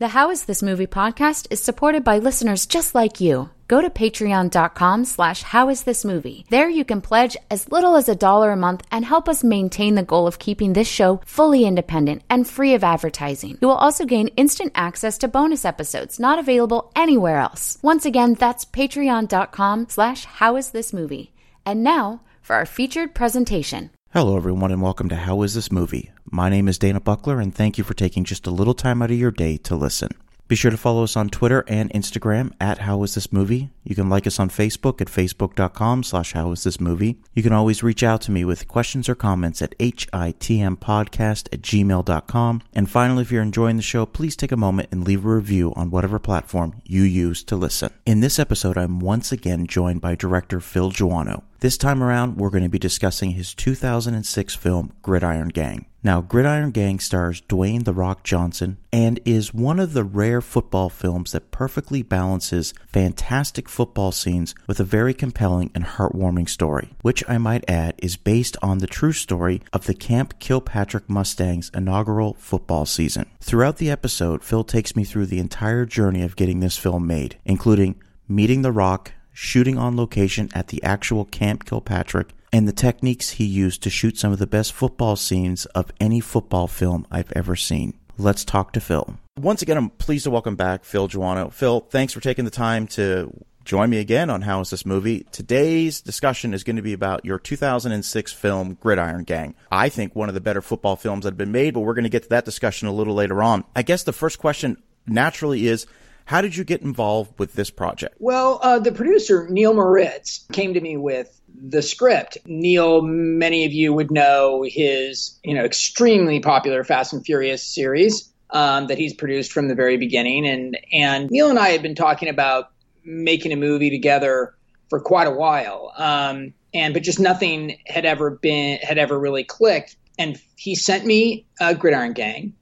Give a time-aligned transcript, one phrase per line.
[0.00, 3.50] The How Is This Movie podcast is supported by listeners just like you.
[3.68, 6.46] Go to patreon.com slash howisThisMovie.
[6.48, 9.96] There you can pledge as little as a dollar a month and help us maintain
[9.96, 13.58] the goal of keeping this show fully independent and free of advertising.
[13.60, 17.76] You will also gain instant access to bonus episodes not available anywhere else.
[17.82, 21.28] Once again, that's patreon.com slash howisThisMovie.
[21.66, 23.90] And now for our featured presentation.
[24.14, 26.10] Hello, everyone, and welcome to How Is This Movie?
[26.32, 29.10] My name is Dana Buckler, and thank you for taking just a little time out
[29.10, 30.10] of your day to listen.
[30.46, 33.70] Be sure to follow us on Twitter and Instagram at How Is This Movie.
[33.82, 37.18] You can like us on Facebook at facebook.com slash How Is This Movie.
[37.34, 42.62] You can always reach out to me with questions or comments at hitmpodcast at gmail.com.
[42.74, 45.72] And finally, if you're enjoying the show, please take a moment and leave a review
[45.74, 47.92] on whatever platform you use to listen.
[48.06, 51.42] In this episode, I'm once again joined by director Phil Joanou.
[51.58, 55.86] This time around, we're going to be discussing his 2006 film Gridiron Gang.
[56.02, 60.88] Now, Gridiron Gang stars Dwayne The Rock Johnson and is one of the rare football
[60.88, 67.22] films that perfectly balances fantastic football scenes with a very compelling and heartwarming story, which
[67.28, 72.32] I might add is based on the true story of the Camp Kilpatrick Mustangs inaugural
[72.34, 73.26] football season.
[73.40, 77.36] Throughout the episode, Phil takes me through the entire journey of getting this film made,
[77.44, 83.30] including meeting The Rock, shooting on location at the actual Camp Kilpatrick, and the techniques
[83.30, 87.32] he used to shoot some of the best football scenes of any football film I've
[87.32, 87.94] ever seen.
[88.18, 89.16] Let's talk to Phil.
[89.38, 91.50] Once again, I'm pleased to welcome back Phil Joanou.
[91.54, 93.32] Phil, thanks for taking the time to
[93.64, 95.26] join me again on How Is This Movie.
[95.32, 99.54] Today's discussion is going to be about your 2006 film Gridiron Gang.
[99.72, 102.04] I think one of the better football films that have been made, but we're going
[102.04, 103.64] to get to that discussion a little later on.
[103.74, 105.86] I guess the first question naturally is
[106.30, 108.14] how did you get involved with this project?
[108.20, 112.38] Well, uh, the producer, Neil Moritz, came to me with the script.
[112.46, 118.32] Neil, many of you would know his, you know, extremely popular Fast and Furious series
[118.50, 120.46] um, that he's produced from the very beginning.
[120.46, 122.70] And, and Neil and I had been talking about
[123.04, 124.54] making a movie together
[124.88, 125.92] for quite a while.
[125.96, 129.96] Um, and, but just nothing had ever been, had ever really clicked.
[130.16, 132.54] And he sent me a Gridiron Gang.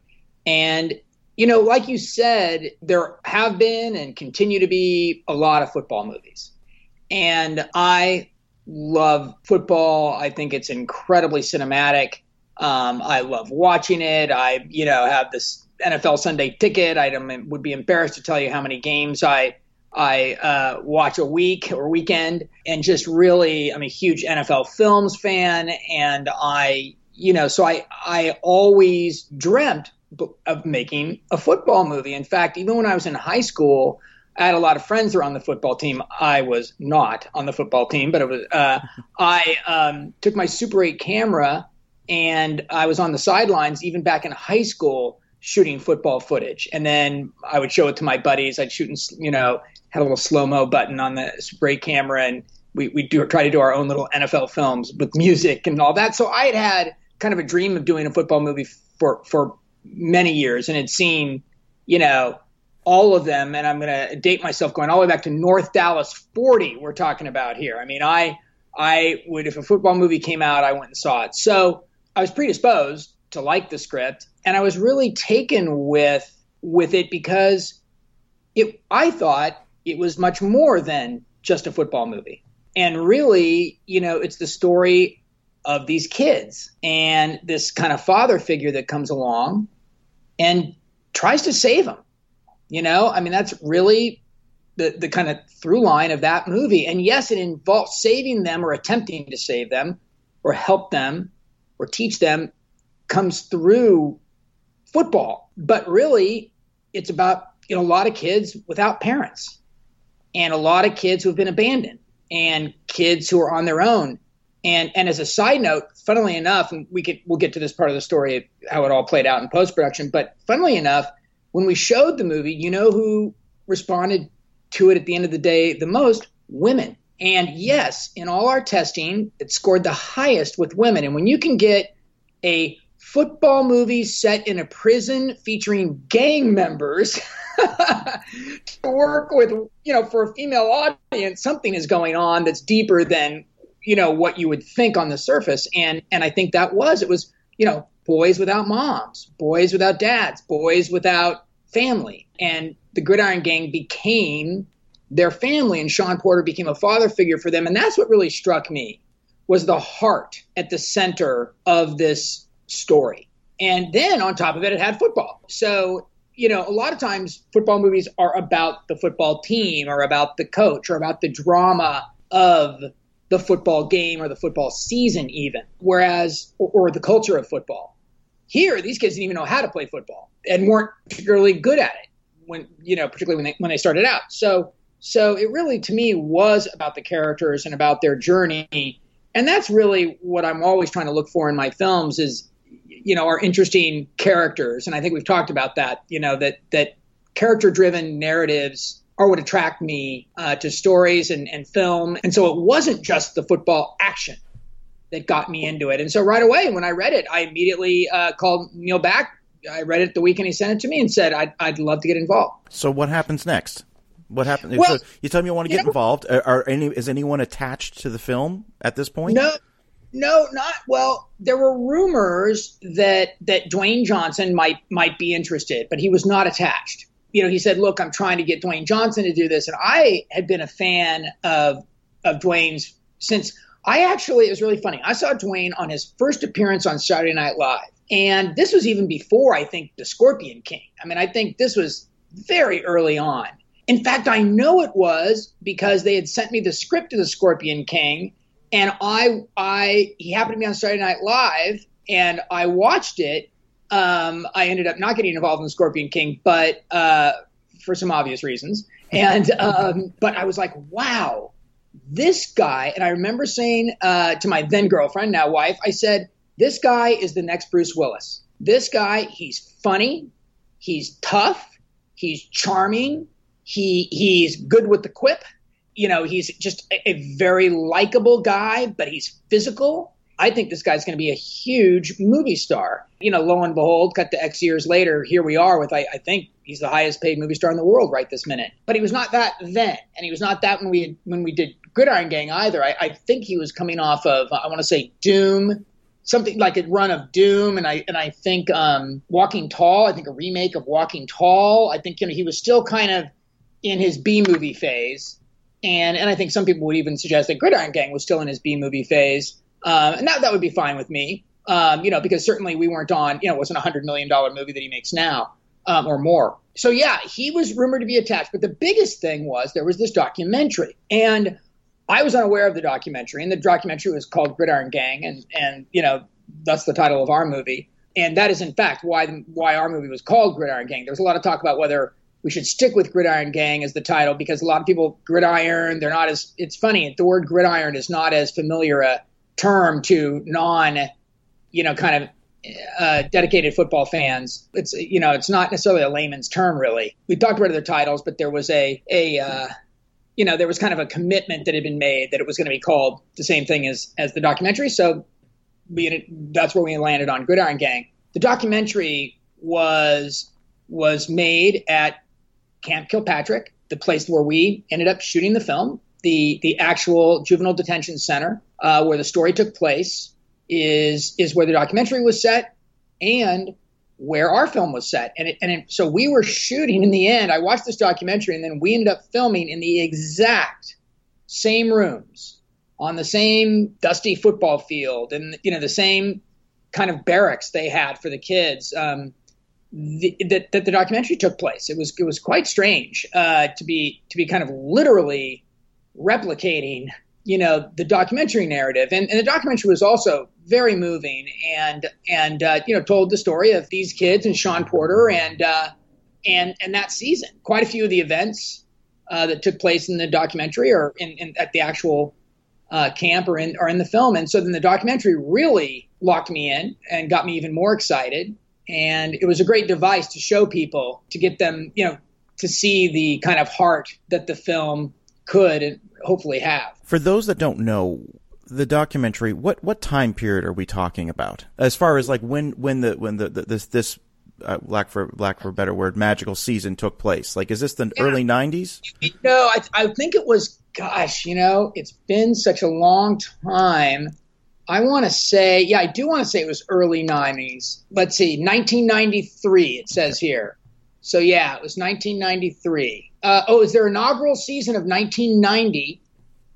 [0.46, 0.94] And
[1.38, 5.70] you know, like you said, there have been and continue to be a lot of
[5.70, 6.50] football movies.
[7.12, 8.30] And I
[8.66, 10.14] love football.
[10.14, 12.22] I think it's incredibly cinematic.
[12.56, 14.32] Um, I love watching it.
[14.32, 16.98] I, you know, have this NFL Sunday ticket.
[16.98, 19.58] I would be embarrassed to tell you how many games I
[19.92, 25.16] I uh, watch a week or weekend, and just really, I'm a huge NFL films
[25.16, 29.90] fan, and I, you know, so I I always dreamt
[30.46, 32.14] of making a football movie.
[32.14, 34.00] In fact, even when I was in high school,
[34.36, 36.02] I had a lot of friends who were on the football team.
[36.20, 38.46] I was not on the football team, but it was.
[38.50, 38.80] Uh,
[39.18, 41.68] I um, took my Super 8 camera
[42.08, 46.68] and I was on the sidelines even back in high school shooting football footage.
[46.72, 48.58] And then I would show it to my buddies.
[48.58, 51.82] I'd shoot, in, you know, had a little slow mo button on the Super 8
[51.82, 52.42] camera, and
[52.74, 55.92] we we do try to do our own little NFL films with music and all
[55.94, 56.14] that.
[56.14, 58.66] So I had had kind of a dream of doing a football movie
[58.98, 61.42] for for many years and had seen,
[61.86, 62.38] you know,
[62.84, 63.54] all of them.
[63.54, 66.76] And I'm going to date myself going all the way back to North Dallas 40.
[66.80, 67.78] We're talking about here.
[67.80, 68.38] I mean, I
[68.76, 71.34] I would if a football movie came out, I went and saw it.
[71.34, 71.84] So
[72.14, 76.24] I was predisposed to like the script, and I was really taken with
[76.62, 77.80] with it because
[78.54, 78.80] it.
[78.90, 82.44] I thought it was much more than just a football movie.
[82.76, 85.17] And really, you know, it's the story
[85.68, 89.68] of these kids and this kind of father figure that comes along
[90.38, 90.74] and
[91.12, 91.98] tries to save them.
[92.70, 94.22] You know, I mean, that's really
[94.76, 96.86] the, the kind of through line of that movie.
[96.86, 100.00] And yes, it involves saving them or attempting to save them
[100.42, 101.30] or help them
[101.78, 102.50] or teach them
[103.08, 104.18] comes through
[104.86, 105.50] football.
[105.58, 106.50] But really,
[106.94, 109.58] it's about you know a lot of kids without parents
[110.34, 111.98] and a lot of kids who have been abandoned
[112.30, 114.18] and kids who are on their own
[114.64, 117.72] and and as a side note, funnily enough, and we could we'll get to this
[117.72, 120.10] part of the story how it all played out in post production.
[120.10, 121.06] But funnily enough,
[121.52, 123.34] when we showed the movie, you know who
[123.66, 124.28] responded
[124.70, 126.26] to it at the end of the day the most?
[126.48, 126.96] Women.
[127.20, 131.04] And yes, in all our testing, it scored the highest with women.
[131.04, 131.96] And when you can get
[132.44, 137.18] a football movie set in a prison featuring gang members
[137.58, 138.20] to
[138.84, 143.44] work with, you know, for a female audience, something is going on that's deeper than
[143.82, 145.68] you know what you would think on the surface.
[145.74, 149.98] And and i think that was it was you know boys without moms boys without
[149.98, 152.26] dads boys without family.
[152.40, 154.66] And the gridiron gang became
[155.10, 157.66] their family and sean porter became a father figure for them.
[157.66, 159.00] And that's what really struck me
[159.46, 163.28] was the heart at the center of this story.
[163.60, 165.42] And then on top of it it had football.
[165.48, 166.08] So
[166.38, 170.36] you know, a lot of times football movies are about the football team or about
[170.36, 172.80] the coach or about the drama of
[173.28, 177.96] the football game or the football season, even, whereas, or, or the culture of football.
[178.46, 181.92] Here, these kids didn't even know how to play football and weren't particularly good at
[182.02, 182.08] it
[182.46, 184.22] when, you know, particularly when they, when they started out.
[184.30, 189.00] So, so it really, to me, was about the characters and about their journey.
[189.34, 192.48] And that's really what I'm always trying to look for in my films is,
[192.86, 194.86] you know, are interesting characters.
[194.86, 196.96] And I think we've talked about that, you know, that, that
[197.34, 202.16] character driven narratives are what attract me uh, to stories and, and film.
[202.22, 204.36] And so it wasn't just the football action
[205.10, 206.00] that got me into it.
[206.00, 209.32] And so right away, when I read it, I immediately uh, called Neil back.
[209.70, 212.02] I read it the weekend he sent it to me and said, I'd, I'd love
[212.02, 212.68] to get involved.
[212.70, 213.84] So what happens next?
[214.28, 214.76] What happened?
[214.76, 216.26] Well, so you tell me you want to get know, involved.
[216.28, 219.34] Are, are, any is anyone attached to the film at this point?
[219.34, 219.52] No,
[220.12, 221.30] no, not well.
[221.40, 226.46] There were rumors that that Dwayne Johnson might might be interested, but he was not
[226.46, 229.68] attached you know, he said, "Look, I'm trying to get Dwayne Johnson to do this,"
[229.68, 231.84] and I had been a fan of
[232.24, 233.52] of Dwayne's since
[233.84, 235.00] I actually it was really funny.
[235.04, 239.06] I saw Dwayne on his first appearance on Saturday Night Live, and this was even
[239.06, 240.82] before I think the Scorpion King.
[241.02, 243.46] I mean, I think this was very early on.
[243.86, 247.26] In fact, I know it was because they had sent me the script of the
[247.26, 248.32] Scorpion King,
[248.72, 253.50] and I I he happened to be on Saturday Night Live, and I watched it
[253.90, 257.32] um, I ended up not getting involved in Scorpion King, but uh,
[257.84, 258.86] for some obvious reasons.
[259.10, 261.52] And um, but I was like, wow,
[262.10, 262.92] this guy.
[262.94, 267.10] And I remember saying uh, to my then girlfriend, now wife, I said, this guy
[267.10, 268.42] is the next Bruce Willis.
[268.60, 270.28] This guy, he's funny,
[270.78, 271.78] he's tough,
[272.14, 273.28] he's charming,
[273.62, 275.44] he he's good with the quip.
[275.94, 280.82] You know, he's just a, a very likable guy, but he's physical I think this
[280.82, 283.06] guy's going to be a huge movie star.
[283.20, 286.06] You know, lo and behold, cut to X years later, here we are with, I,
[286.12, 288.70] I, think he's the highest paid movie star in the world right this minute.
[288.86, 291.42] But he was not that then, and he was not that when we had, when
[291.42, 292.84] we did Gridiron Gang either.
[292.84, 295.84] I, I think he was coming off of, I want to say Doom,
[296.22, 300.06] something like a run of Doom, and I and I think um, Walking Tall.
[300.06, 301.90] I think a remake of Walking Tall.
[301.90, 303.24] I think you know he was still kind of
[303.82, 305.40] in his B movie phase,
[305.82, 308.46] and and I think some people would even suggest that Gridiron Gang was still in
[308.48, 309.60] his B movie phase.
[309.84, 312.88] Um, and that, that would be fine with me, um, you know, because certainly we
[312.88, 315.54] weren't on, you know, it wasn't a $100 million movie that he makes now
[315.86, 316.58] um, or more.
[316.76, 318.52] So, yeah, he was rumored to be attached.
[318.52, 320.96] But the biggest thing was there was this documentary.
[321.10, 321.58] And
[322.08, 323.42] I was unaware of the documentary.
[323.42, 325.24] And the documentary was called Gridiron Gang.
[325.24, 326.24] And, and you know,
[326.64, 327.90] that's the title of our movie.
[328.16, 331.04] And that is, in fact, why, why our movie was called Gridiron Gang.
[331.04, 333.92] There was a lot of talk about whether we should stick with Gridiron Gang as
[333.92, 337.46] the title because a lot of people, gridiron, they're not as, it's funny, the word
[337.46, 339.20] gridiron is not as familiar a
[339.58, 340.98] term to non,
[341.70, 342.30] you know, kind of
[342.98, 344.68] uh, dedicated football fans.
[344.74, 347.16] It's you know, it's not necessarily a layman's term, really.
[347.26, 349.68] We talked about other titles, but there was a a uh,
[350.36, 352.56] you know, there was kind of a commitment that had been made that it was
[352.56, 354.88] going to be called the same thing as as the documentary.
[354.88, 355.24] So
[355.90, 358.08] we that's where we landed on Gridiron Gang.
[358.34, 360.50] The documentary was
[360.88, 362.22] was made at
[362.82, 367.74] Camp Kilpatrick, the place where we ended up shooting the film the the actual juvenile
[367.74, 370.32] detention center uh, where the story took place
[370.68, 372.76] is is where the documentary was set
[373.20, 373.74] and
[374.18, 375.32] where our film was set.
[375.38, 377.52] And it, and it, so we were shooting in the end.
[377.52, 380.96] I watched this documentary and then we ended up filming in the exact
[381.46, 382.58] same rooms
[382.98, 386.42] on the same dusty football field and you know the same
[386.92, 389.32] kind of barracks they had for the kids um,
[389.92, 391.88] the, that, that the documentary took place.
[391.88, 395.64] It was it was quite strange uh, to be to be kind of literally
[396.18, 397.08] replicating
[397.48, 399.08] you know the documentary narrative.
[399.10, 401.48] And, and the documentary was also very moving
[401.78, 405.62] and and uh, you know told the story of these kids and sean Porter and
[405.62, 405.88] uh,
[406.44, 407.48] and and that season.
[407.62, 408.84] Quite a few of the events
[409.30, 412.34] uh, that took place in the documentary or in, in at the actual
[412.90, 414.36] uh, camp or in or in the film.
[414.36, 418.54] And so then the documentary really locked me in and got me even more excited.
[418.90, 422.18] And it was a great device to show people to get them you know
[422.58, 425.14] to see the kind of heart that the film
[425.46, 426.92] could hopefully have.
[427.04, 428.20] For those that don't know,
[428.66, 431.64] the documentary, what what time period are we talking about?
[431.78, 434.18] As far as like when when the when the, the this this
[434.64, 437.56] uh, lack for lack for a better word, magical season took place.
[437.56, 438.22] Like, is this the yeah.
[438.22, 439.00] early '90s?
[439.42, 440.78] No, I, I think it was.
[440.94, 444.30] Gosh, you know, it's been such a long time.
[444.88, 448.02] I want to say, yeah, I do want to say it was early '90s.
[448.10, 449.98] Let's see, 1993.
[449.98, 450.77] It says here.
[451.20, 456.20] So yeah, it was 1993 uh, oh, is their inaugural season of 1990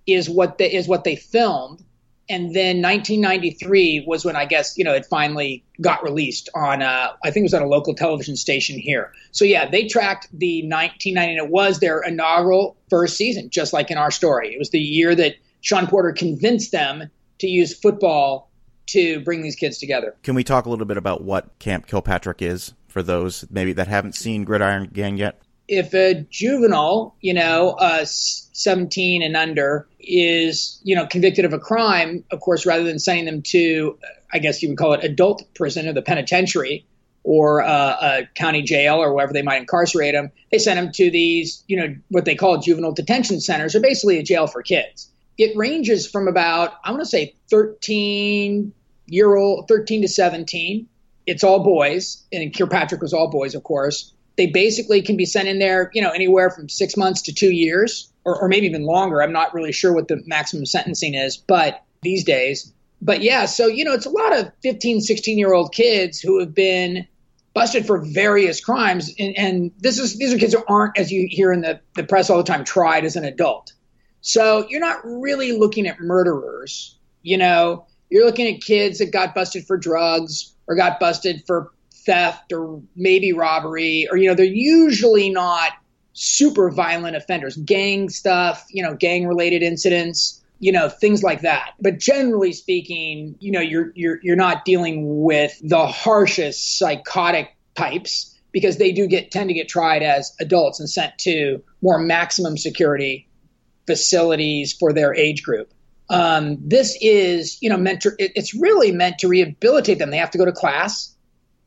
[0.06, 1.82] is what they, is what they filmed,
[2.28, 7.12] and then 1993 was when I guess you know it finally got released on uh,
[7.25, 9.12] I think it was on a local television station here.
[9.32, 13.90] So yeah, they tracked the 1990 and it was their inaugural first season, just like
[13.90, 14.54] in our story.
[14.54, 18.50] It was the year that Sean Porter convinced them to use football
[18.87, 20.14] to bring these kids together.
[20.22, 23.88] Can we talk a little bit about what Camp Kilpatrick is for those maybe that
[23.88, 25.40] haven't seen Gridiron Gang yet?
[25.68, 31.58] If a juvenile, you know, uh, 17 and under, is, you know, convicted of a
[31.58, 33.99] crime, of course, rather than sending them to,
[34.32, 36.84] I guess you would call it adult prison or the penitentiary
[37.25, 41.11] or uh, a county jail or wherever they might incarcerate them, they send them to
[41.11, 45.08] these, you know, what they call juvenile detention centers, or basically a jail for kids.
[45.38, 48.72] It ranges from about, I want to say 13
[49.06, 50.88] year old, 13 to 17.
[51.26, 54.12] It's all boys, and Kilpatrick was all boys, of course.
[54.37, 57.50] They basically can be sent in there, you know, anywhere from six months to two
[57.50, 59.23] years, or, or maybe even longer.
[59.23, 62.73] I'm not really sure what the maximum sentencing is, but these days.
[63.00, 66.38] But yeah, so, you know, it's a lot of 15, 16 year old kids who
[66.41, 67.07] have been
[67.55, 69.12] busted for various crimes.
[69.19, 72.05] And, and this is these are kids who aren't, as you hear in the, the
[72.05, 73.73] press all the time, tried as an adult.
[74.21, 76.97] So you're not really looking at murderers.
[77.23, 81.73] You know, you're looking at kids that got busted for drugs or got busted for
[82.07, 85.73] theft or maybe robbery, or, you know, they're usually not
[86.12, 91.73] super violent offenders, gang stuff, you know, gang related incidents, you know, things like that.
[91.81, 98.38] But generally speaking, you know, you're you're you're not dealing with the harshest psychotic types
[98.52, 102.57] because they do get tend to get tried as adults and sent to more maximum
[102.57, 103.28] security
[103.87, 105.73] facilities for their age group.
[106.12, 110.11] Um, this is, you know, meant to, it, it's really meant to rehabilitate them.
[110.11, 111.16] They have to go to class.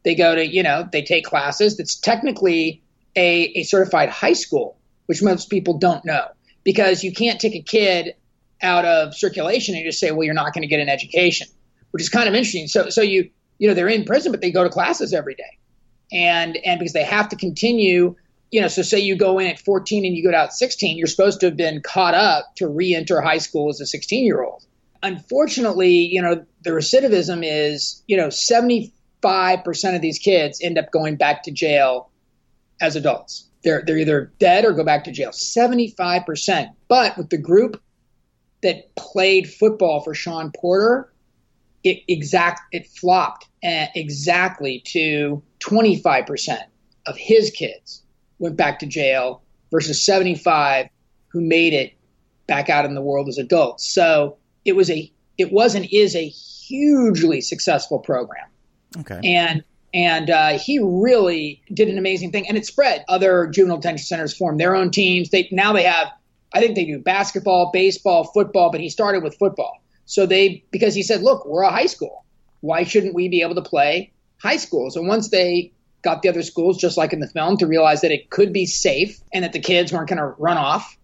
[0.03, 1.79] They go to, you know, they take classes.
[1.79, 2.83] It's technically
[3.15, 6.27] a, a certified high school, which most people don't know
[6.63, 8.13] because you can't take a kid
[8.61, 11.47] out of circulation and just say, well, you're not going to get an education,
[11.89, 12.67] which is kind of interesting.
[12.67, 15.57] So, so you, you know, they're in prison, but they go to classes every day.
[16.11, 18.15] And, and because they have to continue
[18.51, 20.97] you know, so say you go in at 14 and you go out at 16,
[20.97, 24.43] you're supposed to have been caught up to re-enter high school as a 16 year
[24.43, 24.65] old.
[25.03, 28.91] Unfortunately, you know, the recidivism is, you know, 75%
[29.95, 32.09] of these kids end up going back to jail
[32.81, 33.49] as adults.
[33.63, 35.31] They're, they're either dead or go back to jail.
[35.31, 36.69] 75%.
[36.87, 37.81] But with the group
[38.61, 41.11] that played football for Sean Porter,
[41.83, 46.57] it exact it flopped uh, exactly to 25%
[47.05, 48.01] of his kids
[48.39, 50.87] went back to jail versus 75
[51.29, 51.93] who made it
[52.47, 53.87] back out in the world as adults.
[53.87, 58.45] So it was a it was and is a hugely successful program.
[58.99, 59.19] Okay.
[59.23, 59.63] And
[59.93, 63.05] and uh, he really did an amazing thing, and it spread.
[63.07, 65.29] Other juvenile detention centers formed their own teams.
[65.29, 66.09] They now they have,
[66.53, 69.81] I think they do basketball, baseball, football, but he started with football.
[70.05, 72.25] So they because he said, look, we're a high school.
[72.59, 74.11] Why shouldn't we be able to play
[74.41, 74.97] high schools?
[74.97, 75.71] And once they
[76.05, 78.65] got the other schools, just like in the film, to realize that it could be
[78.65, 80.97] safe and that the kids weren't going to run off,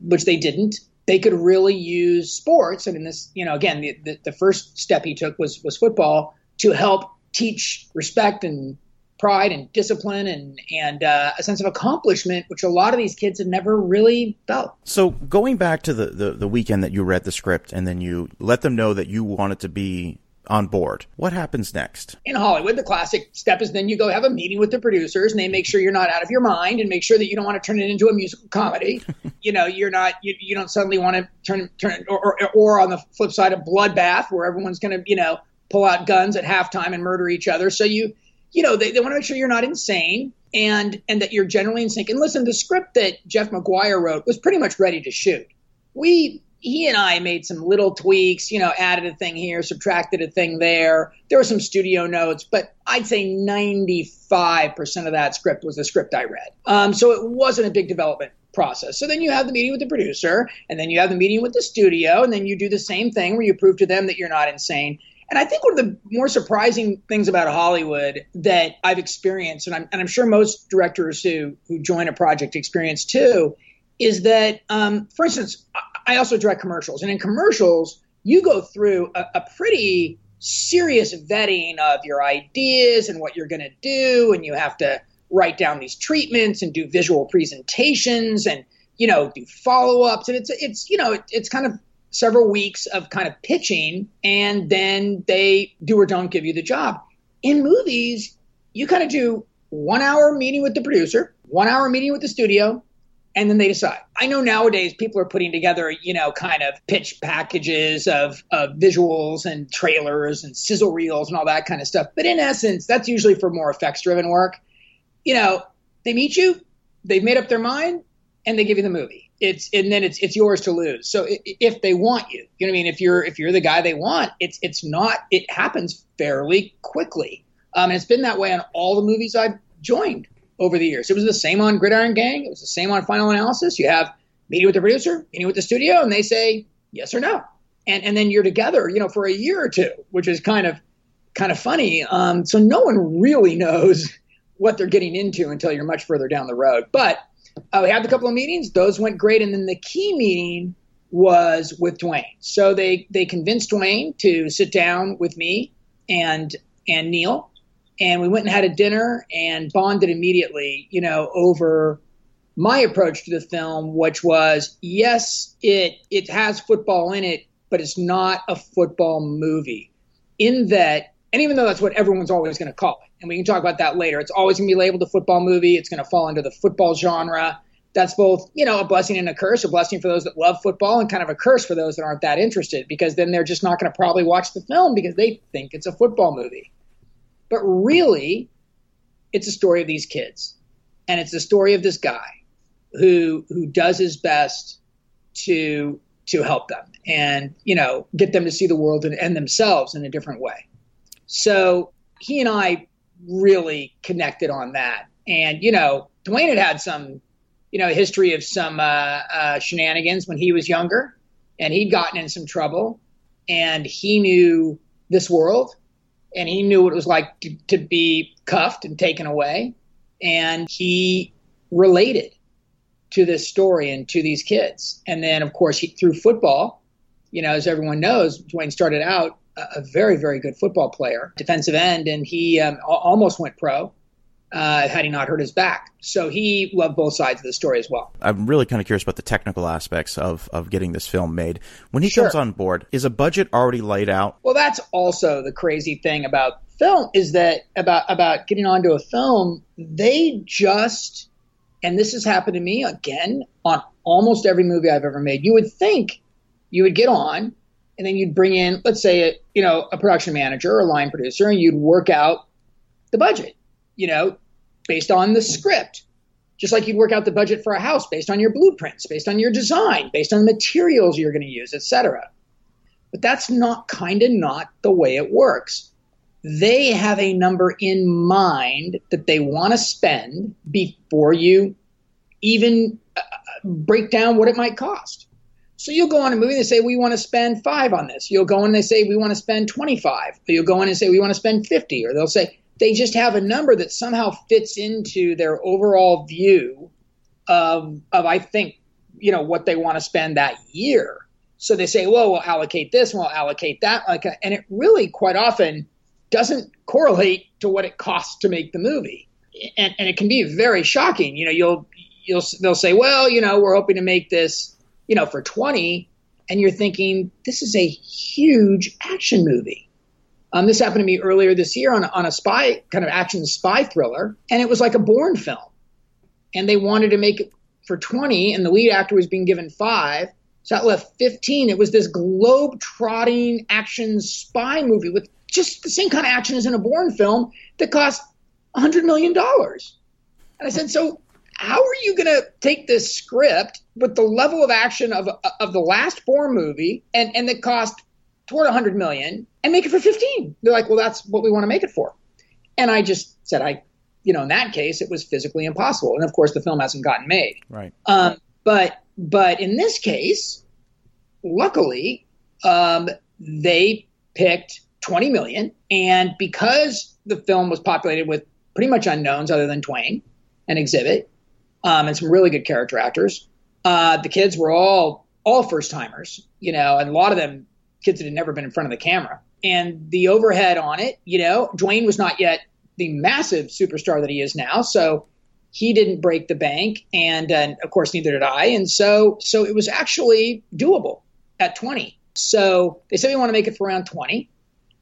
[0.00, 0.78] which they didn't.
[1.06, 4.78] They could really use sports, and in this, you know, again, the, the, the first
[4.78, 8.78] step he took was was football to help teach respect and
[9.18, 13.14] pride and discipline and and uh, a sense of accomplishment, which a lot of these
[13.14, 14.74] kids have never really felt.
[14.84, 18.00] So going back to the, the, the weekend that you read the script and then
[18.00, 20.18] you let them know that you wanted to be
[20.48, 21.06] on board.
[21.16, 22.16] What happens next?
[22.24, 25.32] In Hollywood, the classic step is then you go have a meeting with the producers
[25.32, 27.36] and they make sure you're not out of your mind and make sure that you
[27.36, 29.02] don't want to turn it into a musical comedy.
[29.40, 32.80] you know, you're not, you, you don't suddenly want to turn, turn or, or, or
[32.80, 35.38] on the flip side, a bloodbath where everyone's going to, you know,
[35.70, 37.70] pull out guns at halftime and murder each other.
[37.70, 38.14] So you,
[38.50, 41.46] you know, they, they want to make sure you're not insane and, and that you're
[41.46, 42.10] generally in sync.
[42.10, 45.46] And listen, the script that Jeff Maguire wrote was pretty much ready to shoot.
[45.94, 50.22] We he and I made some little tweaks, you know, added a thing here, subtracted
[50.22, 51.12] a thing there.
[51.28, 56.14] There were some studio notes, but I'd say 95% of that script was the script
[56.14, 56.50] I read.
[56.64, 58.96] Um, so it wasn't a big development process.
[58.96, 61.42] So then you have the meeting with the producer, and then you have the meeting
[61.42, 64.06] with the studio, and then you do the same thing where you prove to them
[64.06, 65.00] that you're not insane.
[65.30, 69.74] And I think one of the more surprising things about Hollywood that I've experienced, and
[69.74, 73.56] I'm, and I'm sure most directors who, who join a project experience too,
[73.98, 75.64] is that, um, for instance,
[76.06, 81.78] I also direct commercials, and in commercials, you go through a, a pretty serious vetting
[81.78, 85.80] of your ideas and what you're going to do, and you have to write down
[85.80, 88.64] these treatments and do visual presentations and
[88.98, 90.28] you know do follow-ups.
[90.28, 91.72] And it's it's you know it, it's kind of
[92.10, 96.62] several weeks of kind of pitching and then they do or don't give you the
[96.62, 97.00] job.
[97.42, 98.36] In movies
[98.74, 102.28] you kind of do one hour meeting with the producer one hour meeting with the
[102.28, 102.82] studio
[103.34, 103.98] and then they decide.
[104.16, 108.70] I know nowadays people are putting together, you know, kind of pitch packages of, of
[108.76, 112.08] visuals and trailers and sizzle reels and all that kind of stuff.
[112.14, 114.58] But in essence, that's usually for more effects driven work.
[115.24, 115.62] You know,
[116.04, 116.60] they meet you,
[117.04, 118.02] they've made up their mind,
[118.44, 119.30] and they give you the movie.
[119.40, 121.08] It's and then it's it's yours to lose.
[121.08, 122.86] So if they want you, you know what I mean.
[122.86, 125.18] If you're if you're the guy they want, it's it's not.
[125.32, 127.44] It happens fairly quickly.
[127.74, 130.28] Um, and it's been that way on all the movies I've joined
[130.58, 131.10] over the years.
[131.10, 132.46] It was the same on Gridiron Gang.
[132.46, 133.78] It was the same on Final Analysis.
[133.78, 134.12] You have
[134.48, 137.42] meeting with the producer, meeting with the studio, and they say yes or no,
[137.86, 140.66] and and then you're together, you know, for a year or two, which is kind
[140.66, 140.76] of
[141.34, 142.04] kind of funny.
[142.04, 144.10] Um, so no one really knows
[144.58, 146.84] what they're getting into until you're much further down the road.
[146.92, 147.18] But
[147.72, 150.74] uh, we had a couple of meetings; those went great, and then the key meeting
[151.10, 152.36] was with Dwayne.
[152.40, 155.72] So they they convinced Dwayne to sit down with me
[156.08, 156.54] and
[156.88, 157.50] and Neil
[158.00, 162.00] and we went and had a dinner and bonded immediately, you know, over
[162.56, 167.80] my approach to the film, which was yes, it it has football in it, but
[167.80, 169.90] it's not a football movie.
[170.38, 173.36] In that, and even though that's what everyone's always going to call it, and we
[173.36, 175.76] can talk about that later, it's always going to be labeled a football movie.
[175.76, 177.60] It's going to fall into the football genre.
[177.94, 179.64] That's both, you know, a blessing and a curse.
[179.64, 182.02] A blessing for those that love football, and kind of a curse for those that
[182.02, 185.14] aren't that interested, because then they're just not going to probably watch the film because
[185.14, 186.72] they think it's a football movie.
[187.52, 188.48] But really,
[189.30, 190.56] it's a story of these kids.
[191.06, 192.24] And it's the story of this guy
[192.94, 194.80] who who does his best
[195.44, 199.36] to to help them and you know get them to see the world and, and
[199.36, 200.66] themselves in a different way.
[201.26, 202.86] So he and I
[203.28, 205.08] really connected on that.
[205.28, 207.20] And you know, Dwayne had had some
[207.70, 211.18] you know history of some uh, uh, shenanigans when he was younger,
[211.60, 212.98] and he'd gotten in some trouble,
[213.46, 214.80] and he knew
[215.10, 215.76] this world
[216.36, 219.74] and he knew what it was like to, to be cuffed and taken away.
[220.22, 221.32] And he
[221.70, 222.32] related
[223.10, 225.02] to this story and to these kids.
[225.06, 226.82] And then, of course, he, through football,
[227.30, 231.32] you know, as everyone knows, Dwayne started out a, a very, very good football player,
[231.36, 233.92] defensive end, and he um, almost went pro
[234.52, 235.92] uh, had he not hurt his back.
[236.00, 238.12] So he loved both sides of the story as well.
[238.20, 241.60] I'm really kind of curious about the technical aspects of, of getting this film made.
[241.90, 242.24] When he sure.
[242.24, 244.38] comes on board, is a budget already laid out?
[244.42, 248.98] Well, that's also the crazy thing about film is that about about getting onto a
[248.98, 251.28] film, they just
[251.82, 255.44] and this has happened to me again on almost every movie I've ever made.
[255.44, 256.20] You would think
[256.70, 257.54] you would get on
[257.98, 260.84] and then you'd bring in, let's say, a, you know, a production manager or a
[260.84, 262.46] line producer, and you'd work out
[263.10, 263.54] the budget.
[263.96, 264.36] You know,
[264.88, 266.02] based on the script.
[266.58, 269.26] Just like you'd work out the budget for a house based on your blueprints, based
[269.26, 272.30] on your design, based on the materials you're going to use, etc.
[273.10, 275.90] But that's not kind of not the way it works.
[276.44, 281.74] They have a number in mind that they want to spend before you
[282.42, 283.20] even uh,
[283.64, 285.26] break down what it might cost.
[285.76, 288.06] So you'll go on a movie and they say, we want to spend five on
[288.06, 288.30] this.
[288.30, 290.12] You'll go in and they say, we want to spend 25.
[290.12, 292.06] Or you'll go in and say, we want to spend 50.
[292.06, 296.90] Or they'll say, they just have a number that somehow fits into their overall view
[297.46, 298.80] of, of I think,
[299.16, 301.20] you know, what they want to spend that year.
[301.58, 304.02] So they say, well, we'll allocate this, and we'll allocate that.
[304.08, 305.86] Like, uh, and it really quite often
[306.30, 309.28] doesn't correlate to what it costs to make the movie.
[309.78, 311.36] And, and it can be very shocking.
[311.36, 311.88] You know, you'll,
[312.24, 316.10] you'll, they'll say, well, you know, we're hoping to make this, you know, for 20.
[316.50, 319.88] And you're thinking, this is a huge action movie
[320.52, 323.46] um, this happened to me earlier this year on, on a spy kind of action
[323.46, 325.58] spy thriller, and it was like a Bourne film.
[326.54, 327.52] And they wanted to make it
[327.86, 330.28] for 20, and the lead actor was being given five.
[330.64, 331.70] So that left 15.
[331.70, 336.56] It was this globe trotting action spy movie with just the same kind of action
[336.56, 338.22] as in a Bourne film that cost
[338.76, 339.36] $100 million.
[339.36, 341.20] And I said, So
[341.56, 345.28] how are you going to take this script with the level of action of,
[345.60, 348.00] of the last Bourne movie and, and that cost
[348.46, 350.56] toward 100 million and make it for 15.
[350.62, 352.14] They're like, well, that's what we want to make it for.
[352.76, 353.82] And I just said, I,
[354.24, 356.14] you know, in that case, it was physically impossible.
[356.14, 357.56] And of course, the film hasn't gotten made.
[357.68, 357.92] Right.
[358.06, 360.64] Um, but but in this case,
[361.42, 362.26] luckily,
[362.64, 369.50] um, they picked 20 million, and because the film was populated with pretty much unknowns
[369.50, 370.22] other than Dwayne,
[370.68, 371.26] and Xzibit,
[371.84, 373.48] um, and some really good character actors,
[373.84, 377.66] uh, the kids were all all first timers, you know, and a lot of them
[378.02, 379.40] kids that had never been in front of the camera.
[379.64, 382.60] And the overhead on it, you know, Dwayne was not yet
[382.96, 384.82] the massive superstar that he is now.
[384.82, 385.26] So
[385.70, 387.06] he didn't break the bank.
[387.14, 388.66] And, and of course, neither did I.
[388.66, 391.22] And so, so it was actually doable
[391.58, 392.18] at 20.
[392.34, 394.50] So they said we want to make it for around 20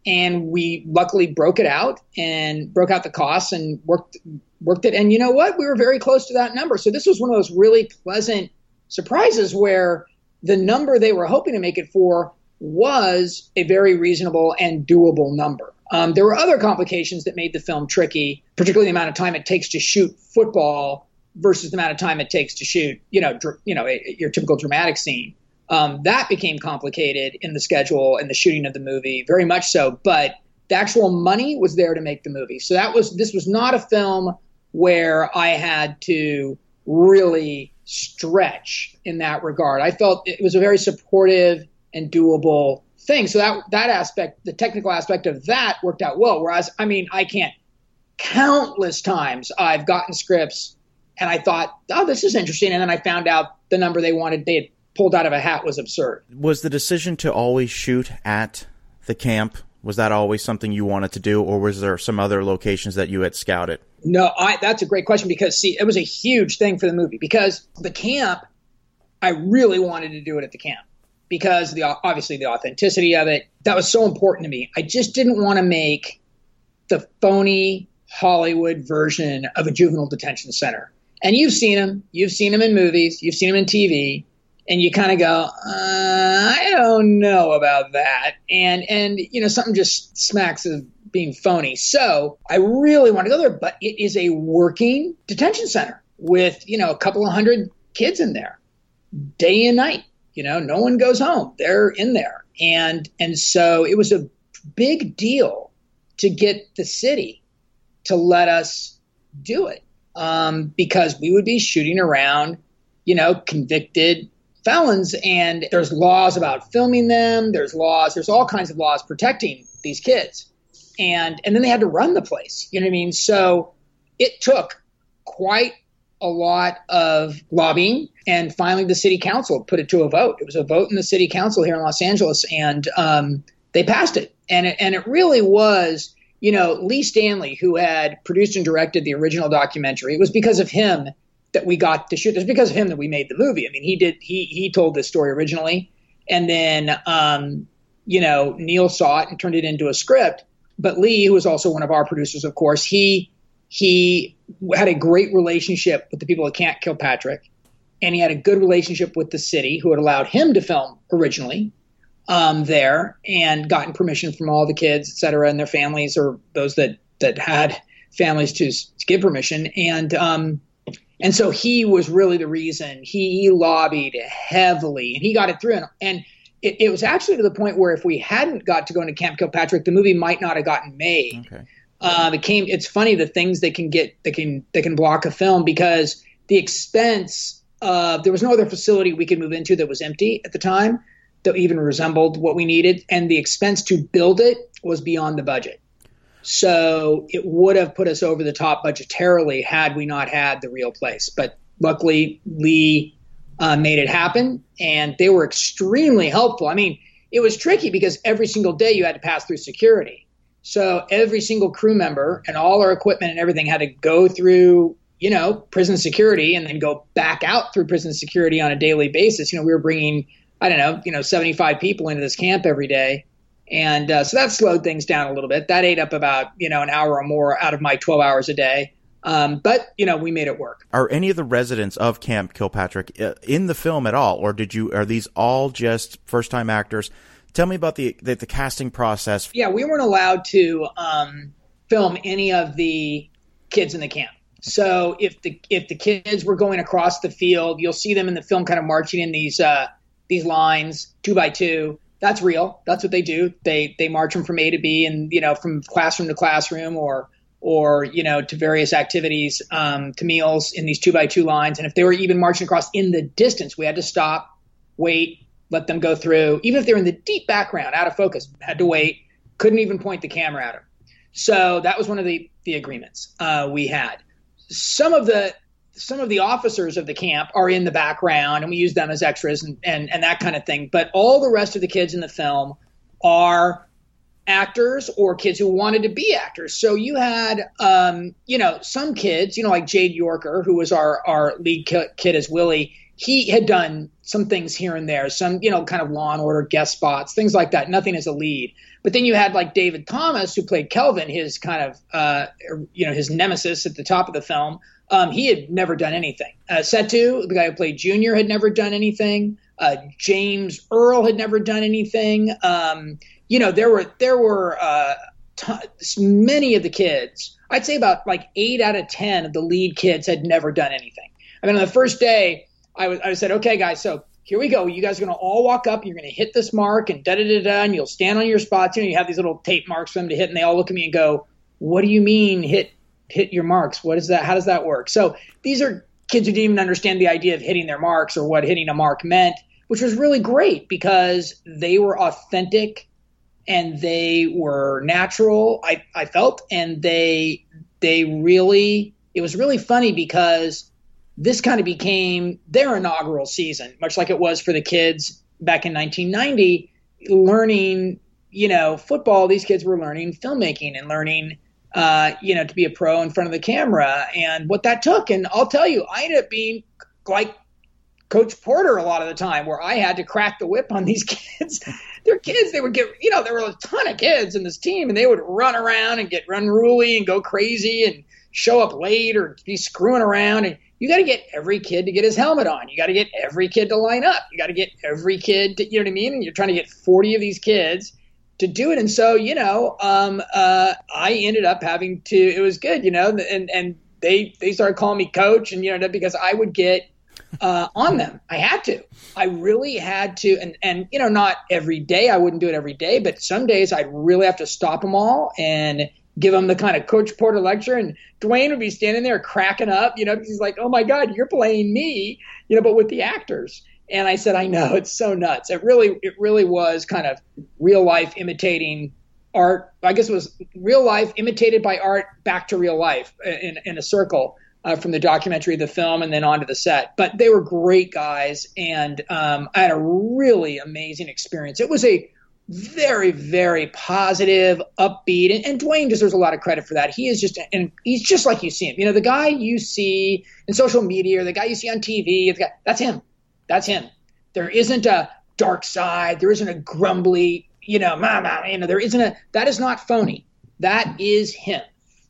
[0.06, 4.16] and we luckily broke it out and broke out the costs and worked
[4.62, 4.94] worked it.
[4.94, 5.58] And you know what?
[5.58, 6.76] We were very close to that number.
[6.76, 8.50] So this was one of those really pleasant
[8.88, 10.06] surprises where
[10.42, 15.34] the number they were hoping to make it for was a very reasonable and doable
[15.34, 15.72] number.
[15.92, 19.34] Um, there were other complications that made the film tricky, particularly the amount of time
[19.34, 23.20] it takes to shoot football versus the amount of time it takes to shoot, you
[23.20, 25.34] know, dr- you know, a, your typical dramatic scene.
[25.68, 29.70] Um, that became complicated in the schedule and the shooting of the movie, very much
[29.70, 29.98] so.
[30.02, 30.34] But
[30.68, 32.58] the actual money was there to make the movie.
[32.58, 34.36] So that was this was not a film
[34.72, 39.80] where I had to really stretch in that regard.
[39.80, 43.26] I felt it was a very supportive and doable thing.
[43.26, 46.42] So that that aspect, the technical aspect of that worked out well.
[46.42, 47.54] Whereas, I mean, I can't
[48.16, 50.76] countless times I've gotten scripts
[51.18, 54.12] and I thought, oh, this is interesting, and then I found out the number they
[54.12, 56.24] wanted they had pulled out of a hat was absurd.
[56.34, 58.66] Was the decision to always shoot at
[59.06, 59.56] the camp?
[59.82, 63.08] Was that always something you wanted to do, or was there some other locations that
[63.08, 63.80] you had scouted?
[64.04, 66.92] No, I, that's a great question because see, it was a huge thing for the
[66.92, 68.40] movie because the camp,
[69.22, 70.80] I really wanted to do it at the camp
[71.30, 74.70] because the obviously the authenticity of it that was so important to me.
[74.76, 76.20] I just didn't want to make
[76.88, 80.92] the phony Hollywood version of a juvenile detention center.
[81.22, 84.24] And you've seen them, you've seen them in movies, you've seen them in TV,
[84.68, 89.48] and you kind of go, uh, I don't know about that, and and you know
[89.48, 91.76] something just smacks of being phony.
[91.76, 96.68] So I really want to go there, but it is a working detention center with
[96.68, 98.58] you know a couple of hundred kids in there,
[99.38, 100.04] day and night.
[100.34, 104.28] You know, no one goes home; they're in there, and and so it was a
[104.76, 105.70] big deal
[106.18, 107.42] to get the city
[108.04, 108.98] to let us
[109.42, 109.82] do it
[110.14, 112.58] um, because we would be shooting around,
[113.04, 114.30] you know, convicted
[114.64, 115.14] felons.
[115.24, 117.52] And there's laws about filming them.
[117.52, 120.50] There's laws there's all kinds of laws protecting these kids.
[120.98, 122.68] And and then they had to run the place.
[122.70, 123.12] You know what i mean?
[123.12, 123.72] So
[124.18, 124.82] it took
[125.24, 125.72] quite
[126.20, 130.46] a lot of lobbying and finally the city council put it to a vote it
[130.46, 134.16] was a vote in the city council here in los angeles and um, they passed
[134.16, 138.64] it and it, and it really was you know lee stanley who had produced and
[138.64, 141.08] directed the original documentary it was because of him
[141.52, 142.36] that we got to shoot.
[142.36, 143.66] It's because of him that we made the movie.
[143.66, 145.90] I mean, he did he he told this story originally,
[146.28, 147.66] and then um,
[148.06, 150.44] you know Neil saw it and turned it into a script.
[150.78, 153.30] But Lee, who was also one of our producers, of course, he
[153.68, 154.36] he
[154.74, 157.50] had a great relationship with the people at Can't Kill Kilpatrick,
[158.02, 160.98] and he had a good relationship with the city, who had allowed him to film
[161.12, 161.72] originally
[162.28, 166.38] um, there, and gotten permission from all the kids, et cetera, and their families, or
[166.54, 167.76] those that that had
[168.16, 170.60] families to, to give permission, and um,
[171.20, 175.60] and so he was really the reason he, he lobbied heavily and he got it
[175.60, 175.74] through.
[175.74, 176.24] And, and
[176.62, 179.12] it, it, was actually to the point where if we hadn't got to go into
[179.12, 181.46] Camp Kilpatrick, the movie might not have gotten made.
[181.46, 181.64] Okay.
[182.00, 182.64] Um, it came.
[182.66, 184.16] It's funny the things they can get.
[184.22, 187.59] They can they can block a film because the expense.
[187.82, 190.58] Uh, there was no other facility we could move into that was empty at the
[190.58, 191.00] time
[191.42, 195.42] that even resembled what we needed, and the expense to build it was beyond the
[195.42, 195.80] budget.
[196.42, 200.70] So it would have put us over the top budgetarily had we not had the
[200.70, 201.28] real place.
[201.28, 203.16] But luckily, Lee
[203.58, 206.68] uh, made it happen, and they were extremely helpful.
[206.68, 206.98] I mean,
[207.30, 210.26] it was tricky because every single day you had to pass through security.
[210.62, 214.96] So every single crew member and all our equipment and everything had to go through,
[215.20, 219.08] you know, prison security and then go back out through prison security on a daily
[219.08, 219.52] basis.
[219.52, 220.26] You know, we were bringing,
[220.60, 223.24] I don't know, you know, 75 people into this camp every day
[223.70, 225.68] and uh, so that slowed things down a little bit.
[225.68, 228.48] That ate up about you know an hour or more out of my 12 hours
[228.48, 228.94] a day.
[229.22, 230.86] Um, but you know we made it work.
[230.92, 234.52] Are any of the residents of Camp Kilpatrick uh, in the film at all, or
[234.52, 234.92] did you?
[234.92, 237.10] Are these all just first time actors?
[237.52, 239.50] Tell me about the, the, the casting process.
[239.52, 241.52] Yeah, we weren't allowed to um,
[241.88, 243.28] film any of the
[243.70, 244.30] kids in the camp.
[244.60, 248.34] So if the if the kids were going across the field, you'll see them in
[248.34, 249.86] the film kind of marching in these uh,
[250.28, 252.82] these lines two by two that's real.
[252.86, 253.52] That's what they do.
[253.64, 256.96] They they march them from A to B, and you know from classroom to classroom,
[256.96, 261.44] or or you know to various activities, um, to meals in these two by two
[261.44, 261.78] lines.
[261.78, 264.50] And if they were even marching across in the distance, we had to stop,
[264.98, 266.60] wait, let them go through.
[266.62, 269.22] Even if they're in the deep background, out of focus, had to wait.
[269.56, 270.82] Couldn't even point the camera at them.
[271.32, 274.16] So that was one of the the agreements uh, we had.
[274.70, 275.54] Some of the
[275.92, 279.10] some of the officers of the camp are in the background and we use them
[279.10, 280.88] as extras and, and, and that kind of thing.
[280.90, 282.74] But all the rest of the kids in the film
[283.22, 283.86] are
[284.46, 286.74] actors or kids who wanted to be actors.
[286.74, 290.90] So you had, um, you know, some kids, you know, like Jade Yorker, who was
[290.90, 295.58] our, our lead kid as Willie, he had done some things here and there, some
[295.62, 297.90] you know kind of Law and Order guest spots, things like that.
[297.90, 298.74] Nothing as a lead.
[299.02, 302.46] But then you had like David Thomas, who played Kelvin, his kind of uh,
[302.92, 304.78] you know his nemesis at the top of the film.
[305.10, 306.54] Um, he had never done anything.
[306.68, 309.58] Uh, Setu, the guy who played Junior, had never done anything.
[309.76, 312.54] Uh, James Earl had never done anything.
[312.62, 315.14] Um, you know, there were there were uh,
[315.56, 315.72] t-
[316.18, 317.58] many of the kids.
[317.70, 320.92] I'd say about like eight out of ten of the lead kids had never done
[320.92, 321.30] anything.
[321.62, 324.86] I mean, on the first day, I I said, okay, guys, so here we go.
[324.86, 326.04] You guys are going to all walk up.
[326.04, 328.46] You're going to hit this mark and da da da da, and you'll stand on
[328.46, 328.96] your spots.
[328.96, 330.76] You know, you have these little tape marks for them to hit, and they all
[330.76, 331.46] look at me and go,
[331.78, 332.90] "What do you mean hit
[333.28, 334.02] hit your marks?
[334.02, 334.44] What is that?
[334.44, 337.60] How does that work?" So these are kids who didn't even understand the idea of
[337.60, 339.56] hitting their marks or what hitting a mark meant,
[339.88, 343.08] which was really great because they were authentic
[343.68, 345.80] and they were natural.
[345.84, 347.64] I I felt, and they
[348.00, 350.89] they really it was really funny because
[351.40, 355.86] this kind of became their inaugural season, much like it was for the kids back
[355.86, 356.92] in 1990,
[357.30, 359.48] learning, you know, football.
[359.48, 361.56] These kids were learning filmmaking and learning,
[361.94, 365.00] uh, you know, to be a pro in front of the camera and what that
[365.00, 365.30] took.
[365.30, 366.82] And I'll tell you, I ended up being
[367.26, 367.56] like
[368.28, 371.06] Coach Porter a lot of the time, where I had to crack the whip on
[371.06, 371.24] these
[371.58, 371.80] kids.
[372.26, 372.70] They're kids.
[372.70, 375.16] They would get, you know, there were a ton of kids in this team, and
[375.16, 379.56] they would run around and get unruly and go crazy and show up late or
[379.64, 380.66] be screwing around.
[380.66, 382.88] And you got to get every kid to get his helmet on.
[382.88, 384.42] You got to get every kid to line up.
[384.52, 386.34] You got to get every kid to, you know what I mean?
[386.34, 388.12] And you're trying to get 40 of these kids
[388.58, 388.98] to do it.
[388.98, 393.10] And so, you know, um, uh, I ended up having to, it was good, you
[393.10, 396.52] know, and, and they, they started calling me coach and, you know, that because I
[396.52, 397.10] would get,
[397.60, 398.40] uh, on them.
[398.48, 399.02] I had to.
[399.34, 402.28] I really had to, and and you know, not every day.
[402.28, 405.16] I wouldn't do it every day, but some days I'd really have to stop them
[405.16, 406.08] all and
[406.40, 409.90] give him the kind of Coach Porter lecture, and Dwayne would be standing there cracking
[409.90, 412.96] up, you know, because he's like, "Oh my God, you're playing me," you know, but
[412.96, 413.82] with the actors.
[414.10, 415.70] And I said, "I know it's so nuts.
[415.70, 417.38] It really, it really was kind of
[417.78, 419.12] real life imitating
[419.54, 419.92] art.
[420.02, 423.98] I guess it was real life imitated by art back to real life in in
[423.98, 427.14] a circle." Uh, from the documentary, the film, and then onto the set.
[427.14, 431.80] But they were great guys, and um, I had a really amazing experience.
[431.80, 432.30] It was a
[432.70, 437.12] very, very positive, upbeat, and, and, Dwayne deserves a lot of credit for that.
[437.12, 438.94] He is just, and he's just like you see him.
[438.96, 441.98] You know, the guy you see in social media, or the guy you see on
[441.98, 443.22] TV, guy, that's him.
[443.68, 444.04] That's him.
[444.52, 446.38] There isn't a dark side.
[446.38, 448.62] There isn't a grumbly, you know, mama.
[448.66, 449.36] You know, there isn't a.
[449.52, 450.46] That is not phony.
[450.78, 451.82] That is him,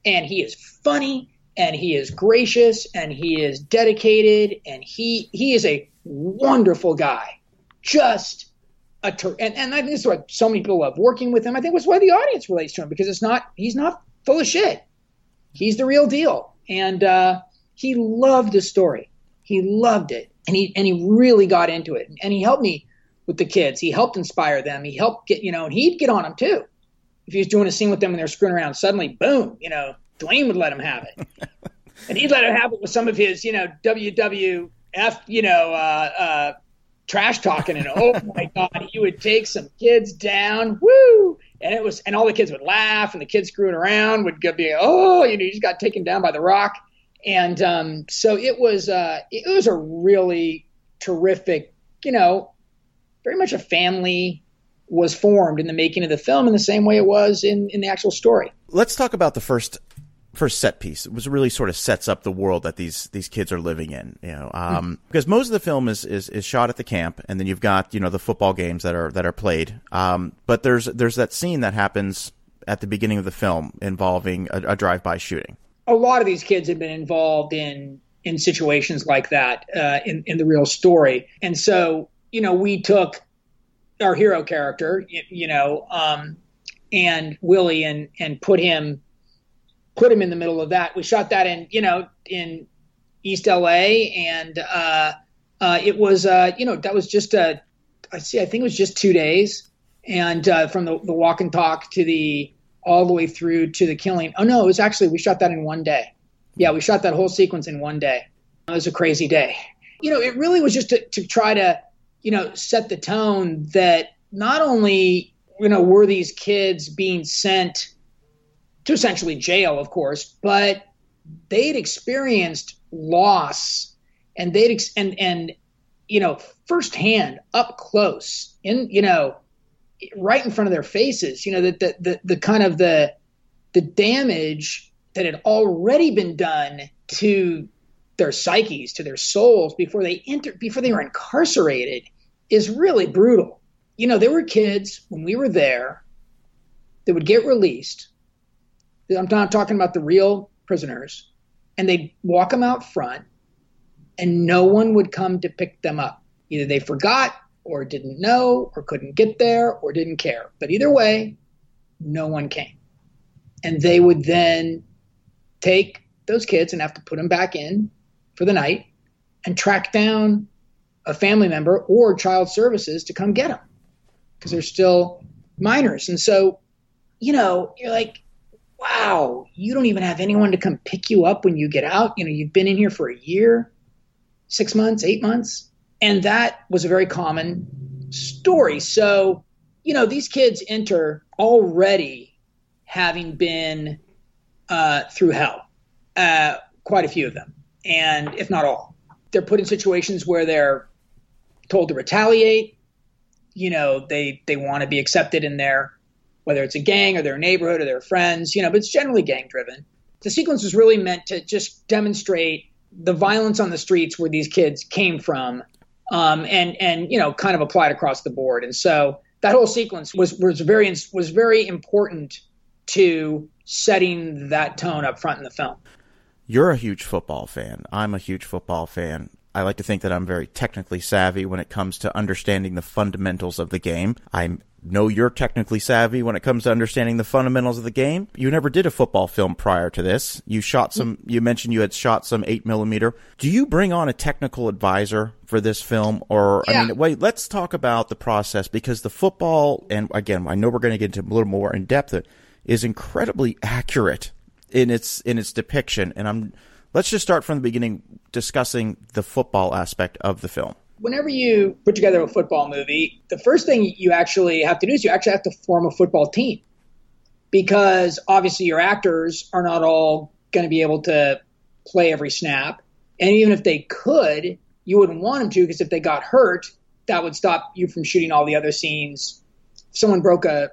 [0.06, 5.52] and he is funny, and he is gracious, and he is dedicated, and he he
[5.52, 7.40] is a wonderful guy.
[7.82, 8.49] Just
[9.02, 11.44] a ter- and, and I think this is what so many people love working with
[11.44, 11.56] him.
[11.56, 14.40] I think was why the audience relates to him because it's not he's not full
[14.40, 14.82] of shit.
[15.52, 17.40] He's the real deal, and uh,
[17.74, 19.10] he loved the story.
[19.42, 22.10] He loved it, and he and he really got into it.
[22.22, 22.86] And he helped me
[23.26, 23.80] with the kids.
[23.80, 24.84] He helped inspire them.
[24.84, 26.64] He helped get you know, and he'd get on them too.
[27.26, 29.70] If he was doing a scene with them and they're screwing around, suddenly, boom, you
[29.70, 31.28] know, Dwayne would let him have it,
[32.08, 34.70] and he'd let him have it with some of his you know WWF
[35.26, 36.52] you know uh, uh,
[37.10, 40.78] trash talking and oh my god he would take some kids down.
[40.80, 41.38] Woo!
[41.60, 44.38] And it was and all the kids would laugh and the kids screwing around would
[44.38, 46.74] be oh you know you just got taken down by the rock.
[47.26, 50.66] And um, so it was uh, it was a really
[51.00, 52.52] terrific you know
[53.24, 54.44] very much a family
[54.86, 57.70] was formed in the making of the film in the same way it was in
[57.70, 58.52] in the actual story.
[58.68, 59.78] Let's talk about the first
[60.32, 61.06] first set piece.
[61.06, 63.90] It was really sort of sets up the world that these these kids are living
[63.90, 64.18] in.
[64.22, 66.84] You know, um, mm because most of the film is, is is shot at the
[66.84, 69.80] camp, and then you've got you know the football games that are that are played.
[69.90, 72.32] Um, but there's there's that scene that happens
[72.68, 75.56] at the beginning of the film involving a, a drive by shooting.
[75.86, 80.22] A lot of these kids have been involved in in situations like that uh, in
[80.26, 83.20] in the real story, and so you know we took
[84.00, 86.36] our hero character, you, you know, um,
[86.92, 89.02] and Willie, and and put him
[89.96, 90.96] put him in the middle of that.
[90.96, 92.66] We shot that in, you know, in
[93.22, 95.12] East LA, and uh,
[95.60, 97.62] uh, it was, uh, you know, that was just a,
[98.12, 99.68] I see, I think it was just two days,
[100.04, 103.86] and uh, from the, the walk and talk to the all the way through to
[103.86, 104.32] the killing.
[104.38, 106.14] Oh no, it was actually we shot that in one day.
[106.56, 108.26] Yeah, we shot that whole sequence in one day.
[108.68, 109.56] It was a crazy day.
[110.00, 111.80] You know, it really was just to, to try to,
[112.22, 117.94] you know, set the tone that not only you know were these kids being sent
[118.84, 120.84] to essentially jail, of course, but
[121.48, 123.94] they'd experienced loss
[124.36, 125.52] and they'd ex- and and
[126.08, 129.36] you know firsthand up close in you know
[130.16, 133.14] right in front of their faces you know that the, the the kind of the
[133.72, 137.68] the damage that had already been done to
[138.16, 142.04] their psyches, to their souls before they enter, before they were incarcerated
[142.50, 143.60] is really brutal.
[143.96, 146.04] You know, there were kids when we were there
[147.04, 148.08] that would get released.
[149.18, 151.30] I'm not talking about the real prisoners,
[151.76, 153.24] and they'd walk them out front,
[154.18, 156.22] and no one would come to pick them up.
[156.50, 160.50] Either they forgot, or didn't know, or couldn't get there, or didn't care.
[160.58, 161.36] But either way,
[162.00, 162.76] no one came.
[163.62, 164.82] And they would then
[165.60, 167.90] take those kids and have to put them back in
[168.34, 168.86] for the night
[169.44, 170.48] and track down
[171.06, 173.58] a family member or child services to come get them
[174.38, 175.22] because they're still
[175.58, 176.08] minors.
[176.08, 176.60] And so,
[177.18, 178.22] you know, you're like,
[178.80, 182.14] wow, you don't even have anyone to come pick you up when you get out.
[182.16, 183.70] You know, you've been in here for a year,
[184.48, 185.70] six months, eight months.
[186.00, 188.80] And that was a very common story.
[188.80, 189.44] So,
[189.84, 192.38] you know, these kids enter already
[192.84, 193.98] having been
[194.68, 195.68] uh, through hell,
[196.16, 198.94] uh, quite a few of them, and if not all.
[199.30, 200.88] They're put in situations where they're
[201.68, 202.76] told to retaliate.
[203.54, 205.92] You know, they they want to be accepted in their
[206.50, 208.56] whether it's a gang or their neighborhood or their friends.
[208.56, 209.84] You know, but it's generally gang driven.
[210.22, 214.48] The sequence was really meant to just demonstrate the violence on the streets where these
[214.48, 215.62] kids came from,
[216.10, 218.64] um, and and you know, kind of applied across the board.
[218.64, 222.40] And so that whole sequence was was very was very important
[222.86, 225.76] to setting that tone up front in the film.
[226.48, 227.84] You're a huge football fan.
[227.92, 229.30] I'm a huge football fan.
[229.54, 232.82] I like to think that I'm very technically savvy when it comes to understanding the
[232.82, 234.16] fundamentals of the game.
[234.32, 238.28] I know you're technically savvy when it comes to understanding the fundamentals of the game.
[238.36, 240.40] You never did a football film prior to this.
[240.46, 243.14] You shot some, you mentioned you had shot some 8 millimeter.
[243.38, 246.22] Do you bring on a technical advisor for this film?
[246.28, 246.82] Or, yeah.
[246.82, 250.68] I mean, wait, let's talk about the process because the football, and again, I know
[250.68, 252.14] we're going to get into a little more in depth,
[252.64, 254.30] is incredibly accurate
[254.70, 256.12] in its, in its depiction.
[256.16, 256.52] And I'm,
[256.92, 260.74] let's just start from the beginning discussing the football aspect of the film.
[260.98, 264.92] Whenever you put together a football movie, the first thing you actually have to do
[264.92, 266.60] is you actually have to form a football team
[267.50, 271.40] because obviously your actors are not all going to be able to
[271.86, 272.82] play every snap.
[273.18, 276.66] And even if they could, you wouldn't want them to because if they got hurt,
[277.06, 279.42] that would stop you from shooting all the other scenes.
[279.90, 280.70] If someone broke a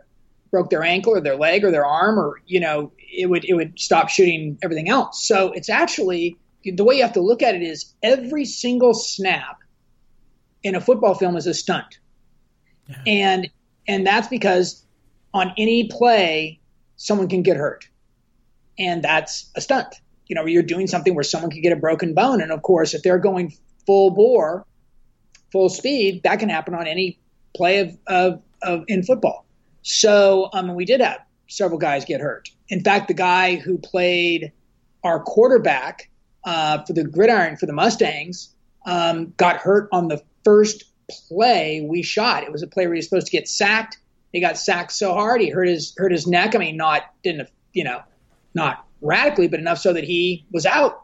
[0.51, 3.55] broke their ankle or their leg or their arm or you know it would it
[3.55, 5.27] would stop shooting everything else.
[5.27, 9.59] So it's actually the way you have to look at it is every single snap
[10.63, 11.99] in a football film is a stunt.
[12.87, 12.95] Yeah.
[13.07, 13.49] And
[13.87, 14.85] and that's because
[15.33, 16.59] on any play
[16.95, 17.87] someone can get hurt.
[18.79, 19.95] And that's a stunt.
[20.27, 22.93] You know, you're doing something where someone could get a broken bone and of course
[22.93, 23.53] if they're going
[23.85, 24.65] full bore,
[25.51, 27.19] full speed, that can happen on any
[27.55, 29.45] play of, of, of in football.
[29.81, 32.49] So um, we did have several guys get hurt.
[32.69, 34.51] In fact, the guy who played
[35.03, 36.09] our quarterback
[36.43, 38.53] uh, for the gridiron for the Mustangs
[38.85, 40.85] um, got hurt on the first
[41.27, 42.43] play we shot.
[42.43, 43.97] It was a play where he was supposed to get sacked.
[44.33, 46.55] He got sacked so hard he hurt his hurt his neck.
[46.55, 48.01] I mean, not didn't you know,
[48.53, 51.03] not radically, but enough so that he was out.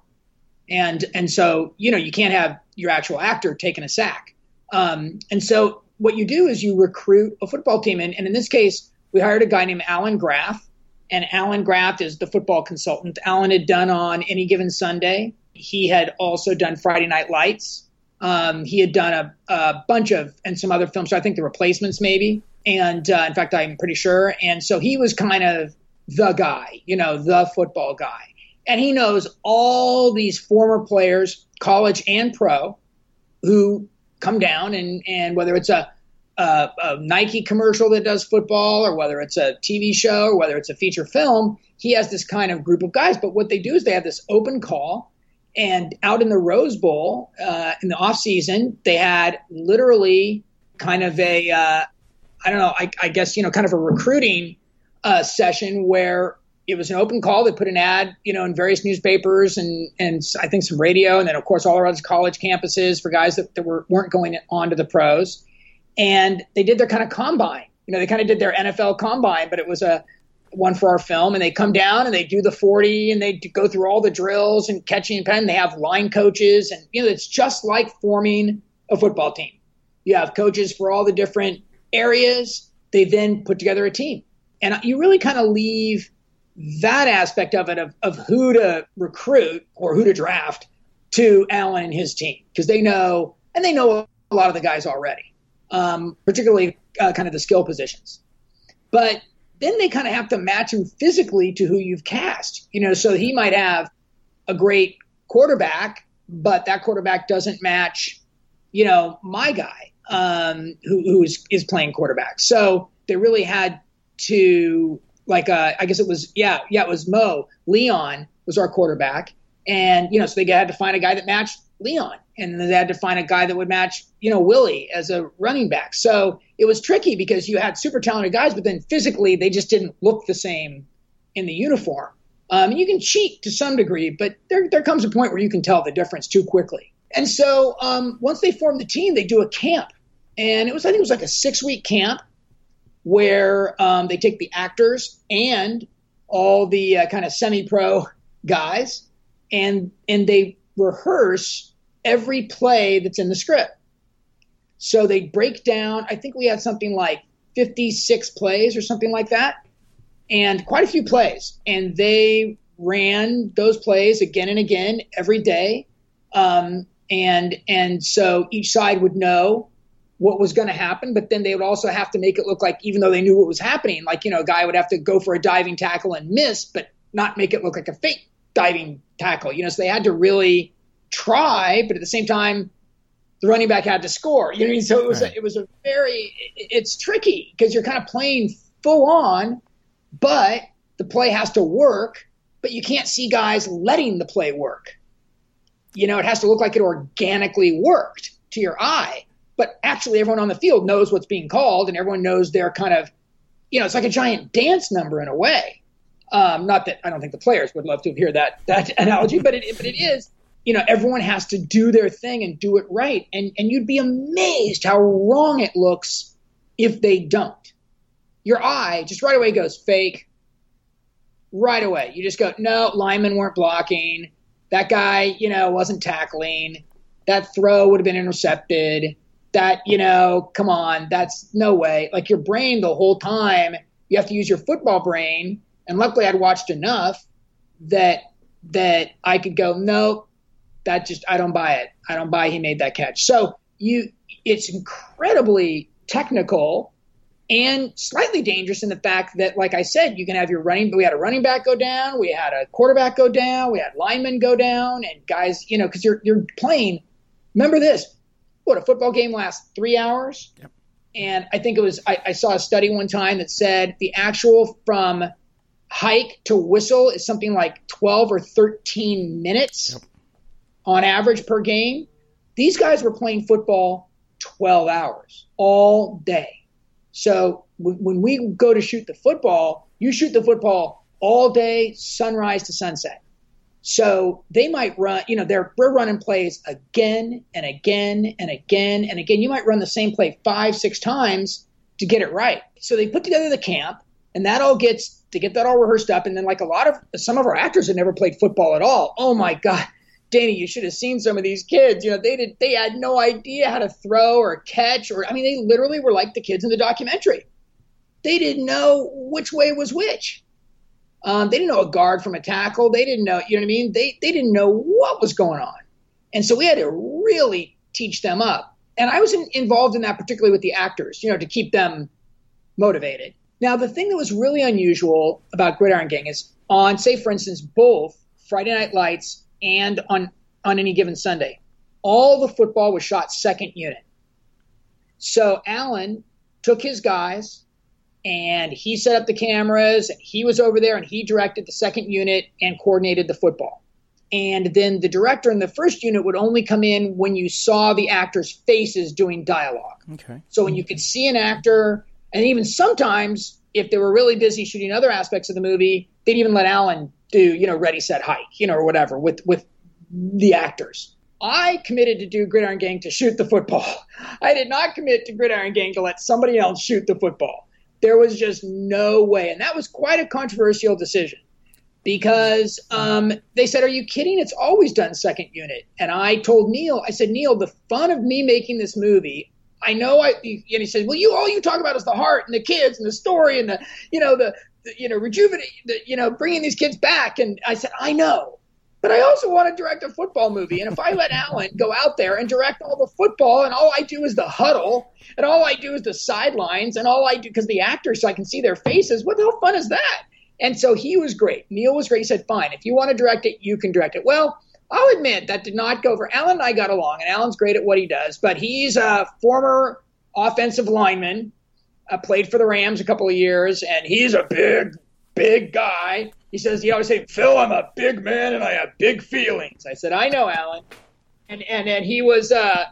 [0.69, 4.36] And and so you know you can't have your actual actor taking a sack.
[4.71, 8.34] Um, and so what you do is you recruit a football team, and, and in
[8.34, 10.67] this case, we hired a guy named Allan Graf,
[11.10, 13.19] and Allan Graf is the football consultant.
[13.23, 15.34] Allan had done on any given Sunday.
[15.54, 17.88] He had also done Friday Night Lights.
[18.19, 21.12] Um, he had done a, a, bunch of and some other films.
[21.12, 22.41] So I think the replacements maybe.
[22.65, 24.34] And uh, in fact, I'm pretty sure.
[24.41, 25.76] And so he was kind of
[26.08, 28.34] the guy, you know, the football guy.
[28.65, 32.78] And he knows all these former players, college and pro,
[33.41, 33.88] who
[34.21, 35.91] come down and and whether it's a
[36.37, 40.57] a, a, Nike commercial that does football, or whether it's a TV show, or whether
[40.57, 43.17] it's a feature film, he has this kind of group of guys.
[43.17, 45.11] But what they do is they have this open call,
[45.55, 50.43] and out in the Rose Bowl uh, in the off season, they had literally
[50.77, 51.83] kind of a uh,
[52.45, 54.57] I don't know, I, I, guess you know, kind of a recruiting
[55.03, 57.43] uh, session where it was an open call.
[57.43, 61.19] They put an ad, you know, in various newspapers and and I think some radio,
[61.19, 64.39] and then of course all around college campuses for guys that, that were weren't going
[64.49, 65.45] on to the pros
[65.97, 67.65] and they did their kind of combine.
[67.88, 70.03] You know, they kind of did their NFL combine, but it was a
[70.51, 71.34] one for our film.
[71.34, 74.12] And they come down and they do the 40 and they go through all the
[74.12, 75.47] drills and catching and pen.
[75.47, 79.51] They have line coaches, and you know, it's just like forming a football team.
[80.06, 82.69] You have coaches for all the different areas.
[82.91, 84.23] They then put together a team,
[84.62, 86.10] and you really kind of leave
[86.82, 90.67] that aspect of it of, of who to recruit or who to draft
[91.11, 94.61] to Allan and his team because they know and they know a lot of the
[94.61, 95.32] guys already
[95.74, 98.21] um, particularly uh, kind of the skill positions.
[98.91, 99.21] But
[99.59, 102.69] then they kind of have to match him physically to who you've cast.
[102.71, 103.89] You know, so he might have
[104.47, 104.97] a great
[105.28, 108.19] quarterback but that quarterback doesn't match,
[108.71, 112.39] you know, my guy um, who, who is, is playing quarterback.
[112.39, 113.80] So they really had
[114.17, 118.67] to like uh, I guess it was yeah yeah it was Mo Leon was our
[118.67, 119.34] quarterback,
[119.67, 122.67] and you know so they had to find a guy that matched Leon, and they
[122.67, 125.93] had to find a guy that would match you know Willie as a running back.
[125.93, 129.69] So it was tricky because you had super talented guys, but then physically they just
[129.69, 130.88] didn't look the same
[131.36, 132.09] in the uniform.
[132.49, 135.41] Um, and you can cheat to some degree, but there there comes a point where
[135.41, 136.93] you can tell the difference too quickly.
[137.15, 139.89] And so um, once they form the team, they do a camp,
[140.38, 142.21] and it was I think it was like a six week camp
[143.03, 145.86] where um, they take the actors and
[146.27, 148.05] all the uh, kind of semi-pro
[148.45, 149.07] guys
[149.51, 151.72] and and they rehearse
[152.06, 153.72] every play that's in the script.
[154.78, 156.06] So they break down.
[156.10, 157.24] I think we had something like
[157.56, 159.56] 56 plays or something like that,
[160.30, 161.58] and quite a few plays.
[161.66, 165.88] And they ran those plays again and again every day.
[166.34, 169.70] Um, and and so each side would know
[170.18, 172.62] what was going to happen, but then they would also have to make it look
[172.62, 174.88] like, even though they knew what was happening, like, you know, a guy would have
[174.88, 177.93] to go for a diving tackle and miss, but not make it look like a
[177.93, 179.51] fake diving tackle.
[179.51, 180.74] You know, so they had to really
[181.14, 182.70] try, but at the same time,
[183.41, 184.53] the running back had to score.
[184.53, 184.82] You know what I mean?
[184.82, 185.34] So it was right.
[185.34, 189.61] a, it was a very it's tricky because you're kind of playing full on,
[190.20, 190.61] but
[190.97, 192.28] the play has to work,
[192.61, 194.97] but you can't see guys letting the play work.
[195.93, 199.26] You know, it has to look like it organically worked to your eye
[199.57, 202.93] but actually everyone on the field knows what's being called and everyone knows they're kind
[202.93, 203.11] of
[203.72, 205.82] you know it's like a giant dance number in a way
[206.32, 209.39] um, not that i don't think the players would love to hear that that analogy
[209.39, 210.30] but it but it is
[210.66, 213.28] you know everyone has to do their thing and do it right.
[213.34, 216.36] And and you'd be amazed how wrong it looks
[216.78, 217.74] if they don't.
[218.43, 220.28] Your eye just right away goes fake.
[221.51, 222.11] Right away.
[222.16, 224.32] You just go no linemen weren't blocking.
[224.72, 226.84] That guy you know wasn't tackling.
[227.28, 229.16] That throw would have been intercepted.
[229.53, 232.09] That, you know, come on, that's no way.
[232.11, 233.76] Like your brain the whole time,
[234.09, 235.61] you have to use your football brain.
[235.88, 237.24] And luckily I'd watched enough
[237.82, 238.22] that
[238.72, 240.26] that I could go, no,
[240.86, 241.89] that just I don't buy it.
[242.07, 243.23] I don't buy he made that catch.
[243.23, 244.11] So you
[244.45, 246.93] it's incredibly technical
[247.49, 250.89] and slightly dangerous in the fact that, like I said, you can have your running.
[250.89, 253.79] But We had a running back go down, we had a quarterback go down, we
[253.79, 257.03] had linemen go down, and guys, you know, because you're you're playing.
[257.53, 258.05] Remember this:
[258.63, 260.51] what a football game lasts three hours.
[260.59, 260.71] Yep.
[261.15, 264.15] And I think it was I, I, saw a study one time that said the
[264.15, 265.23] actual from
[265.91, 270.01] hike to whistle is something like 12 or 13 minutes yep.
[270.86, 272.07] On average per game.
[272.55, 274.09] These guys were playing football
[274.39, 276.49] 12 hours all day.
[277.11, 281.93] So w- when we go to shoot the football, you shoot the football all day,
[281.93, 283.21] sunrise to sunset.
[283.81, 289.03] So they might run, you know, they're we're running plays again and again and again
[289.03, 289.41] and again.
[289.41, 291.67] You might run the same play five, six times
[291.99, 292.61] to get it right.
[292.79, 293.99] So they put together the camp,
[294.34, 296.25] and that all gets to get that all rehearsed up.
[296.25, 298.81] And then, like a lot of some of our actors had never played football at
[298.81, 299.13] all.
[299.17, 299.86] Oh my God,
[300.34, 302.03] Danny, you should have seen some of these kids.
[302.03, 305.34] You know, they did they had no idea how to throw or catch, or I
[305.34, 307.45] mean, they literally were like the kids in the documentary.
[308.23, 310.43] They didn't know which way was which.
[311.25, 312.89] Um, they didn't know a guard from a tackle.
[312.89, 313.93] They didn't know, you know what I mean?
[313.93, 315.75] They, they didn't know what was going on.
[316.34, 318.75] And so we had to really teach them up.
[318.97, 321.71] And I was in, involved in that particularly with the actors, you know, to keep
[321.71, 322.09] them
[322.77, 323.34] motivated.
[323.61, 327.61] Now, the thing that was really unusual about Gridiron Gang is on, say, for instance,
[327.61, 328.17] both
[328.49, 330.30] Friday Night Lights and on,
[330.64, 331.59] on any given Sunday,
[332.01, 334.03] all the football was shot second unit.
[335.18, 336.24] So Allan
[336.61, 337.64] took his guys,
[338.26, 340.09] and he set up the cameras.
[340.09, 343.84] And he was over there and he directed the second unit and coordinated the football.
[344.32, 347.93] And then the director in the first unit would only come in when you saw
[347.93, 350.03] the actors faces doing dialogue.
[350.14, 350.41] Okay.
[350.49, 354.66] So when you could see an actor and even sometimes if they were really busy
[354.66, 358.21] shooting other aspects of the movie they'd even let allan do you know ready set
[358.21, 359.65] hike you know or whatever with with
[360.11, 363.86] the actors I committed to do Gridiron Gang to shoot the football.
[364.41, 367.67] I did not commit to Gridiron Gang to let somebody else shoot the football.
[368.01, 369.49] There was just no way.
[369.49, 371.39] And that was quite a controversial decision
[372.03, 374.39] because um, they said, Are you kidding?
[374.39, 375.86] It's always done second unit.
[375.99, 379.51] And I told Neil, I said, Neil, the fun of me making this movie,
[379.86, 382.43] I know I, and he said, Well, you, all you talk about is the heart
[382.47, 383.79] and the kids and the story and the,
[384.11, 387.39] you know, the, the you know, rejuvenate, the, you know, bringing these kids back.
[387.39, 388.59] And I said, I know.
[389.01, 390.79] But I also want to direct a football movie.
[390.79, 393.91] And if I let Allan go out there and direct all the football and all
[393.97, 397.36] I do is the huddle and all I do is the sidelines and all I
[397.36, 399.89] do because the actors so I can see their faces, what the hell fun is
[399.89, 400.23] that?
[400.61, 401.65] And so he was great.
[401.69, 402.19] Neil was great.
[402.19, 404.23] He said, fine, if you want to direct it, you can direct it.
[404.23, 404.57] Well,
[404.93, 407.75] I'll admit that did not go for Allan and I got along, and Allan's great
[407.75, 409.99] at what he does, but he's a former
[410.35, 411.51] offensive lineman,
[412.11, 414.95] uh, played for the Rams a couple of years, and he's a big,
[415.33, 416.31] big guy.
[416.51, 419.87] He says he always say, "Phil, I'm a big man and I have big feelings."
[419.87, 420.83] I said, "I know, Allan,"
[421.49, 422.51] and and and he was.
[422.51, 422.85] Uh,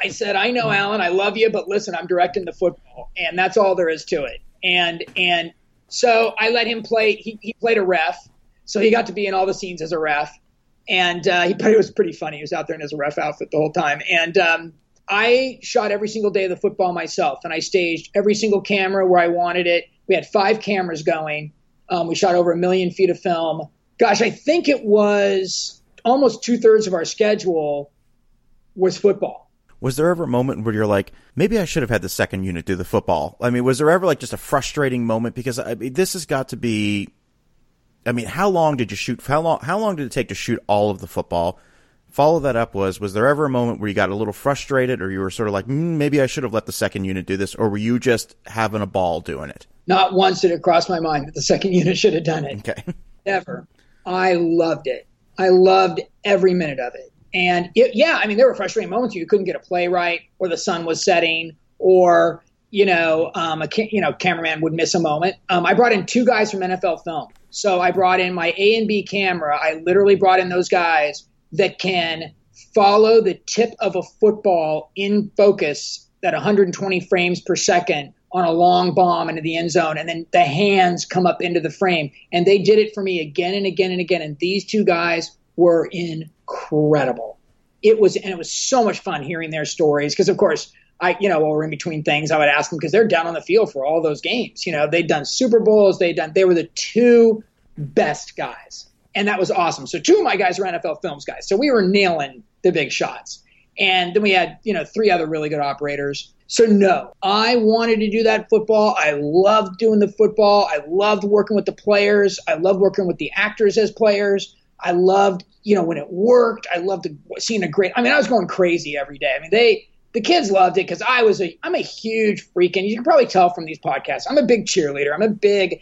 [0.00, 1.00] I said, "I know, Allan.
[1.00, 4.22] I love you, but listen, I'm directing the football, and that's all there is to
[4.22, 5.52] it." And and
[5.88, 7.16] so I let him play.
[7.16, 8.16] He he played a ref,
[8.64, 10.38] so he got to be in all the scenes as a ref
[10.88, 12.38] and uh, he it was pretty funny.
[12.38, 14.72] He was out there in his ref outfit the whole time, and um,
[15.08, 19.06] I shot every single day of the football myself, and I staged every single camera
[19.06, 19.84] where I wanted it.
[20.06, 21.52] We had five cameras going.
[21.88, 23.68] Um, we shot over a million feet of film.
[23.98, 27.90] Gosh, I think it was almost two thirds of our schedule
[28.74, 29.50] was football.
[29.80, 32.44] Was there ever a moment where you're like, maybe I should have had the second
[32.44, 33.36] unit do the football?
[33.40, 36.26] I mean, was there ever like just a frustrating moment because I mean, this has
[36.26, 37.08] got to be
[38.06, 39.22] I mean, how long did you shoot?
[39.22, 39.60] How long?
[39.60, 41.58] How long did it take to shoot all of the football?
[42.10, 45.02] Follow that up was was there ever a moment where you got a little frustrated,
[45.02, 47.26] or you were sort of like, mm, maybe I should have let the second unit
[47.26, 49.66] do this, or were you just having a ball doing it?
[49.86, 52.58] Not once did it cross my mind that the second unit should have done it.
[52.58, 52.82] Okay.
[53.26, 53.66] Never.
[54.06, 55.06] I loved it.
[55.38, 57.12] I loved every minute of it.
[57.34, 59.88] And it, yeah, I mean, there were frustrating moments where you couldn't get a play
[59.88, 64.72] right, or the sun was setting, or you know, um, a you know cameraman would
[64.72, 65.36] miss a moment.
[65.50, 68.76] Um, I brought in two guys from NFL Film so I brought in my A
[68.76, 69.58] and B camera.
[69.60, 72.34] I literally brought in those guys that can
[72.74, 78.50] follow the tip of a football in focus at 120 frames per second on a
[78.50, 79.96] long bomb into the end zone.
[79.96, 82.10] And then the hands come up into the frame.
[82.32, 84.20] And they did it for me again and again and again.
[84.20, 87.38] And these two guys were incredible.
[87.82, 90.12] It was and it was so much fun hearing their stories.
[90.12, 92.78] Because of course I, you know, while we're in between things, I would ask them
[92.78, 94.66] because they're down on the field for all those games.
[94.66, 97.44] You know, they'd done Super Bowls, they'd done, they were the two
[97.76, 98.86] best guys.
[99.14, 99.86] And that was awesome.
[99.86, 101.48] So two of my guys were NFL Films guys.
[101.48, 103.42] So we were nailing the big shots.
[103.78, 106.32] And then we had, you know, three other really good operators.
[106.48, 108.96] So no, I wanted to do that football.
[108.98, 110.66] I loved doing the football.
[110.68, 112.40] I loved working with the players.
[112.48, 114.56] I loved working with the actors as players.
[114.80, 116.66] I loved, you know, when it worked.
[116.74, 117.06] I loved
[117.38, 117.92] seeing a great.
[117.96, 119.34] I mean, I was going crazy every day.
[119.36, 119.88] I mean, they
[120.18, 123.26] the kids loved it because I was a I'm a huge freaking you can probably
[123.26, 124.24] tell from these podcasts.
[124.28, 125.14] I'm a big cheerleader.
[125.14, 125.80] I'm a big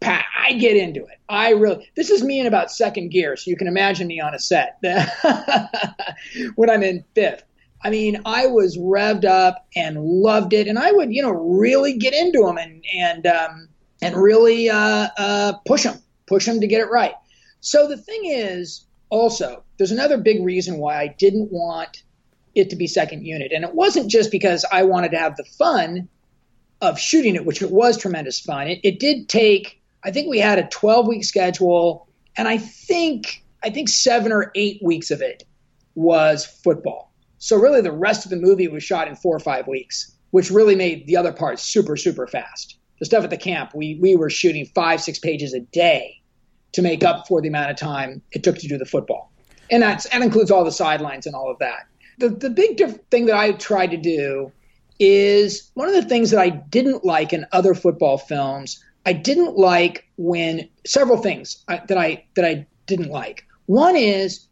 [0.00, 1.18] I get into it.
[1.28, 4.34] I really this is me in about second gear, so you can imagine me on
[4.34, 4.78] a set
[6.54, 7.42] when I'm in fifth.
[7.84, 11.98] I mean, I was revved up and loved it, and I would you know really
[11.98, 13.68] get into them and and um,
[14.00, 17.14] and really uh, uh, push them, push them to get it right.
[17.60, 22.02] So the thing is, also, there's another big reason why I didn't want
[22.54, 23.52] it to be second unit.
[23.52, 26.08] And it wasn't just because I wanted to have the fun
[26.80, 28.68] of shooting it, which it was tremendous fun.
[28.68, 33.42] It, it did take, I think we had a 12 week schedule, and I think
[33.62, 35.42] I think seven or eight weeks of it
[35.96, 37.12] was football.
[37.38, 40.50] So really, the rest of the movie was shot in four or five weeks, which
[40.50, 42.76] really made the other parts super super fast.
[43.00, 46.20] The stuff at the camp, we we were shooting five six pages a day
[46.72, 49.32] to make up for the amount of time it took to do the football,
[49.70, 51.87] and that's that includes all the sidelines and all of that
[52.18, 54.52] the, the big diff- thing that I tried to do
[54.98, 58.82] is one of the things that I didn't like in other football films.
[59.06, 63.46] I didn't like when several things I, that I that I didn't like.
[63.66, 64.48] One is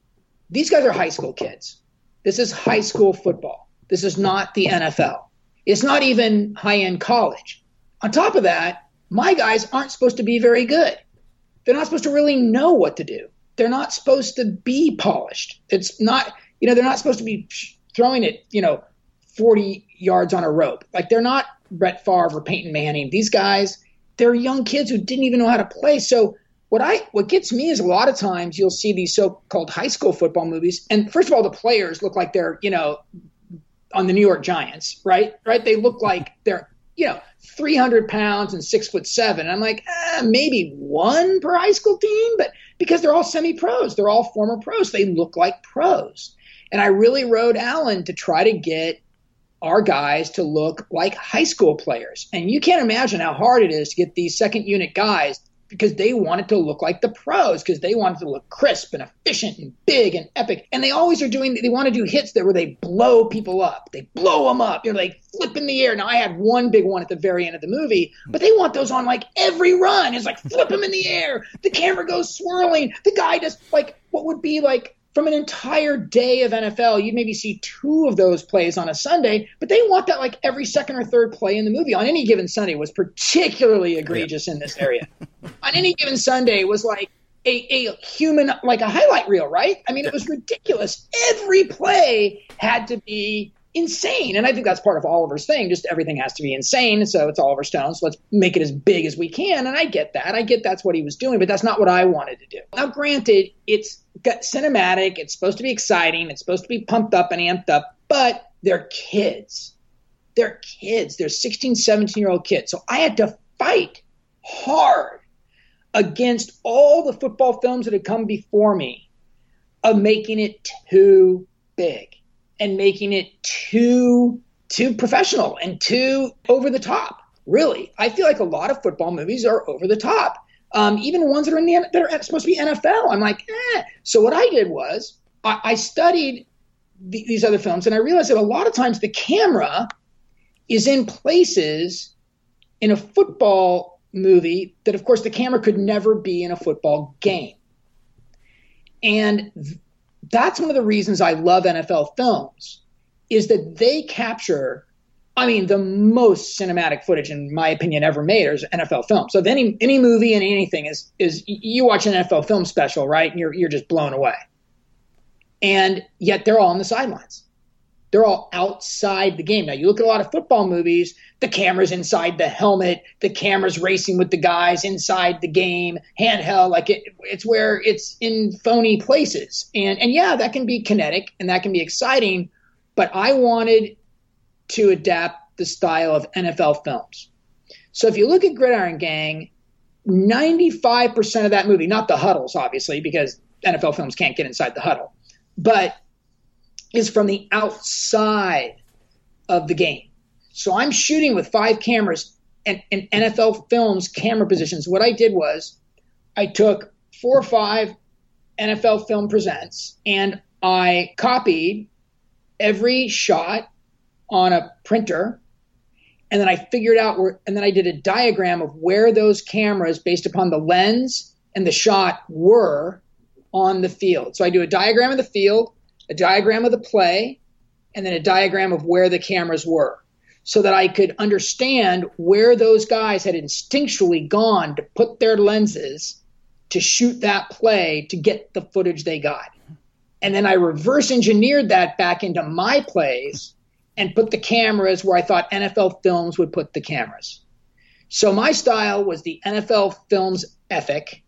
[0.50, 1.80] these guys are high school kids.
[2.22, 3.68] This is high school football.
[3.88, 5.24] This is not the NFL.
[5.64, 7.62] It's not even high end college.
[8.02, 10.98] On top of that, my guys aren't supposed to be very good.
[11.64, 13.28] They're not supposed to really know what to do.
[13.56, 15.60] They're not supposed to be polished.
[15.68, 17.48] It's not you know, they're not supposed to be
[17.94, 18.82] throwing it, you know,
[19.36, 20.84] 40 yards on a rope.
[20.92, 23.10] Like they're not Brett Favre or Peyton Manning.
[23.10, 23.78] These guys,
[24.16, 25.98] they're young kids who didn't even know how to play.
[25.98, 26.36] So
[26.68, 29.86] what I what gets me is a lot of times you'll see these so-called high
[29.88, 32.98] school football movies, and first of all, the players look like they're you know
[33.94, 35.34] on the New York Giants, right?
[35.44, 35.64] Right?
[35.64, 37.20] They look like they're you know
[37.56, 39.48] 300 pounds and six foot seven.
[39.48, 44.08] I'm like eh, maybe one per high school team, but because they're all semi-pros, they're
[44.08, 44.90] all former pros.
[44.90, 46.34] They look like pros.
[46.72, 49.00] And I really rode Allan to try to get
[49.62, 52.28] our guys to look like high school players.
[52.32, 55.94] And you can't imagine how hard it is to get these second unit guys because
[55.94, 59.58] they wanted to look like the pros because they wanted to look crisp and efficient
[59.58, 60.68] and big and epic.
[60.70, 63.62] And they always are doing, they want to do hits there where they blow people
[63.62, 63.90] up.
[63.92, 64.84] They blow them up.
[64.84, 65.96] You know, they flip in the air.
[65.96, 68.52] Now, I had one big one at the very end of the movie, but they
[68.52, 70.14] want those on like every run.
[70.14, 71.44] It's like flip them in the air.
[71.62, 72.92] The camera goes swirling.
[73.04, 77.14] The guy does like what would be like from an entire day of NFL, you'd
[77.14, 80.66] maybe see two of those plays on a Sunday, but they want that like every
[80.66, 84.52] second or third play in the movie on any given Sunday was particularly egregious yeah.
[84.52, 85.08] in this area.
[85.62, 87.10] on any given Sunday was like
[87.46, 89.78] a, a human, like a highlight reel, right?
[89.88, 91.08] I mean, it was ridiculous.
[91.30, 94.36] Every play had to be insane.
[94.36, 95.68] And I think that's part of Oliver's thing.
[95.68, 97.04] Just everything has to be insane.
[97.04, 97.94] So it's Oliver Stone.
[97.94, 99.66] So let's make it as big as we can.
[99.66, 100.34] And I get that.
[100.34, 102.60] I get that's what he was doing, but that's not what I wanted to do.
[102.74, 105.18] Now, granted, it's got cinematic.
[105.18, 106.30] It's supposed to be exciting.
[106.30, 109.74] It's supposed to be pumped up and amped up, but they're kids.
[110.36, 111.16] They're kids.
[111.16, 112.70] They're 16, 17 year old kids.
[112.70, 114.02] So I had to fight
[114.42, 115.20] hard
[115.92, 119.10] against all the football films that had come before me
[119.84, 121.46] of making it too
[121.76, 122.16] big
[122.60, 127.22] and making it too too professional and too over the top.
[127.46, 130.44] Really, I feel like a lot of football movies are over the top.
[130.72, 133.10] Um, even ones that are in the that are supposed to be NFL.
[133.10, 133.82] I'm like, eh.
[134.02, 136.46] So what I did was I, I studied
[137.00, 139.88] the, these other films, and I realized that a lot of times the camera
[140.68, 142.14] is in places
[142.80, 147.14] in a football movie that, of course, the camera could never be in a football
[147.20, 147.54] game.
[149.02, 149.52] And
[150.30, 152.82] that's one of the reasons I love NFL films
[153.30, 154.86] is that they capture
[155.38, 159.28] I mean, the most cinematic footage, in my opinion, ever made is NFL film.
[159.28, 163.30] So any any movie and anything is is you watch an NFL film special, right?
[163.30, 164.34] And you're you're just blown away.
[165.60, 167.44] And yet they're all on the sidelines.
[168.16, 169.66] They're all outside the game.
[169.66, 173.28] Now you look at a lot of football movies, the camera's inside the helmet, the
[173.28, 178.52] camera's racing with the guys inside the game, handheld, like it, it's where it's in
[178.64, 179.70] phony places.
[179.74, 182.48] And and yeah, that can be kinetic and that can be exciting,
[182.94, 183.98] but I wanted
[184.68, 187.28] to adapt the style of NFL films.
[187.92, 189.50] So if you look at Gridiron Gang,
[190.08, 194.80] 95% of that movie, not the huddles obviously because NFL films can't get inside the
[194.80, 195.12] huddle,
[195.58, 195.96] but
[196.96, 198.76] is from the outside
[199.48, 200.08] of the game.
[200.52, 204.88] So I'm shooting with five cameras and, and NFL films camera positions.
[204.88, 205.76] What I did was
[206.36, 207.94] I took four or five
[208.58, 211.88] NFL film presents and I copied
[212.58, 213.70] every shot
[214.30, 215.40] on a printer
[216.30, 219.42] and then I figured out where and then I did a diagram of where those
[219.42, 223.00] cameras based upon the lens and the shot were
[223.52, 224.36] on the field.
[224.36, 225.72] So I do a diagram of the field,
[226.08, 227.40] a diagram of the play,
[227.94, 229.98] and then a diagram of where the cameras were
[230.44, 236.22] so that I could understand where those guys had instinctually gone to put their lenses
[236.70, 239.50] to shoot that play to get the footage they got.
[240.22, 243.54] And then I reverse engineered that back into my plays
[243.96, 247.40] and put the cameras where I thought NFL films would put the cameras.
[248.08, 251.22] So my style was the NFL films ethic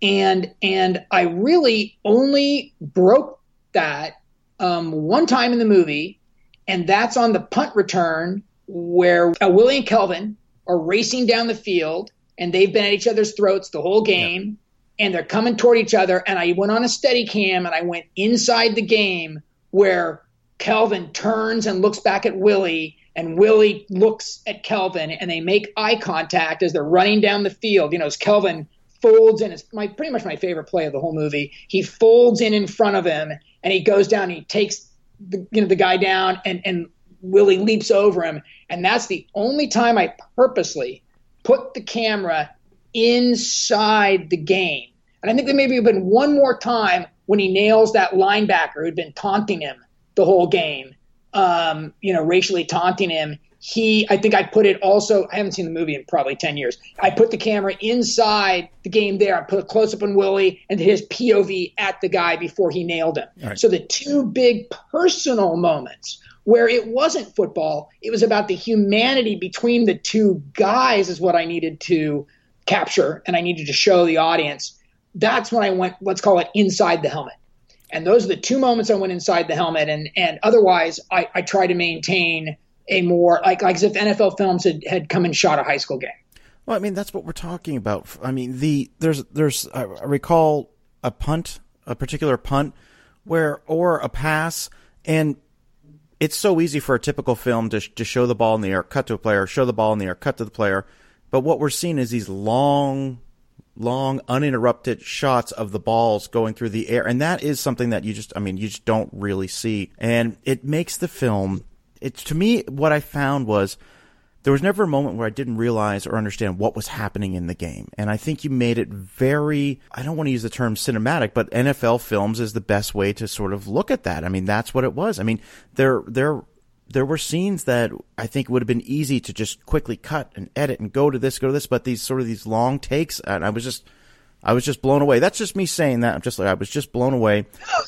[0.00, 3.37] and and I really only broke
[3.72, 4.14] that
[4.60, 6.20] um, one time in the movie,
[6.66, 11.54] and that's on the punt return where uh, Willie and Kelvin are racing down the
[11.54, 14.58] field, and they've been at each other's throats the whole game,
[14.98, 15.06] yeah.
[15.06, 16.22] and they're coming toward each other.
[16.26, 19.40] And I went on a steady cam, and I went inside the game
[19.70, 20.22] where
[20.58, 25.72] Kelvin turns and looks back at Willie, and Willie looks at Kelvin, and they make
[25.76, 27.92] eye contact as they're running down the field.
[27.92, 28.68] You know, as Kelvin
[29.00, 29.52] folds in.
[29.52, 31.52] It's my pretty much my favorite play of the whole movie.
[31.68, 33.32] He folds in in front of him,
[33.62, 34.24] and he goes down.
[34.24, 34.88] And he takes
[35.20, 36.88] the, you know the guy down, and and
[37.20, 38.42] Willie leaps over him.
[38.70, 41.02] And that's the only time I purposely
[41.42, 42.50] put the camera
[42.94, 44.90] inside the game.
[45.22, 48.84] And I think there maybe have been one more time when he nails that linebacker
[48.84, 49.76] who'd been taunting him
[50.14, 50.94] the whole game,
[51.32, 55.52] um, you know, racially taunting him he i think i put it also i haven't
[55.52, 56.78] seen the movie in probably 10 years.
[57.00, 59.36] I put the camera inside the game there.
[59.36, 63.18] I put a close-up on willie and his pov at the guy before he nailed
[63.18, 63.28] him.
[63.42, 63.58] Right.
[63.58, 69.34] so the two big personal moments where it wasn't football it was about the humanity
[69.34, 72.26] between the two guys is what i needed to
[72.66, 74.78] capture and i needed to show the audience.
[75.14, 77.34] That's when i went let's call it inside the helmet.
[77.90, 79.88] And those are the two moments i went inside the helmet.
[79.88, 82.56] And and otherwise i, I try to maintain
[82.88, 85.76] a more like like as if NFL films had, had come and shot a high
[85.76, 86.10] school game.
[86.66, 88.06] Well, I mean that's what we're talking about.
[88.22, 90.70] I mean the there's there's I recall
[91.02, 92.74] a punt, a particular punt
[93.24, 94.70] where or a pass
[95.04, 95.36] and
[96.20, 98.82] it's so easy for a typical film to to show the ball in the air,
[98.82, 100.84] cut to a player, show the ball in the air, cut to the player.
[101.30, 103.20] But what we're seeing is these long
[103.78, 108.02] long uninterrupted shots of the balls going through the air and that is something that
[108.02, 111.64] you just I mean you just don't really see and it makes the film
[112.00, 113.76] it's to me what I found was
[114.44, 117.48] there was never a moment where I didn't realize or understand what was happening in
[117.48, 117.88] the game.
[117.98, 121.34] And I think you made it very, I don't want to use the term cinematic,
[121.34, 124.24] but NFL films is the best way to sort of look at that.
[124.24, 125.18] I mean, that's what it was.
[125.18, 125.40] I mean,
[125.74, 126.42] there, there,
[126.88, 130.48] there were scenes that I think would have been easy to just quickly cut and
[130.54, 133.20] edit and go to this, go to this, but these sort of these long takes,
[133.20, 133.84] and I was just,
[134.42, 135.18] I was just blown away.
[135.18, 136.14] That's just me saying that.
[136.14, 137.46] I'm just like I was just blown away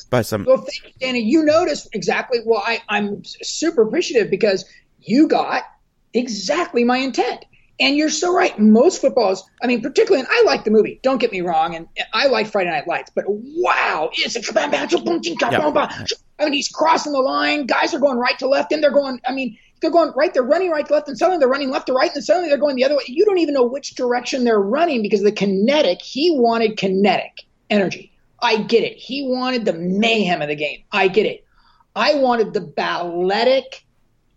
[0.09, 0.45] by some.
[0.45, 1.19] Well, thank you, Danny.
[1.21, 2.39] You noticed exactly.
[2.45, 4.65] Well, I, I'm super appreciative because
[4.99, 5.63] you got
[6.13, 7.45] exactly my intent.
[7.79, 8.59] And you're so right.
[8.59, 10.99] Most footballs, I mean, particularly, and I like the movie.
[11.01, 13.09] Don't get me wrong, and I like Friday Night Lights.
[13.15, 14.41] But wow, it's a
[15.51, 15.95] yeah.
[16.37, 17.65] I mean, he's crossing the line.
[17.65, 19.19] Guys are going right to left, and they're going.
[19.27, 20.33] I mean, they're going right.
[20.33, 22.57] They're running right to left, and suddenly they're running left to right, and suddenly they're
[22.57, 23.03] going the other way.
[23.07, 26.01] You don't even know which direction they're running because the kinetic.
[26.01, 28.11] He wanted kinetic energy.
[28.41, 28.97] I get it.
[28.97, 30.83] He wanted the mayhem of the game.
[30.91, 31.45] I get it.
[31.95, 33.85] I wanted the balletic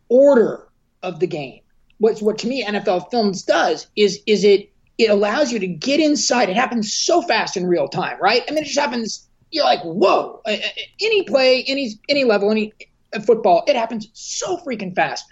[0.08, 0.68] order
[1.02, 1.60] of the game
[1.98, 6.00] what what to me NFL Films does is is it it allows you to get
[6.00, 6.48] inside.
[6.48, 8.42] It happens so fast in real time, right?
[8.46, 9.28] I mean, it just happens.
[9.50, 10.40] You're like, whoa!
[10.46, 12.72] Any play, any any level, any
[13.22, 15.24] football, it happens so freaking fast.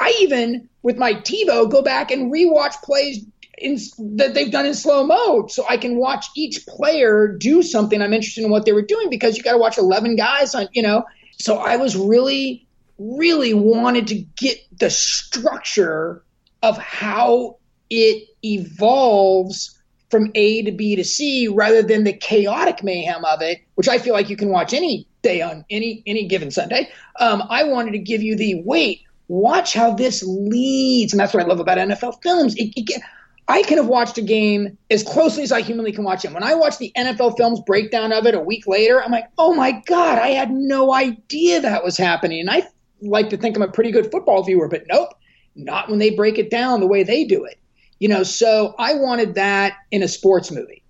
[0.00, 3.24] I even with my TiVo go back and rewatch plays
[3.58, 3.78] in,
[4.16, 8.12] that they've done in slow mode, so I can watch each player do something I'm
[8.12, 10.82] interested in what they were doing because you got to watch 11 guys on, you
[10.82, 11.04] know.
[11.38, 12.66] So I was really
[12.98, 16.22] really wanted to get the structure
[16.62, 17.58] of how
[17.90, 19.78] it evolves
[20.10, 23.98] from A to B to C rather than the chaotic mayhem of it, which I
[23.98, 26.90] feel like you can watch any day on any any given Sunday.
[27.18, 31.42] Um, I wanted to give you the wait, watch how this leads, and that's what
[31.42, 32.54] I love about NFL films.
[32.56, 33.02] It, it,
[33.48, 36.32] I can have watched a game as closely as I humanly can watch it.
[36.32, 39.54] When I watch the NFL films breakdown of it a week later, I'm like, oh
[39.54, 42.64] my god, I had no idea that was happening, and I
[43.00, 45.10] like to think I'm a pretty good football viewer, but nope,
[45.54, 47.58] not when they break it down the way they do it.
[47.98, 50.81] You know, so I wanted that in a sports movie.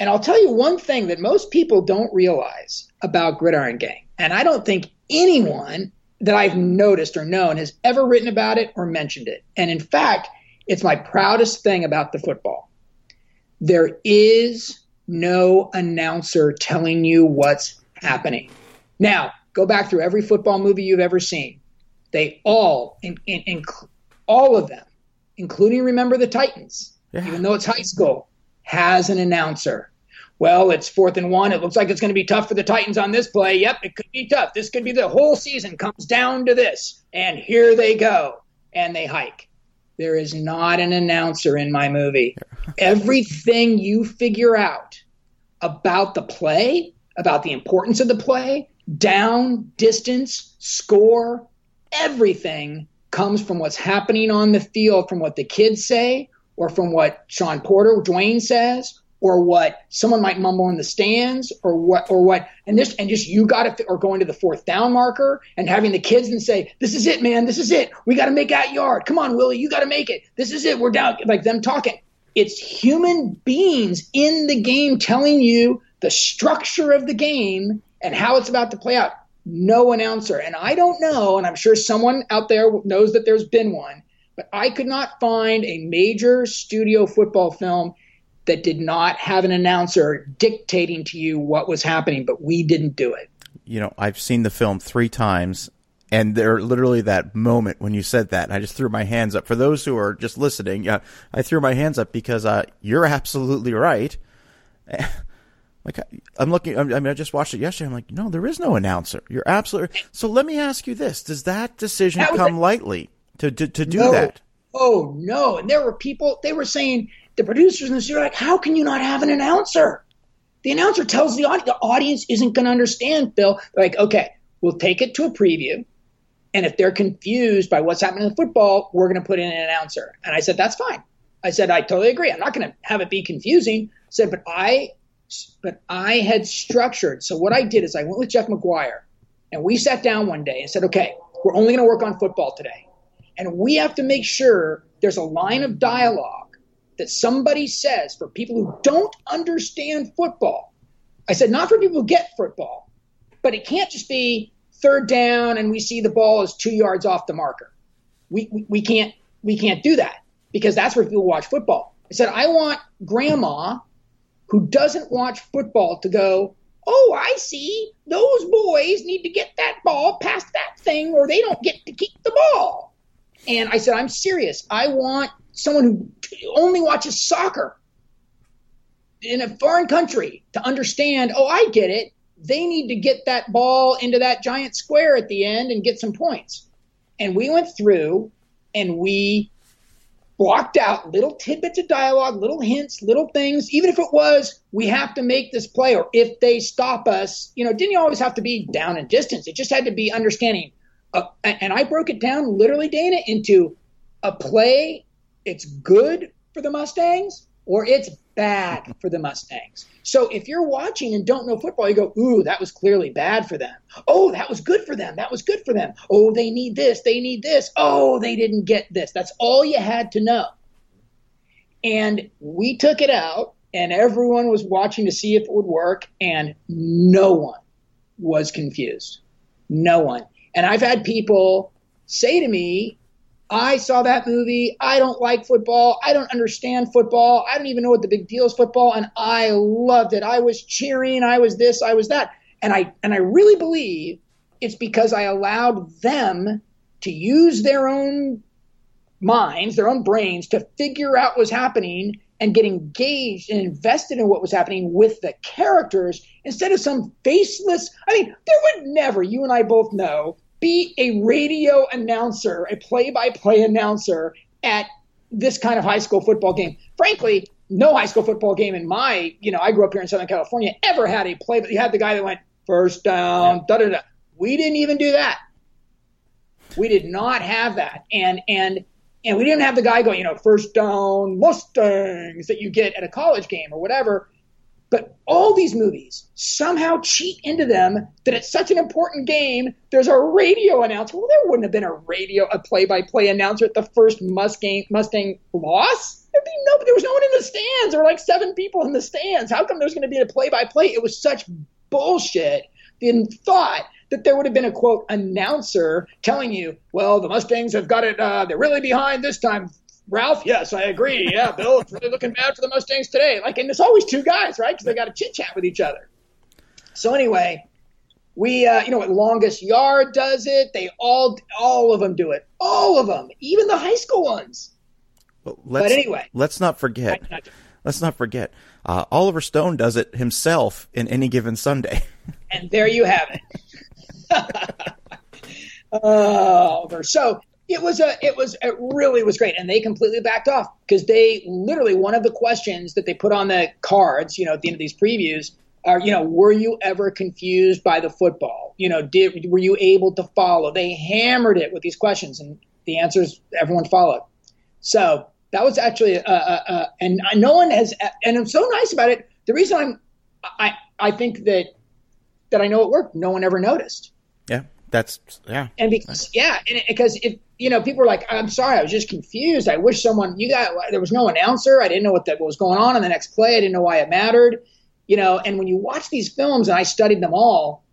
[0.00, 4.32] And I'll tell you one thing that most people don't realize about Gridiron Gang, and
[4.32, 8.86] I don't think anyone that I've noticed or known has ever written about it or
[8.86, 9.44] mentioned it.
[9.56, 10.28] And in fact,
[10.66, 12.70] it's my proudest thing about the football.
[13.60, 18.50] There is no announcer telling you what's happening.
[18.98, 21.60] Now, go back through every football movie you've ever seen.
[22.12, 23.62] They all, in, in, in
[24.26, 24.84] all of them,
[25.36, 27.26] including Remember the Titans, yeah.
[27.26, 28.28] even though it's high school,
[28.62, 29.89] has an announcer.
[30.40, 31.52] Well, it's fourth and one.
[31.52, 33.56] It looks like it's going to be tough for the Titans on this play.
[33.58, 34.54] Yep, it could be tough.
[34.54, 37.04] This could be the whole season comes down to this.
[37.12, 38.42] And here they go.
[38.72, 39.50] And they hike.
[39.98, 42.38] There is not an announcer in my movie.
[42.78, 44.98] Everything you figure out
[45.60, 51.46] about the play, about the importance of the play, down, distance, score,
[51.92, 56.92] everything comes from what's happening on the field, from what the kids say, or from
[56.92, 62.10] what Sean Porter, Dwayne says, or what someone might mumble in the stands, or what,
[62.10, 64.92] or what, and this, and just you got to, or going to the fourth down
[64.92, 67.46] marker and having the kids and say, "This is it, man.
[67.46, 67.90] This is it.
[68.06, 69.04] We got to make that yard.
[69.06, 70.22] Come on, Willie, you got to make it.
[70.36, 70.78] This is it.
[70.78, 72.00] We're down." Like them talking.
[72.34, 78.36] It's human beings in the game telling you the structure of the game and how
[78.36, 79.12] it's about to play out
[79.44, 80.38] no announcer.
[80.38, 84.02] And I don't know, and I'm sure someone out there knows that there's been one,
[84.36, 87.94] but I could not find a major studio football film
[88.46, 92.96] that did not have an announcer dictating to you what was happening, but we didn't
[92.96, 93.30] do it.
[93.64, 95.70] You know, I've seen the film three times,
[96.10, 99.46] and there literally that moment when you said that, I just threw my hands up.
[99.46, 101.00] For those who are just listening, uh,
[101.32, 104.16] I threw my hands up because uh, you're absolutely right.
[105.84, 105.98] Like
[106.36, 107.86] I'm looking, I mean, I just watched it yesterday.
[107.88, 109.22] I'm like, no, there is no announcer.
[109.30, 109.98] You're absolutely.
[110.12, 113.86] So let me ask you this: Does that decision that come lightly to to, to
[113.86, 114.12] do no.
[114.12, 114.40] that?
[114.74, 115.56] Oh no!
[115.56, 116.38] And there were people.
[116.42, 117.08] They were saying
[117.40, 120.04] the producers in the studio are like, how can you not have an announcer?
[120.62, 123.32] The announcer tells the audience the audience isn't going to understand.
[123.34, 125.86] Phil, They're like, okay, we'll take it to a preview,
[126.52, 129.56] and if they're confused by what's happening in football, we're going to put in an
[129.56, 130.12] announcer.
[130.22, 131.02] And I said, that's fine.
[131.42, 132.30] I said, I totally agree.
[132.30, 133.88] I'm not going to have it be confusing.
[133.90, 134.90] I said, but I
[135.62, 137.22] but I had structured.
[137.22, 139.06] So what I did is I went with Jeff Maguire
[139.50, 142.18] and we sat down one day and said, okay, we're only going to work on
[142.18, 142.86] football today.
[143.38, 146.49] And we have to make sure there's a line of dialogue
[147.00, 150.74] that somebody says for people who don't understand football.
[151.28, 152.90] I said, not for people who get football,
[153.40, 157.06] but it can't just be third down and we see the ball is two yards
[157.06, 157.72] off the marker.
[158.28, 160.16] We, we, we can't we can't do that
[160.52, 161.96] because that's where people watch football.
[162.10, 163.78] I said, I want grandma
[164.48, 166.54] who doesn't watch football to go,
[166.86, 171.40] oh, I see, those boys need to get that ball past that thing or they
[171.40, 172.94] don't get to keep the ball.
[173.48, 174.66] And I said, I'm serious.
[174.70, 177.76] I want someone who only watches soccer
[179.22, 182.12] in a foreign country to understand, oh, I get it.
[182.42, 186.00] They need to get that ball into that giant square at the end and get
[186.00, 186.66] some points.
[187.18, 188.32] And we went through
[188.74, 189.50] and we
[190.38, 194.86] blocked out little tidbits of dialogue, little hints, little things, even if it was, we
[194.86, 198.18] have to make this play, or if they stop us, you know, didn't you always
[198.18, 199.46] have to be down in distance.
[199.46, 200.72] It just had to be understanding.
[201.12, 203.76] Uh, and I broke it down literally, Dana, into
[204.22, 205.04] a play,
[205.44, 209.86] it's good for the Mustangs, or it's bad for the Mustangs.
[210.02, 213.48] So if you're watching and don't know football, you go, ooh, that was clearly bad
[213.48, 213.74] for them.
[214.08, 215.16] Oh, that was good for them.
[215.16, 215.92] That was good for them.
[216.08, 217.02] Oh, they need this.
[217.02, 217.70] They need this.
[217.76, 219.12] Oh, they didn't get this.
[219.12, 220.46] That's all you had to know.
[221.84, 226.08] And we took it out, and everyone was watching to see if it would work,
[226.20, 227.60] and no one
[228.18, 229.20] was confused.
[229.68, 230.24] No one.
[230.54, 231.72] And I've had people
[232.06, 232.98] say to me,
[233.50, 234.76] I saw that movie.
[234.80, 235.98] I don't like football.
[236.04, 237.44] I don't understand football.
[237.50, 238.94] I don't even know what the big deal is football.
[238.94, 240.22] And I loved it.
[240.22, 241.24] I was cheering.
[241.24, 241.82] I was this.
[241.82, 242.30] I was that.
[242.62, 244.20] And I and I really believe
[244.60, 246.62] it's because I allowed them
[247.00, 248.42] to use their own
[249.20, 254.18] minds, their own brains to figure out what was happening and get engaged and invested
[254.18, 257.90] in what was happening with the characters instead of some faceless.
[258.08, 262.76] I mean, there would never, you and I both know, be a radio announcer, a
[262.76, 264.86] play by play announcer at
[265.30, 266.76] this kind of high school football game.
[266.96, 270.08] Frankly, no high school football game in my, you know, I grew up here in
[270.08, 273.64] Southern California, ever had a play, but you had the guy that went first down,
[273.68, 274.00] da da da.
[274.36, 275.38] We didn't even do that.
[276.76, 278.04] We did not have that.
[278.12, 278.84] And, and,
[279.24, 282.94] and we didn't have the guy going, you know, first down Mustangs that you get
[282.94, 284.28] at a college game or whatever.
[284.90, 289.72] But all these movies somehow cheat into them that it's such an important game.
[289.92, 291.16] There's a radio announcer.
[291.16, 295.38] Well, there wouldn't have been a radio, a play-by-play announcer at the first Mustang Mustang
[295.52, 296.26] loss.
[296.32, 297.92] There'd be no, there was no one in the stands.
[297.92, 299.52] There were like seven people in the stands.
[299.52, 300.86] How come there's going to be a play-by-play?
[300.86, 301.44] It was such
[301.90, 302.64] bullshit.
[303.00, 307.72] The thought that there would have been a quote announcer telling you, well, the Mustangs
[307.72, 308.18] have got it.
[308.18, 309.70] Uh, they're really behind this time.
[310.10, 311.28] Ralph, yes, I agree.
[311.32, 313.40] Yeah, Bill, it's really looking bad for the Mustangs today.
[313.40, 314.74] Like, and there's always two guys, right?
[314.74, 316.10] Because they got to chit chat with each other.
[316.94, 317.64] So anyway,
[318.34, 320.72] we, uh, you know, what longest yard does it.
[320.74, 322.46] They all, all of them do it.
[322.58, 324.72] All of them, even the high school ones.
[325.44, 327.22] Well, but anyway, let's not forget.
[327.84, 328.52] let's not forget.
[328.84, 332.02] Uh, Oliver Stone does it himself in any given Sunday.
[332.50, 334.94] and there you have it.
[335.92, 337.40] oh, so
[337.70, 339.54] it was a it was it really was great.
[339.56, 343.32] And they completely backed off because they literally one of the questions that they put
[343.32, 345.52] on the cards you know at the end of these previews
[345.84, 348.74] are you know were you ever confused by the football?
[348.76, 350.72] You know did were you able to follow?
[350.72, 354.22] They hammered it with these questions and the answers everyone followed.
[354.80, 357.94] So that was actually uh, uh, uh, and no one has
[358.24, 359.30] and i'm so nice about it.
[359.46, 360.00] The reason i'm
[360.58, 361.66] i i think that
[362.50, 363.14] that i know it worked.
[363.14, 364.10] No one ever noticed.
[364.48, 365.68] Yeah that's yeah.
[365.78, 368.90] And because yeah and because if you know, people were like, "I'm sorry, I was
[368.90, 369.68] just confused.
[369.68, 371.82] I wish someone you got there was no announcer.
[371.82, 373.56] I didn't know what that was going on in the next play.
[373.56, 374.62] I didn't know why it mattered."
[375.06, 377.84] You know, and when you watch these films, and I studied them all,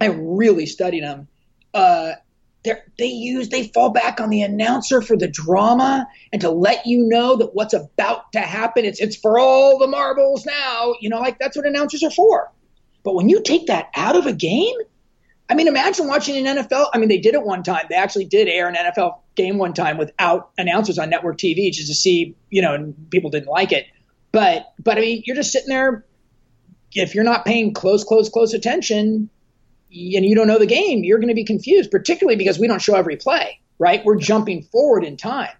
[0.00, 1.28] I really studied them.
[1.74, 2.12] Uh,
[2.98, 7.06] they use they fall back on the announcer for the drama and to let you
[7.06, 8.86] know that what's about to happen.
[8.86, 10.94] It's it's for all the marbles now.
[11.00, 12.50] You know, like that's what announcers are for.
[13.02, 14.76] But when you take that out of a game,
[15.48, 16.88] I mean, imagine watching an NFL.
[16.94, 17.84] I mean, they did it one time.
[17.90, 21.88] They actually did air an NFL game one time without announcers on network TV just
[21.88, 23.86] to see, you know, and people didn't like it.
[24.32, 26.06] But, but I mean, you're just sitting there.
[26.92, 29.28] If you're not paying close, close, close attention
[29.90, 32.80] and you don't know the game, you're going to be confused, particularly because we don't
[32.80, 34.04] show every play, right?
[34.04, 35.54] We're jumping forward in time.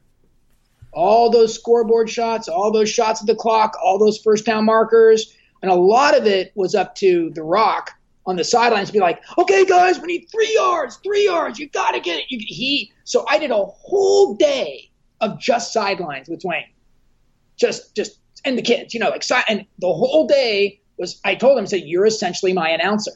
[0.93, 5.37] All those scoreboard shots, all those shots of the clock, all those first down markers.
[5.61, 7.91] And a lot of it was up to The Rock
[8.27, 11.59] on the sidelines be like, okay, guys, we need three yards, three yards.
[11.59, 12.25] You got to get it.
[12.31, 16.69] You, he, so I did a whole day of just sidelines with Dwayne,
[17.57, 19.45] just, just, and the kids, you know, excited.
[19.49, 23.13] and the whole day was, I told him, I said, you're essentially my announcer.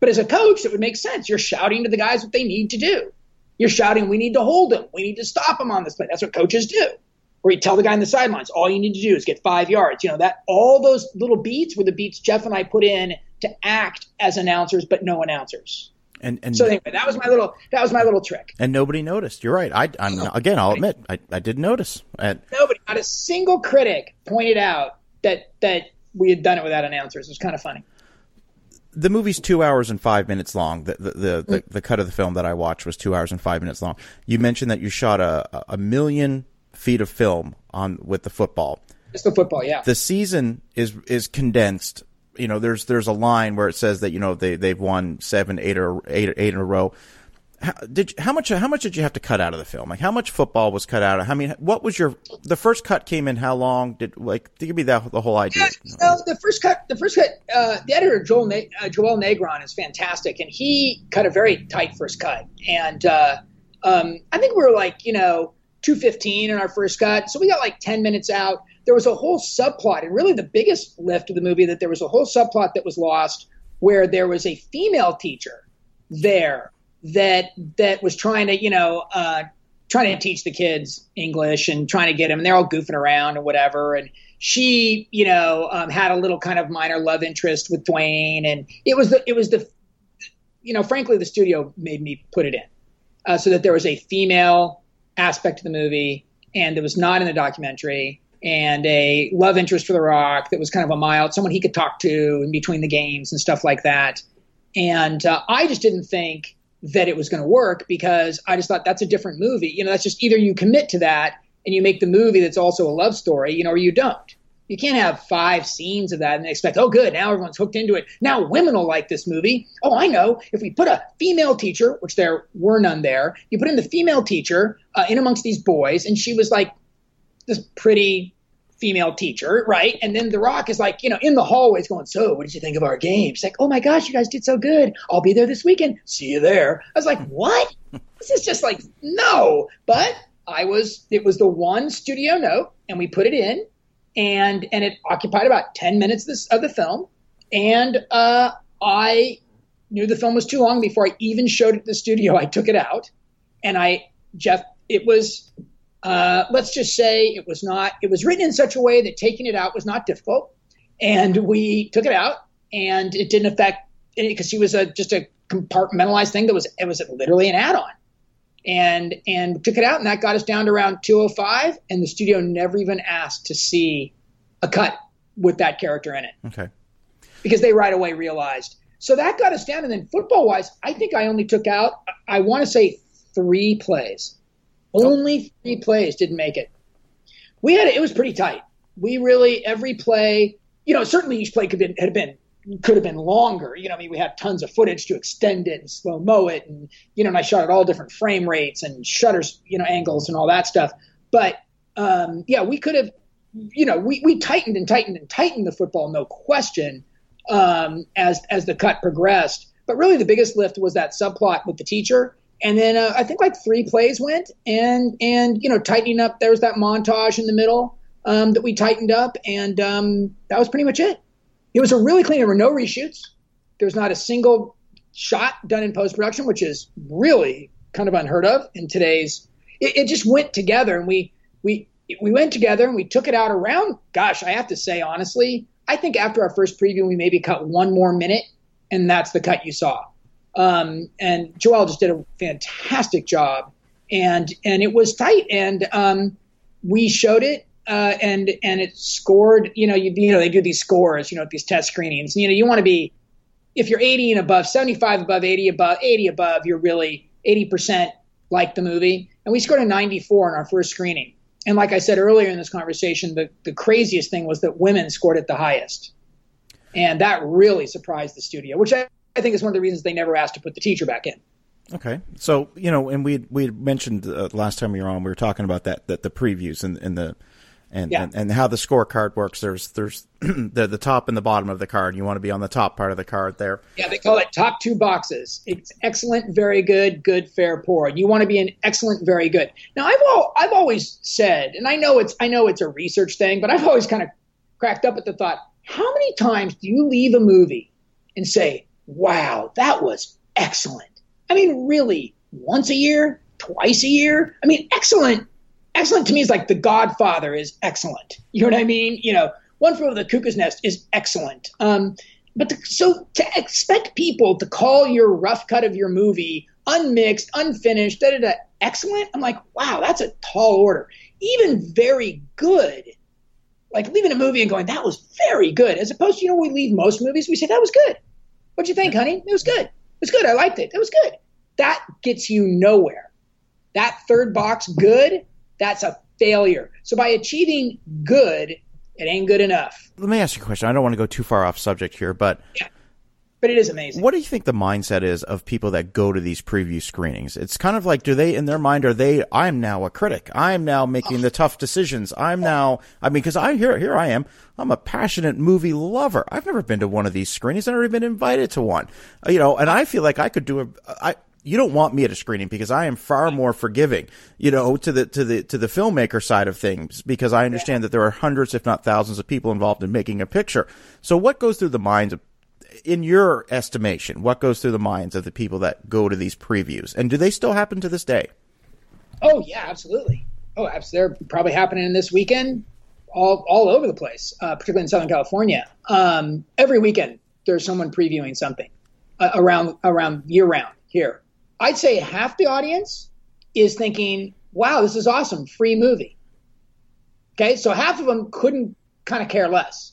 [0.00, 1.28] But as a coach, it would make sense.
[1.28, 3.12] You're shouting to the guys what they need to do.
[3.58, 4.84] You're shouting, we need to hold him.
[4.92, 6.06] We need to stop him on this play.
[6.10, 6.88] That's what coaches do.
[7.44, 9.42] Or you tell the guy in the sidelines, all you need to do is get
[9.42, 10.02] five yards.
[10.02, 13.14] You know, that all those little beats were the beats Jeff and I put in
[13.42, 15.92] to act as announcers, but no announcers.
[16.22, 18.54] And, and so anyway, that was my little that was my little trick.
[18.58, 19.44] And nobody noticed.
[19.44, 19.70] You're right.
[19.72, 22.02] I I'm, again, I'll admit, I, I didn't notice.
[22.18, 26.84] And, nobody, not a single critic pointed out that that we had done it without
[26.84, 27.28] announcers.
[27.28, 27.84] It was kind of funny.
[28.94, 30.84] The movie's two hours and five minutes long.
[30.84, 31.68] The the the, the, mm.
[31.68, 33.96] the cut of the film that I watched was two hours and five minutes long.
[34.24, 38.80] You mentioned that you shot a a million feet of film on with the football.
[39.12, 39.82] It's the football, yeah.
[39.82, 42.02] The season is is condensed
[42.36, 45.20] you know, there's there's a line where it says that you know they they've won
[45.20, 46.92] seven, eight or eight, eight in a row.
[47.60, 49.64] how, did you, how much how much did you have to cut out of the
[49.64, 49.88] film?
[49.88, 51.20] Like how much football was cut out?
[51.20, 53.94] of I mean, what was your the first cut came in how long?
[53.94, 55.68] Did like give me that the whole idea?
[55.84, 59.18] Yeah, so the first cut the first cut uh, the editor Joel Na- uh, Joel
[59.18, 63.36] Negron is fantastic, and he cut a very tight first cut, and uh,
[63.84, 65.52] um, I think we were like you know
[65.84, 68.64] two fifteen in our first cut, so we got like ten minutes out.
[68.86, 71.88] There was a whole subplot, and really the biggest lift of the movie that there
[71.88, 75.64] was a whole subplot that was lost, where there was a female teacher
[76.10, 76.72] there
[77.02, 79.44] that that was trying to you know uh,
[79.88, 82.94] trying to teach the kids English and trying to get them and they're all goofing
[82.94, 87.22] around and whatever and she you know um, had a little kind of minor love
[87.22, 89.68] interest with Dwayne and it was the it was the
[90.62, 92.62] you know frankly the studio made me put it in
[93.26, 94.82] uh, so that there was a female
[95.16, 99.86] aspect of the movie and that was not in the documentary and a love interest
[99.86, 102.50] for The Rock that was kind of a mild someone he could talk to in
[102.50, 104.22] between the games and stuff like that
[104.76, 108.68] and uh, I just didn't think that it was going to work because I just
[108.68, 109.68] thought that's a different movie.
[109.68, 111.34] You know, that's just either you commit to that
[111.64, 114.34] and you make the movie that's also a love story, you know, or you don't.
[114.68, 117.94] You can't have five scenes of that and expect, oh, good, now everyone's hooked into
[117.94, 118.06] it.
[118.20, 119.66] Now women will like this movie.
[119.82, 120.40] Oh, I know.
[120.52, 123.82] If we put a female teacher, which there were none there, you put in the
[123.82, 126.72] female teacher uh, in amongst these boys, and she was like
[127.46, 128.34] this pretty
[128.80, 129.98] female teacher, right?
[130.02, 132.54] And then The Rock is like, you know, in the hallways going, So, what did
[132.54, 133.34] you think of our game?
[133.34, 134.94] She's like, Oh my gosh, you guys did so good.
[135.10, 135.98] I'll be there this weekend.
[136.04, 136.82] See you there.
[136.94, 137.74] I was like, What?
[138.18, 139.68] this is just like, no.
[139.86, 140.14] But
[140.46, 143.66] I was, it was the one studio note, and we put it in,
[144.16, 147.06] and and it occupied about 10 minutes of, this, of the film.
[147.52, 148.52] And uh,
[148.82, 149.38] I
[149.90, 152.36] knew the film was too long before I even showed it to the studio.
[152.36, 153.10] I took it out,
[153.62, 155.52] and I, Jeff, it was
[156.04, 159.16] uh, let's just say it was not, it was written in such a way that
[159.16, 160.52] taking it out was not difficult.
[161.00, 162.36] And we took it out
[162.72, 166.86] and it didn't affect because she was a, just a compartmentalized thing that was, it
[166.86, 167.90] was literally an add on.
[168.66, 172.06] And, and took it out and that got us down to around 205 and the
[172.06, 174.14] studio never even asked to see
[174.62, 174.98] a cut
[175.36, 176.30] with that character in it.
[176.46, 176.68] Okay.
[177.42, 178.76] Because they right away realized.
[179.00, 179.84] So that got us down.
[179.84, 181.92] And then football wise, I think I only took out,
[182.26, 183.00] I want to say
[183.34, 184.38] three plays
[184.94, 185.04] oh.
[185.04, 186.70] only three plays didn't make it.
[187.62, 188.62] We had it was pretty tight.
[188.96, 192.36] We really every play, you know, certainly each play could have been, had been
[192.82, 193.74] could have been longer.
[193.76, 196.48] You know, I mean, we had tons of footage to extend it and slow mo
[196.48, 199.78] it, and you know, and I shot at all different frame rates and shutters, you
[199.78, 200.92] know, angles and all that stuff.
[201.30, 201.56] But
[201.96, 203.10] um, yeah, we could have,
[203.52, 207.04] you know, we, we tightened and tightened and tightened the football, no question,
[207.48, 209.66] um, as as the cut progressed.
[209.86, 213.24] But really, the biggest lift was that subplot with the teacher and then uh, I
[213.24, 216.40] think like three plays went, and and you know tightening up.
[216.40, 220.58] There was that montage in the middle um, that we tightened up, and um, that
[220.58, 221.20] was pretty much it.
[221.74, 222.38] It was a really clean.
[222.38, 223.28] There were no reshoots.
[223.78, 224.76] There was not a single
[225.12, 229.46] shot done in post production, which is really kind of unheard of in today's.
[229.80, 231.88] It, it just went together, and we we
[232.20, 233.98] we went together and we took it out around.
[234.12, 237.66] Gosh, I have to say honestly, I think after our first preview, we maybe cut
[237.66, 238.44] one more minute,
[238.90, 240.04] and that's the cut you saw.
[240.56, 243.72] Um, and Joel just did a fantastic job,
[244.10, 246.36] and and it was tight, and um,
[246.82, 249.70] we showed it, uh, and and it scored.
[249.74, 252.36] You know, you, you know they do these scores, you know, these test screenings.
[252.36, 253.12] You know, you want to be
[253.74, 258.12] if you're 80 and above, 75 above, 80 above, 80 above, you're really 80 percent
[258.50, 259.30] like the movie.
[259.44, 261.34] And we scored a 94 in our first screening.
[261.66, 265.10] And like I said earlier in this conversation, the, the craziest thing was that women
[265.10, 266.12] scored it the highest.
[266.94, 270.02] And that really surprised the studio, which I I think is one of the reasons
[270.02, 271.34] they never asked to put the teacher back in.
[271.92, 275.30] Okay, so you know, and we we mentioned uh, last time we were on, we
[275.30, 277.36] were talking about that that the previews and, and the
[277.94, 278.24] and, yeah.
[278.24, 279.60] and, and how the scorecard works.
[279.60, 282.16] There's there's the the top and the bottom of the card.
[282.16, 283.80] You want to be on the top part of the card there.
[283.96, 285.62] Yeah, they call it top two boxes.
[285.64, 288.08] It's excellent, very good, good, fair, poor.
[288.08, 289.70] You want to be an excellent, very good.
[289.96, 293.38] Now, I've all, I've always said, and I know it's I know it's a research
[293.38, 294.28] thing, but I've always kind of
[294.78, 297.92] cracked up at the thought: how many times do you leave a movie
[298.36, 301.10] and say, wow, that was excellent.
[301.48, 304.56] I mean, really, once a year, twice a year?
[304.64, 305.46] I mean, excellent.
[305.94, 308.38] Excellent to me is like The Godfather is excellent.
[308.52, 309.20] You know what I mean?
[309.22, 311.70] You know, One Over the Cuckoo's Nest is excellent.
[311.80, 312.16] Um,
[312.56, 318.20] but so to expect people to call your rough cut of your movie unmixed, unfinished,
[318.20, 321.08] da da da, excellent, I'm like, wow, that's a tall order.
[321.40, 323.04] Even very good,
[323.92, 326.56] like leaving a movie and going, that was very good, as opposed to, you know,
[326.56, 328.16] we leave most movies, we say, that was good.
[328.74, 329.42] What'd you think, honey?
[329.46, 329.86] It was good.
[329.86, 330.46] It was good.
[330.46, 330.90] I liked it.
[330.92, 331.34] It was good.
[331.76, 333.30] That gets you nowhere.
[333.94, 335.44] That third box, good,
[335.78, 336.90] that's a failure.
[337.02, 338.70] So by achieving good,
[339.16, 340.10] it ain't good enough.
[340.18, 340.88] Let me ask you a question.
[340.88, 342.88] I don't want to go too far off subject here, but yeah.
[343.60, 344.22] but it is amazing.
[344.22, 347.56] What do you think the mindset is of people that go to these preview screenings?
[347.56, 350.50] It's kind of like, do they, in their mind, are they, I'm now a critic.
[350.54, 352.32] I'm now making the tough decisions.
[352.36, 354.46] I'm now, I mean, cause I, here, here I am.
[354.76, 356.44] I'm a passionate movie lover.
[356.50, 357.86] I've never been to one of these screenings.
[357.86, 359.08] I've never been invited to one,
[359.46, 360.88] uh, you know, and I feel like I could do a,
[361.22, 364.70] I, you don't want me at a screening because I am far more forgiving, you
[364.70, 368.06] know, to the to the to the filmmaker side of things because I understand yeah.
[368.06, 370.86] that there are hundreds, if not thousands, of people involved in making a picture.
[371.22, 372.40] So, what goes through the minds of
[373.04, 376.54] in your estimation, what goes through the minds of the people that go to these
[376.54, 378.48] previews, and do they still happen to this day?
[379.40, 380.46] Oh yeah, absolutely.
[380.76, 381.38] Oh, absolutely.
[381.38, 382.84] They're probably happening this weekend,
[383.32, 385.88] all all over the place, uh, particularly in Southern California.
[386.10, 388.90] Um, every weekend, there's someone previewing something
[389.40, 391.40] uh, around around year round here.
[391.80, 393.30] I'd say half the audience
[393.74, 396.36] is thinking, "Wow, this is awesome, free movie."
[397.54, 400.12] Okay, so half of them couldn't kind of care less.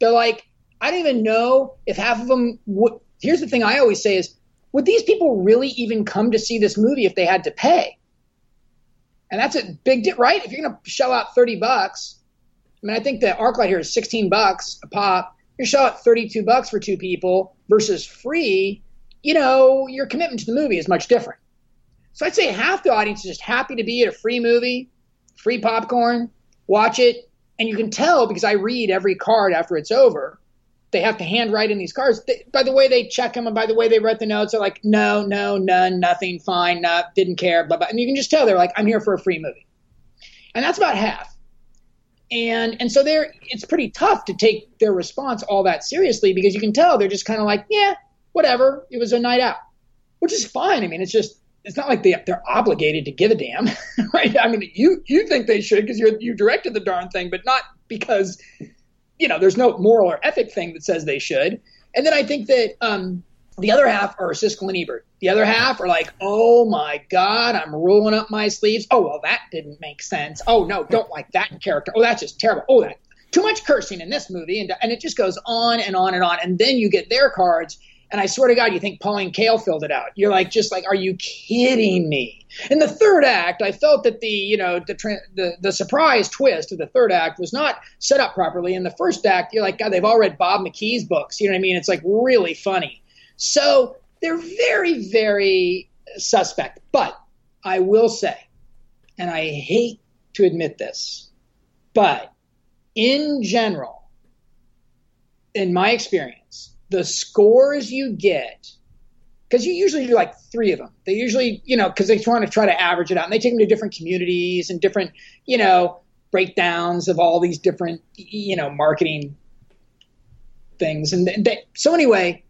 [0.00, 0.46] They're like,
[0.80, 2.94] I don't even know if half of them would.
[3.20, 4.34] Here's the thing I always say is,
[4.72, 7.98] would these people really even come to see this movie if they had to pay?
[9.30, 10.44] And that's a big, di- right?
[10.44, 12.18] If you're going to shell out 30 bucks,
[12.82, 15.36] I mean, I think the ArcLight here is 16 bucks a pop.
[15.58, 18.82] You're shell out 32 bucks for two people versus free.
[19.22, 21.40] You know, your commitment to the movie is much different.
[22.12, 24.90] So I'd say half the audience is just happy to be at a free movie,
[25.36, 26.30] free popcorn,
[26.66, 30.38] watch it, and you can tell because I read every card after it's over
[30.90, 32.22] they have to handwrite in these cards.
[32.24, 34.52] They, by the way they check them and by the way they write the notes,
[34.52, 37.88] they're like, no, no, none, nothing, fine, not, didn't care, blah, blah.
[37.88, 39.66] And you can just tell they're like, I'm here for a free movie.
[40.54, 41.34] And that's about half.
[42.30, 46.54] And and so they're it's pretty tough to take their response all that seriously because
[46.54, 47.94] you can tell they're just kind of like, yeah,
[48.38, 48.86] whatever.
[48.90, 49.56] It was a night out,
[50.20, 50.84] which is fine.
[50.84, 53.68] I mean, it's just it's not like they they're obligated to give a damn,
[54.14, 54.34] right?
[54.38, 57.44] I mean, you you think they should because you you directed the darn thing, but
[57.44, 58.40] not because
[59.18, 61.60] you know, there's no moral or ethic thing that says they should.
[61.94, 63.24] And then I think that um,
[63.58, 65.04] the other half are Siskel and Ebert.
[65.20, 68.86] The other half are like, oh my God, I'm rolling up my sleeves.
[68.92, 70.40] Oh, well, that didn't make sense.
[70.46, 71.92] Oh, no, don't like that character.
[71.96, 72.62] Oh, that's just terrible.
[72.68, 72.98] Oh, that
[73.30, 74.60] too much cursing in this movie.
[74.60, 76.38] And, and it just goes on and on and on.
[76.42, 77.78] And then you get their cards
[78.10, 80.10] and I swear to God, you think Pauline Kael filled it out.
[80.14, 82.46] You're like, just like, are you kidding me?
[82.70, 84.94] In the third act, I felt that the, you know, the,
[85.34, 88.74] the, the surprise twist of the third act was not set up properly.
[88.74, 91.40] In the first act, you're like, God, they've all read Bob McKee's books.
[91.40, 91.76] You know what I mean?
[91.76, 93.02] It's like really funny.
[93.36, 96.80] So they're very, very suspect.
[96.92, 97.18] But
[97.62, 98.36] I will say,
[99.18, 100.00] and I hate
[100.34, 101.30] to admit this,
[101.92, 102.32] but
[102.94, 104.08] in general,
[105.54, 108.70] in my experience, the scores you get,
[109.48, 110.90] because you usually do like three of them.
[111.06, 113.38] They usually, you know, because they want to try to average it out, and they
[113.38, 115.12] take them to different communities and different,
[115.46, 119.36] you know, breakdowns of all these different, you know, marketing
[120.78, 121.12] things.
[121.12, 122.44] And they, so anyway,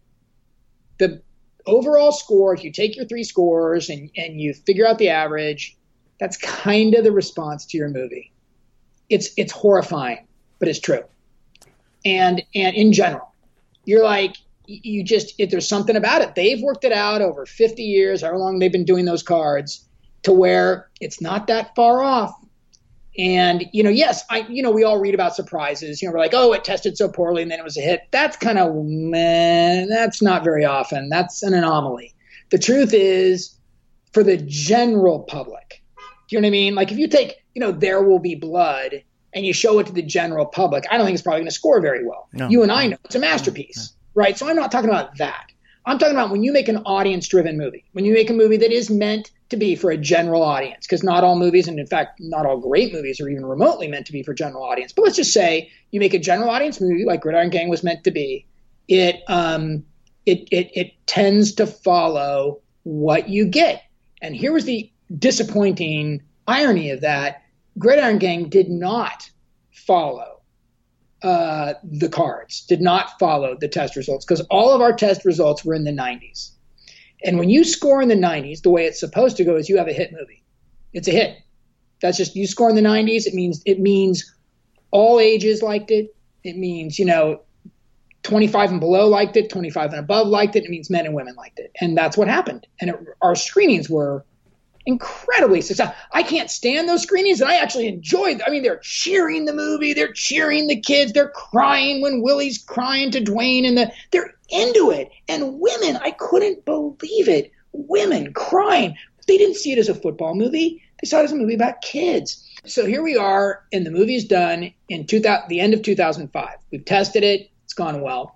[0.97, 1.21] the
[1.65, 5.77] overall score, if you take your three scores and, and you figure out the average,
[6.19, 8.33] that's kind of the response to your movie.
[9.09, 10.27] It's it's horrifying,
[10.59, 11.03] but it's true.
[12.05, 13.28] And and in general,
[13.89, 14.35] you're like,
[14.67, 18.37] you just, if there's something about it, they've worked it out over 50 years, however
[18.37, 19.83] long they've been doing those cards,
[20.23, 22.31] to where it's not that far off.
[23.17, 26.01] And, you know, yes, I, you know, we all read about surprises.
[26.01, 28.01] You know, we're like, oh, it tested so poorly and then it was a hit.
[28.11, 31.09] That's kind of, man, that's not very often.
[31.09, 32.13] That's an anomaly.
[32.51, 33.55] The truth is,
[34.13, 35.81] for the general public,
[36.27, 36.75] do you know what I mean?
[36.75, 39.03] Like if you take, you know, There Will Be Blood
[39.33, 41.55] and you show it to the general public, I don't think it's probably going to
[41.55, 42.29] score very well.
[42.33, 42.49] No.
[42.49, 44.37] You and I know it's a masterpiece, right?
[44.37, 45.51] So I'm not talking about that.
[45.85, 48.57] I'm talking about when you make an audience driven movie, when you make a movie
[48.57, 51.87] that is meant to be for a general audience, because not all movies, and in
[51.87, 54.93] fact, not all great movies are even remotely meant to be for general audience.
[54.93, 58.03] But let's just say you make a general audience movie like Gridiron Gang was meant
[58.03, 58.45] to be.
[58.87, 59.83] It, um,
[60.25, 63.83] it, it, it tends to follow what you get.
[64.21, 67.41] And here was the disappointing irony of that
[67.77, 69.29] Gridiron Gang did not
[69.71, 70.41] follow
[71.21, 75.65] uh, the cards, did not follow the test results because all of our test results
[75.65, 76.51] were in the 90s.
[77.23, 79.77] And when you score in the 90s, the way it's supposed to go is you
[79.77, 80.43] have a hit movie.
[80.93, 81.37] It's a hit.
[82.01, 83.25] That's just you score in the 90s.
[83.25, 84.33] It means it means
[84.91, 86.15] all ages liked it.
[86.43, 87.41] It means you know
[88.23, 90.63] 25 and below liked it, 25 and above liked it.
[90.63, 92.65] It means men and women liked it, and that's what happened.
[92.79, 94.25] And it, our screenings were
[94.85, 95.95] incredibly successful.
[96.11, 98.41] I can't stand those screenings, and I actually enjoyed.
[98.45, 103.11] I mean, they're cheering the movie, they're cheering the kids, they're crying when Willie's crying
[103.11, 105.11] to Dwayne, and the, they're into it.
[105.27, 107.51] And women, I couldn't believe it.
[107.71, 108.95] Women crying.
[109.27, 110.81] They didn't see it as a football movie.
[111.01, 112.45] They saw it as a movie about kids.
[112.65, 116.49] So here we are, and the movie's done in 2000, the end of 2005.
[116.71, 118.35] We've tested it; it's gone well.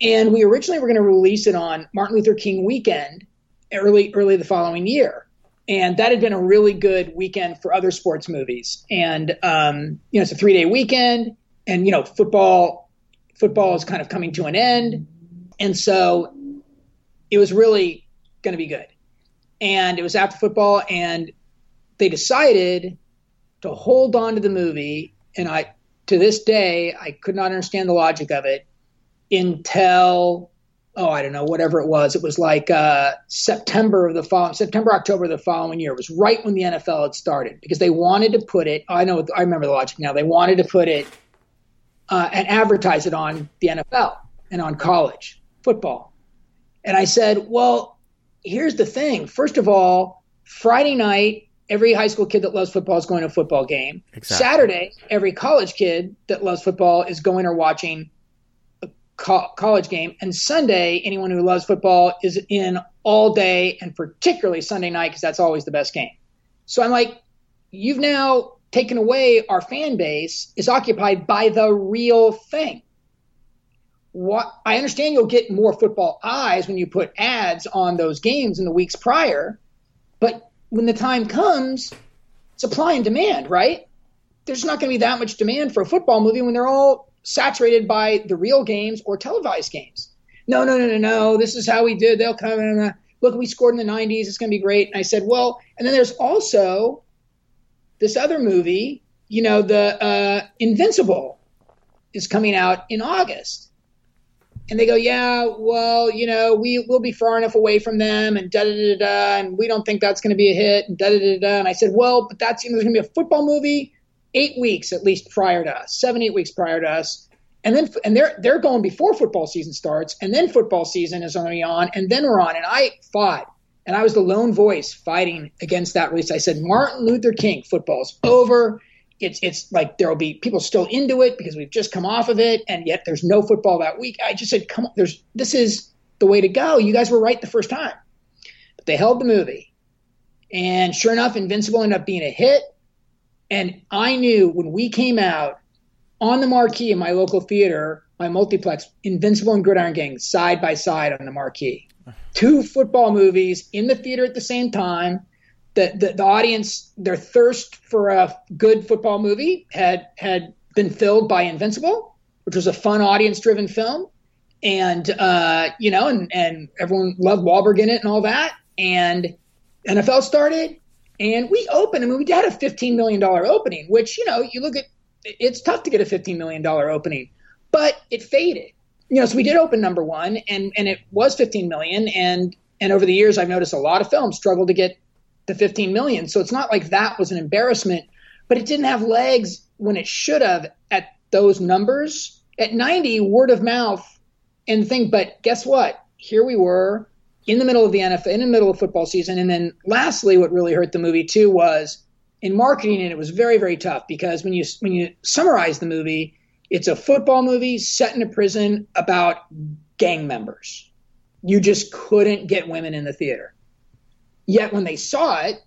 [0.00, 3.26] And we originally were going to release it on Martin Luther King weekend,
[3.72, 5.26] early early the following year.
[5.68, 8.84] And that had been a really good weekend for other sports movies.
[8.90, 11.36] And um, you know, it's a three day weekend,
[11.66, 12.90] and you know, football
[13.38, 15.06] football is kind of coming to an end,
[15.60, 16.34] and so
[17.30, 18.06] it was really
[18.42, 18.86] going to be good.
[19.60, 21.32] And it was after football, and
[21.98, 22.96] they decided
[23.62, 25.14] to hold on to the movie.
[25.36, 25.74] And I,
[26.06, 28.66] to this day, I could not understand the logic of it
[29.30, 30.50] until
[30.98, 32.14] oh I don't know whatever it was.
[32.16, 35.92] It was like uh, September of the following September October of the following year.
[35.92, 38.84] It was right when the NFL had started because they wanted to put it.
[38.88, 40.12] I know I remember the logic now.
[40.12, 41.06] They wanted to put it
[42.08, 44.18] uh, and advertise it on the NFL
[44.50, 46.12] and on college football.
[46.84, 47.98] And I said, well,
[48.44, 49.26] here's the thing.
[49.26, 53.26] First of all, Friday night, every high school kid that loves football is going to
[53.26, 54.02] a football game.
[54.14, 54.44] Exactly.
[54.44, 58.10] Saturday, every college kid that loves football is going or watching
[59.18, 60.16] co- college game.
[60.22, 65.20] And Sunday, anyone who loves football is in all day and particularly Sunday night because
[65.20, 66.16] that's always the best game.
[66.64, 67.20] So I'm like,
[67.70, 72.82] you've now taken away our fan base is occupied by the real thing.
[74.12, 78.58] What I understand you'll get more football eyes when you put ads on those games
[78.58, 79.58] in the weeks prior,
[80.18, 81.92] but when the time comes,
[82.56, 83.86] supply and demand, right?
[84.46, 87.12] There's not going to be that much demand for a football movie when they're all
[87.22, 90.10] saturated by the real games or televised games.
[90.46, 91.36] No, no, no, no, no.
[91.36, 92.18] This is how we did.
[92.18, 92.94] They'll come in.
[93.20, 94.26] Look, we scored in the 90s.
[94.26, 94.88] It's going to be great.
[94.88, 97.02] And I said, well, and then there's also
[97.98, 101.38] this other movie, you know, the uh, Invincible
[102.14, 103.70] is coming out in August.
[104.70, 108.36] And they go, yeah, well, you know, we will be far enough away from them,
[108.36, 110.84] and da da da da, and we don't think that's going to be a hit,
[110.88, 111.58] and da da da da.
[111.60, 113.94] And I said, well, but that's you know, there's going to be a football movie
[114.38, 117.28] eight weeks at least prior to us, seven, eight weeks prior to us.
[117.64, 120.16] And then, and they're, they're going before football season starts.
[120.22, 121.90] And then football season is only on.
[121.92, 122.54] And then we're on.
[122.56, 123.52] And I fought.
[123.84, 126.30] And I was the lone voice fighting against that release.
[126.30, 128.80] I said, Martin Luther King football's over.
[129.18, 132.38] It's, it's like there'll be people still into it because we've just come off of
[132.38, 132.62] it.
[132.68, 134.18] And yet there's no football that week.
[134.24, 135.90] I just said, come on, there's, this is
[136.20, 136.78] the way to go.
[136.78, 137.94] You guys were right the first time.
[138.76, 139.72] But they held the movie.
[140.52, 142.62] And sure enough, Invincible ended up being a hit.
[143.50, 145.58] And I knew when we came out
[146.20, 150.74] on the marquee in my local theater, my multiplex, Invincible and Gridiron Gang, side by
[150.74, 151.88] side on the marquee.
[152.34, 155.20] Two football movies in the theater at the same time.
[155.74, 161.28] The, the, the audience, their thirst for a good football movie had had been filled
[161.28, 164.06] by Invincible, which was a fun audience driven film.
[164.62, 168.54] And uh, you know, and, and everyone loved Wahlberg in it and all that.
[168.76, 169.36] And
[169.86, 170.76] NFL started,
[171.20, 174.60] and we opened, I mean, we had a $15 million opening, which, you know, you
[174.60, 174.84] look at,
[175.24, 177.30] it's tough to get a $15 million opening,
[177.72, 178.72] but it faded.
[179.08, 182.08] You know, so we did open number one and, and it was 15 million.
[182.08, 184.98] And, and over the years, I've noticed a lot of films struggle to get
[185.46, 186.28] the 15 million.
[186.28, 188.04] So it's not like that was an embarrassment,
[188.46, 192.40] but it didn't have legs when it should have at those numbers.
[192.58, 194.18] At 90, word of mouth
[194.66, 195.10] and thing.
[195.10, 196.04] But guess what?
[196.16, 197.08] Here we were
[197.48, 199.38] in the middle of the NFL, in the middle of football season.
[199.38, 202.04] And then lastly, what really hurt the movie too was
[202.42, 205.86] in marketing, and it was very, very tough because when you when you summarize the
[205.86, 206.38] movie,
[206.70, 209.46] it's a football movie set in a prison about
[209.96, 210.90] gang members.
[211.42, 213.54] You just couldn't get women in the theater.
[214.46, 215.60] Yet when they saw it,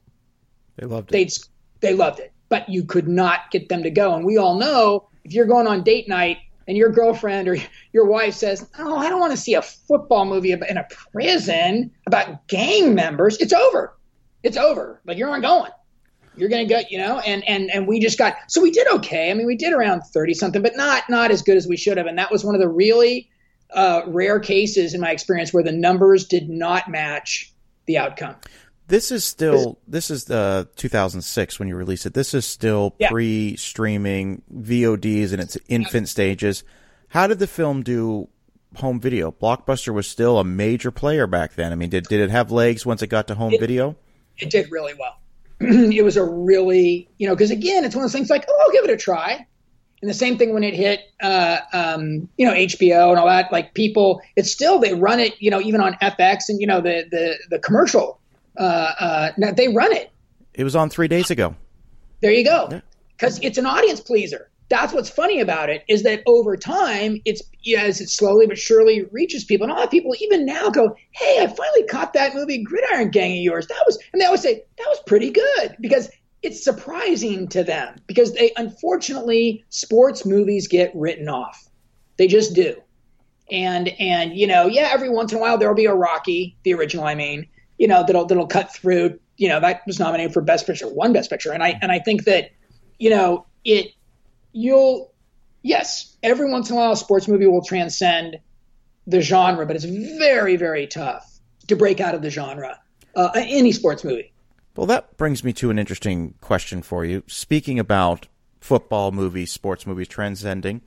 [0.78, 1.12] they loved it.
[1.12, 4.14] They they loved it, but you could not get them to go.
[4.14, 6.38] And we all know if you're going on date night
[6.72, 7.58] and your girlfriend or
[7.92, 11.92] your wife says, "Oh, I don't want to see a football movie in a prison
[12.08, 13.98] about gang members," it's over.
[14.42, 15.02] It's over.
[15.06, 15.72] Like you're not going.
[16.38, 17.20] You're gonna go, you know.
[17.20, 19.32] And and and we just got so we did okay.
[19.32, 21.98] I mean, we did around thirty something, but not not as good as we should
[21.98, 22.08] have.
[22.08, 23.30] And that was one of the really
[23.74, 27.52] uh, rare cases in my experience where the numbers did not match
[27.86, 28.38] the outcome.
[28.92, 32.14] This is still this is uh 2006 when you released it.
[32.14, 33.10] This is still yeah.
[33.10, 36.66] pre-streaming VODs in its infant stages.
[37.08, 38.28] How did the film do
[38.76, 39.32] home video?
[39.32, 41.72] Blockbuster was still a major player back then.
[41.72, 43.96] I mean, did did it have legs once it got to home it, video?
[44.38, 45.22] It did really well.
[45.62, 48.64] it was a really, you know, because again, it's one of those things like, oh,
[48.66, 49.48] I'll give it a try.
[50.02, 53.54] And the same thing when it hit, uh, um, you know, HBO and all that.
[53.54, 56.82] Like people, it's still they run it, you know, even on FX and you know
[56.82, 58.20] the the the commercial
[58.58, 60.12] uh, uh, now they run it.
[60.54, 61.56] It was on three days ago.
[62.22, 62.82] There you go.
[63.18, 63.48] Because yeah.
[63.48, 64.50] it's an audience pleaser.
[64.70, 67.42] That's what's funny about it is that over time, it's
[67.78, 70.96] as it slowly but surely reaches people, and a lot of people even now go,
[71.12, 73.68] "Hey, I finally caught that movie Gridiron Gang of yours.
[73.68, 76.10] That was," and they always say that was pretty good because
[76.42, 81.70] it's surprising to them because they unfortunately sports movies get written off.
[82.18, 82.82] They just do.
[83.52, 86.74] And and you know, yeah, every once in a while there'll be a Rocky, the
[86.74, 87.48] original, I mean,
[87.82, 89.20] you know, that'll that'll cut through.
[89.38, 91.98] You know, that was nominated for Best Picture, one Best Picture, and I and I
[91.98, 92.52] think that,
[93.00, 93.88] you know, it
[94.52, 95.12] you'll
[95.64, 98.38] yes, every once in a while a sports movie will transcend
[99.08, 101.28] the genre, but it's very very tough
[101.70, 102.80] to break out of the genre.
[103.16, 104.32] Uh, any sports movie.
[104.76, 107.24] Well, that brings me to an interesting question for you.
[107.26, 108.28] Speaking about
[108.60, 110.82] football movies, sports movies transcending,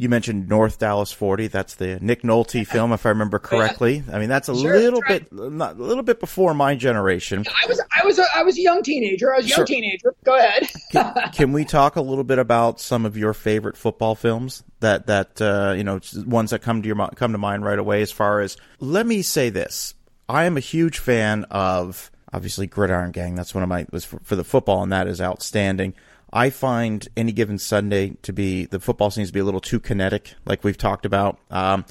[0.00, 1.48] you mentioned North Dallas 40.
[1.48, 4.02] That's the Nick Nolte film, if I remember correctly.
[4.10, 5.30] I mean, that's a sure, little that's right.
[5.30, 7.44] bit, not, a little bit before my generation.
[7.46, 9.34] I was, I was, a, I was a young teenager.
[9.34, 9.66] I was a young sure.
[9.66, 10.14] teenager.
[10.24, 10.70] Go ahead.
[10.90, 15.06] can, can, we talk a little bit about some of your favorite football films that
[15.08, 18.00] that uh, you know ones that come to your come to mind right away?
[18.00, 19.94] As far as let me say this,
[20.30, 23.34] I am a huge fan of obviously Gridiron Gang.
[23.34, 25.92] That's one of my was for, for the football, and that is outstanding.
[26.32, 29.80] I find any given Sunday to be the football seems to be a little too
[29.80, 31.38] kinetic, like we've talked about.
[31.50, 31.84] Um,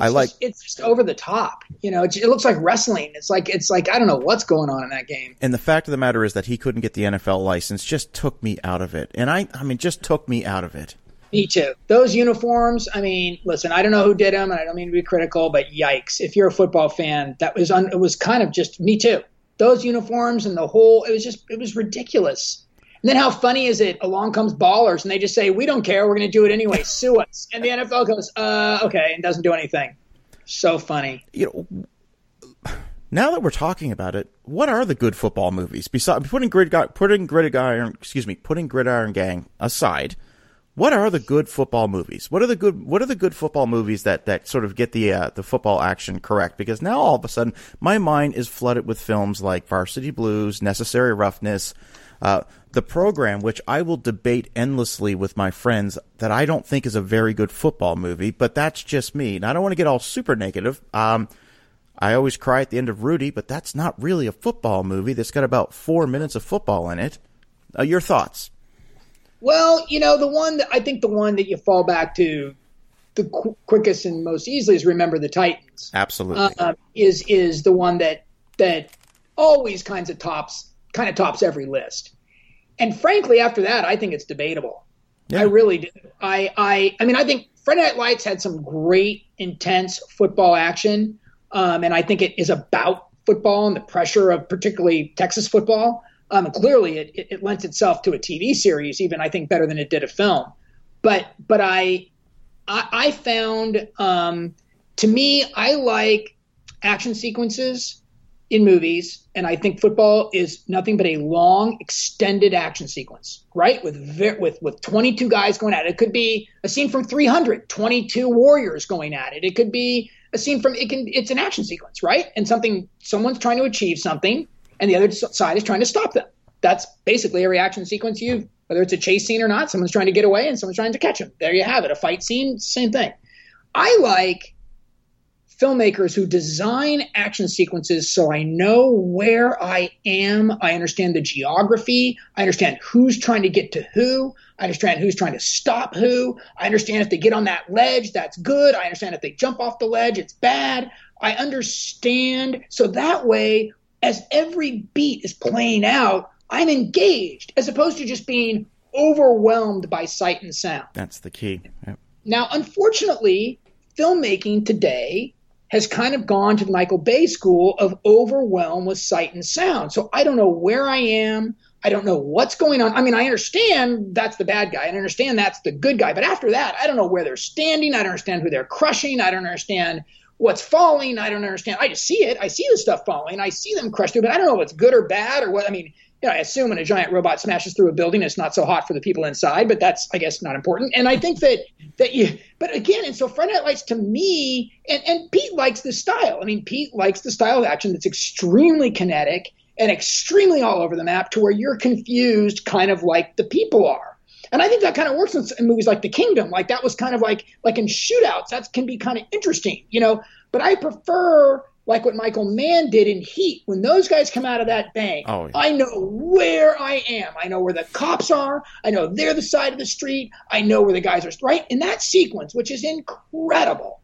[0.00, 1.64] I just, like it's just over the top.
[1.82, 3.12] You know, it, it, looks like wrestling.
[3.14, 5.36] It's like it's like I don't know what's going on in that game.
[5.40, 7.84] And the fact of the matter is that he couldn't get the NFL license.
[7.84, 9.10] Just took me out of it.
[9.14, 10.96] And I, I mean, just took me out of it.
[11.32, 11.72] Me too.
[11.86, 12.88] Those uniforms.
[12.92, 15.02] I mean, listen, I don't know who did them, and I don't mean to be
[15.02, 16.20] critical, but yikes!
[16.20, 19.22] If you're a football fan, that was un, it was kind of just me too.
[19.58, 22.61] Those uniforms and the whole, it was just it was ridiculous.
[23.02, 23.98] And then how funny is it?
[24.00, 26.06] Along comes ballers and they just say, "We don't care.
[26.06, 26.82] We're going to do it anyway.
[26.84, 29.96] Sue us." And the NFL goes, "Uh, okay," and doesn't do anything.
[30.44, 31.24] So funny.
[31.32, 31.86] You know,
[33.10, 35.88] now that we're talking about it, what are the good football movies?
[35.88, 40.16] Besides putting grid, putting gridiron, excuse me, putting gridiron gang aside,
[40.74, 42.30] what are the good football movies?
[42.30, 44.92] What are the good What are the good football movies that that sort of get
[44.92, 46.56] the uh, the football action correct?
[46.56, 50.62] Because now all of a sudden my mind is flooded with films like Varsity Blues,
[50.62, 51.74] Necessary Roughness.
[52.22, 56.86] Uh, the program, which I will debate endlessly with my friends, that I don't think
[56.86, 59.36] is a very good football movie, but that's just me.
[59.36, 60.80] And I don't want to get all super negative.
[60.94, 61.28] Um,
[61.98, 65.14] I always cry at the end of Rudy, but that's not really a football movie
[65.14, 67.18] that's got about four minutes of football in it.
[67.76, 68.51] Uh, your thoughts?
[69.42, 72.54] Well, you know, the one that I think the one that you fall back to
[73.16, 75.90] the qu- quickest and most easily is Remember the Titans.
[75.92, 76.48] Absolutely.
[76.58, 78.24] Uh, is is the one that
[78.58, 78.90] that
[79.36, 82.14] always kinds of tops kind of tops every list.
[82.78, 84.84] And frankly, after that, I think it's debatable.
[85.28, 85.40] Yeah.
[85.40, 85.88] I really do.
[86.20, 91.18] I, I, I mean, I think Friday Night Lights had some great, intense football action,
[91.52, 96.04] um, and I think it is about football and the pressure of particularly Texas football.
[96.32, 99.66] Um, clearly, it, it, it lends itself to a TV series, even I think better
[99.66, 100.52] than it did a film.
[101.02, 102.08] But, but I,
[102.66, 104.54] I, I found, um,
[104.96, 106.36] to me, I like
[106.82, 108.02] action sequences
[108.52, 113.82] in movies, and I think football is nothing but a long, extended action sequence, right?
[113.82, 113.96] With
[114.38, 115.92] with with 22 guys going at it.
[115.92, 119.42] It could be a scene from 300, 22 warriors going at it.
[119.42, 121.06] It could be a scene from it can.
[121.08, 122.26] It's an action sequence, right?
[122.36, 124.46] And something someone's trying to achieve something,
[124.82, 126.26] and the other side is trying to stop them.
[126.60, 128.20] That's basically a reaction sequence.
[128.20, 130.76] You whether it's a chase scene or not, someone's trying to get away and someone's
[130.76, 131.30] trying to catch them.
[131.38, 131.90] There you have it.
[131.90, 133.12] A fight scene, same thing.
[133.74, 134.54] I like
[135.60, 140.52] filmmakers who design action sequences so I know where I am.
[140.60, 142.18] I understand the geography.
[142.36, 144.34] I understand who's trying to get to who.
[144.58, 146.38] I understand who's trying to stop who.
[146.56, 148.74] I understand if they get on that ledge, that's good.
[148.74, 150.90] I understand if they jump off the ledge, it's bad.
[151.20, 152.64] I understand.
[152.70, 153.72] So that way,
[154.02, 160.04] as every beat is playing out, I'm engaged as opposed to just being overwhelmed by
[160.04, 160.88] sight and sound.
[160.92, 161.62] That's the key.
[161.86, 161.98] Yep.
[162.24, 163.58] Now, unfortunately,
[163.98, 165.34] filmmaking today
[165.68, 169.92] has kind of gone to the Michael Bay school of overwhelm with sight and sound.
[169.92, 171.56] So I don't know where I am.
[171.82, 172.92] I don't know what's going on.
[172.92, 174.84] I mean, I understand that's the bad guy.
[174.84, 176.12] I understand that's the good guy.
[176.12, 177.94] But after that, I don't know where they're standing.
[177.94, 179.20] I don't understand who they're crushing.
[179.20, 180.04] I don't understand
[180.42, 181.18] what's falling.
[181.18, 181.78] I don't understand.
[181.80, 182.36] I just see it.
[182.40, 183.38] I see the stuff falling.
[183.38, 185.68] I see them crushed through, but I don't know what's good or bad or what.
[185.68, 188.36] I mean, you know, I assume when a giant robot smashes through a building, it's
[188.36, 190.94] not so hot for the people inside, but that's, I guess, not important.
[190.96, 191.60] And I think that
[191.98, 195.82] that you, but again, and so Friday Night Lights to me, and, and Pete likes
[195.82, 196.40] the style.
[196.42, 200.96] I mean, Pete likes the style of action that's extremely kinetic and extremely all over
[200.96, 204.11] the map to where you're confused, kind of like the people are.
[204.52, 206.50] And I think that kind of works in, in movies like The Kingdom.
[206.50, 208.48] Like that was kind of like like in shootouts.
[208.50, 210.22] That can be kind of interesting, you know.
[210.52, 213.62] But I prefer like what Michael Mann did in Heat.
[213.66, 215.52] When those guys come out of that bank, oh, yeah.
[215.54, 217.32] I know where I am.
[217.42, 218.62] I know where the cops are.
[218.84, 220.30] I know they're the side of the street.
[220.50, 221.32] I know where the guys are.
[221.42, 224.00] Right in that sequence, which is incredible.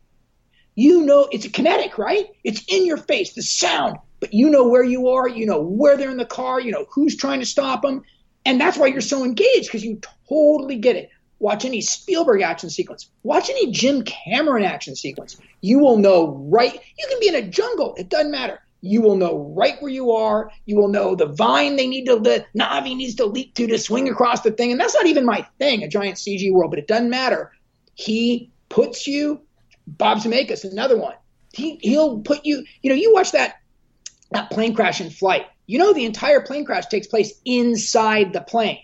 [0.74, 2.26] You know, it's a kinetic, right?
[2.44, 5.28] It's in your face, the sound, but you know where you are.
[5.28, 6.60] You know where they're in the car.
[6.60, 8.02] You know who's trying to stop them.
[8.48, 11.10] And that's why you're so engaged because you totally get it.
[11.38, 15.36] watch any Spielberg action sequence, watch any Jim Cameron action sequence.
[15.60, 16.72] You will know right.
[16.72, 17.94] You can be in a jungle.
[17.98, 18.60] It doesn't matter.
[18.80, 20.50] You will know right where you are.
[20.64, 23.76] You will know the vine they need to, the Na'vi needs to leap to to
[23.76, 24.72] swing across the thing.
[24.72, 27.52] And that's not even my thing, a giant CG world, but it doesn't matter.
[27.96, 29.42] He puts you,
[29.86, 31.16] Bob Zemeckis, another one.
[31.52, 33.56] He, he'll put you, you know, you watch that,
[34.30, 35.46] that plane crash in flight.
[35.66, 38.80] You know, the entire plane crash takes place inside the plane.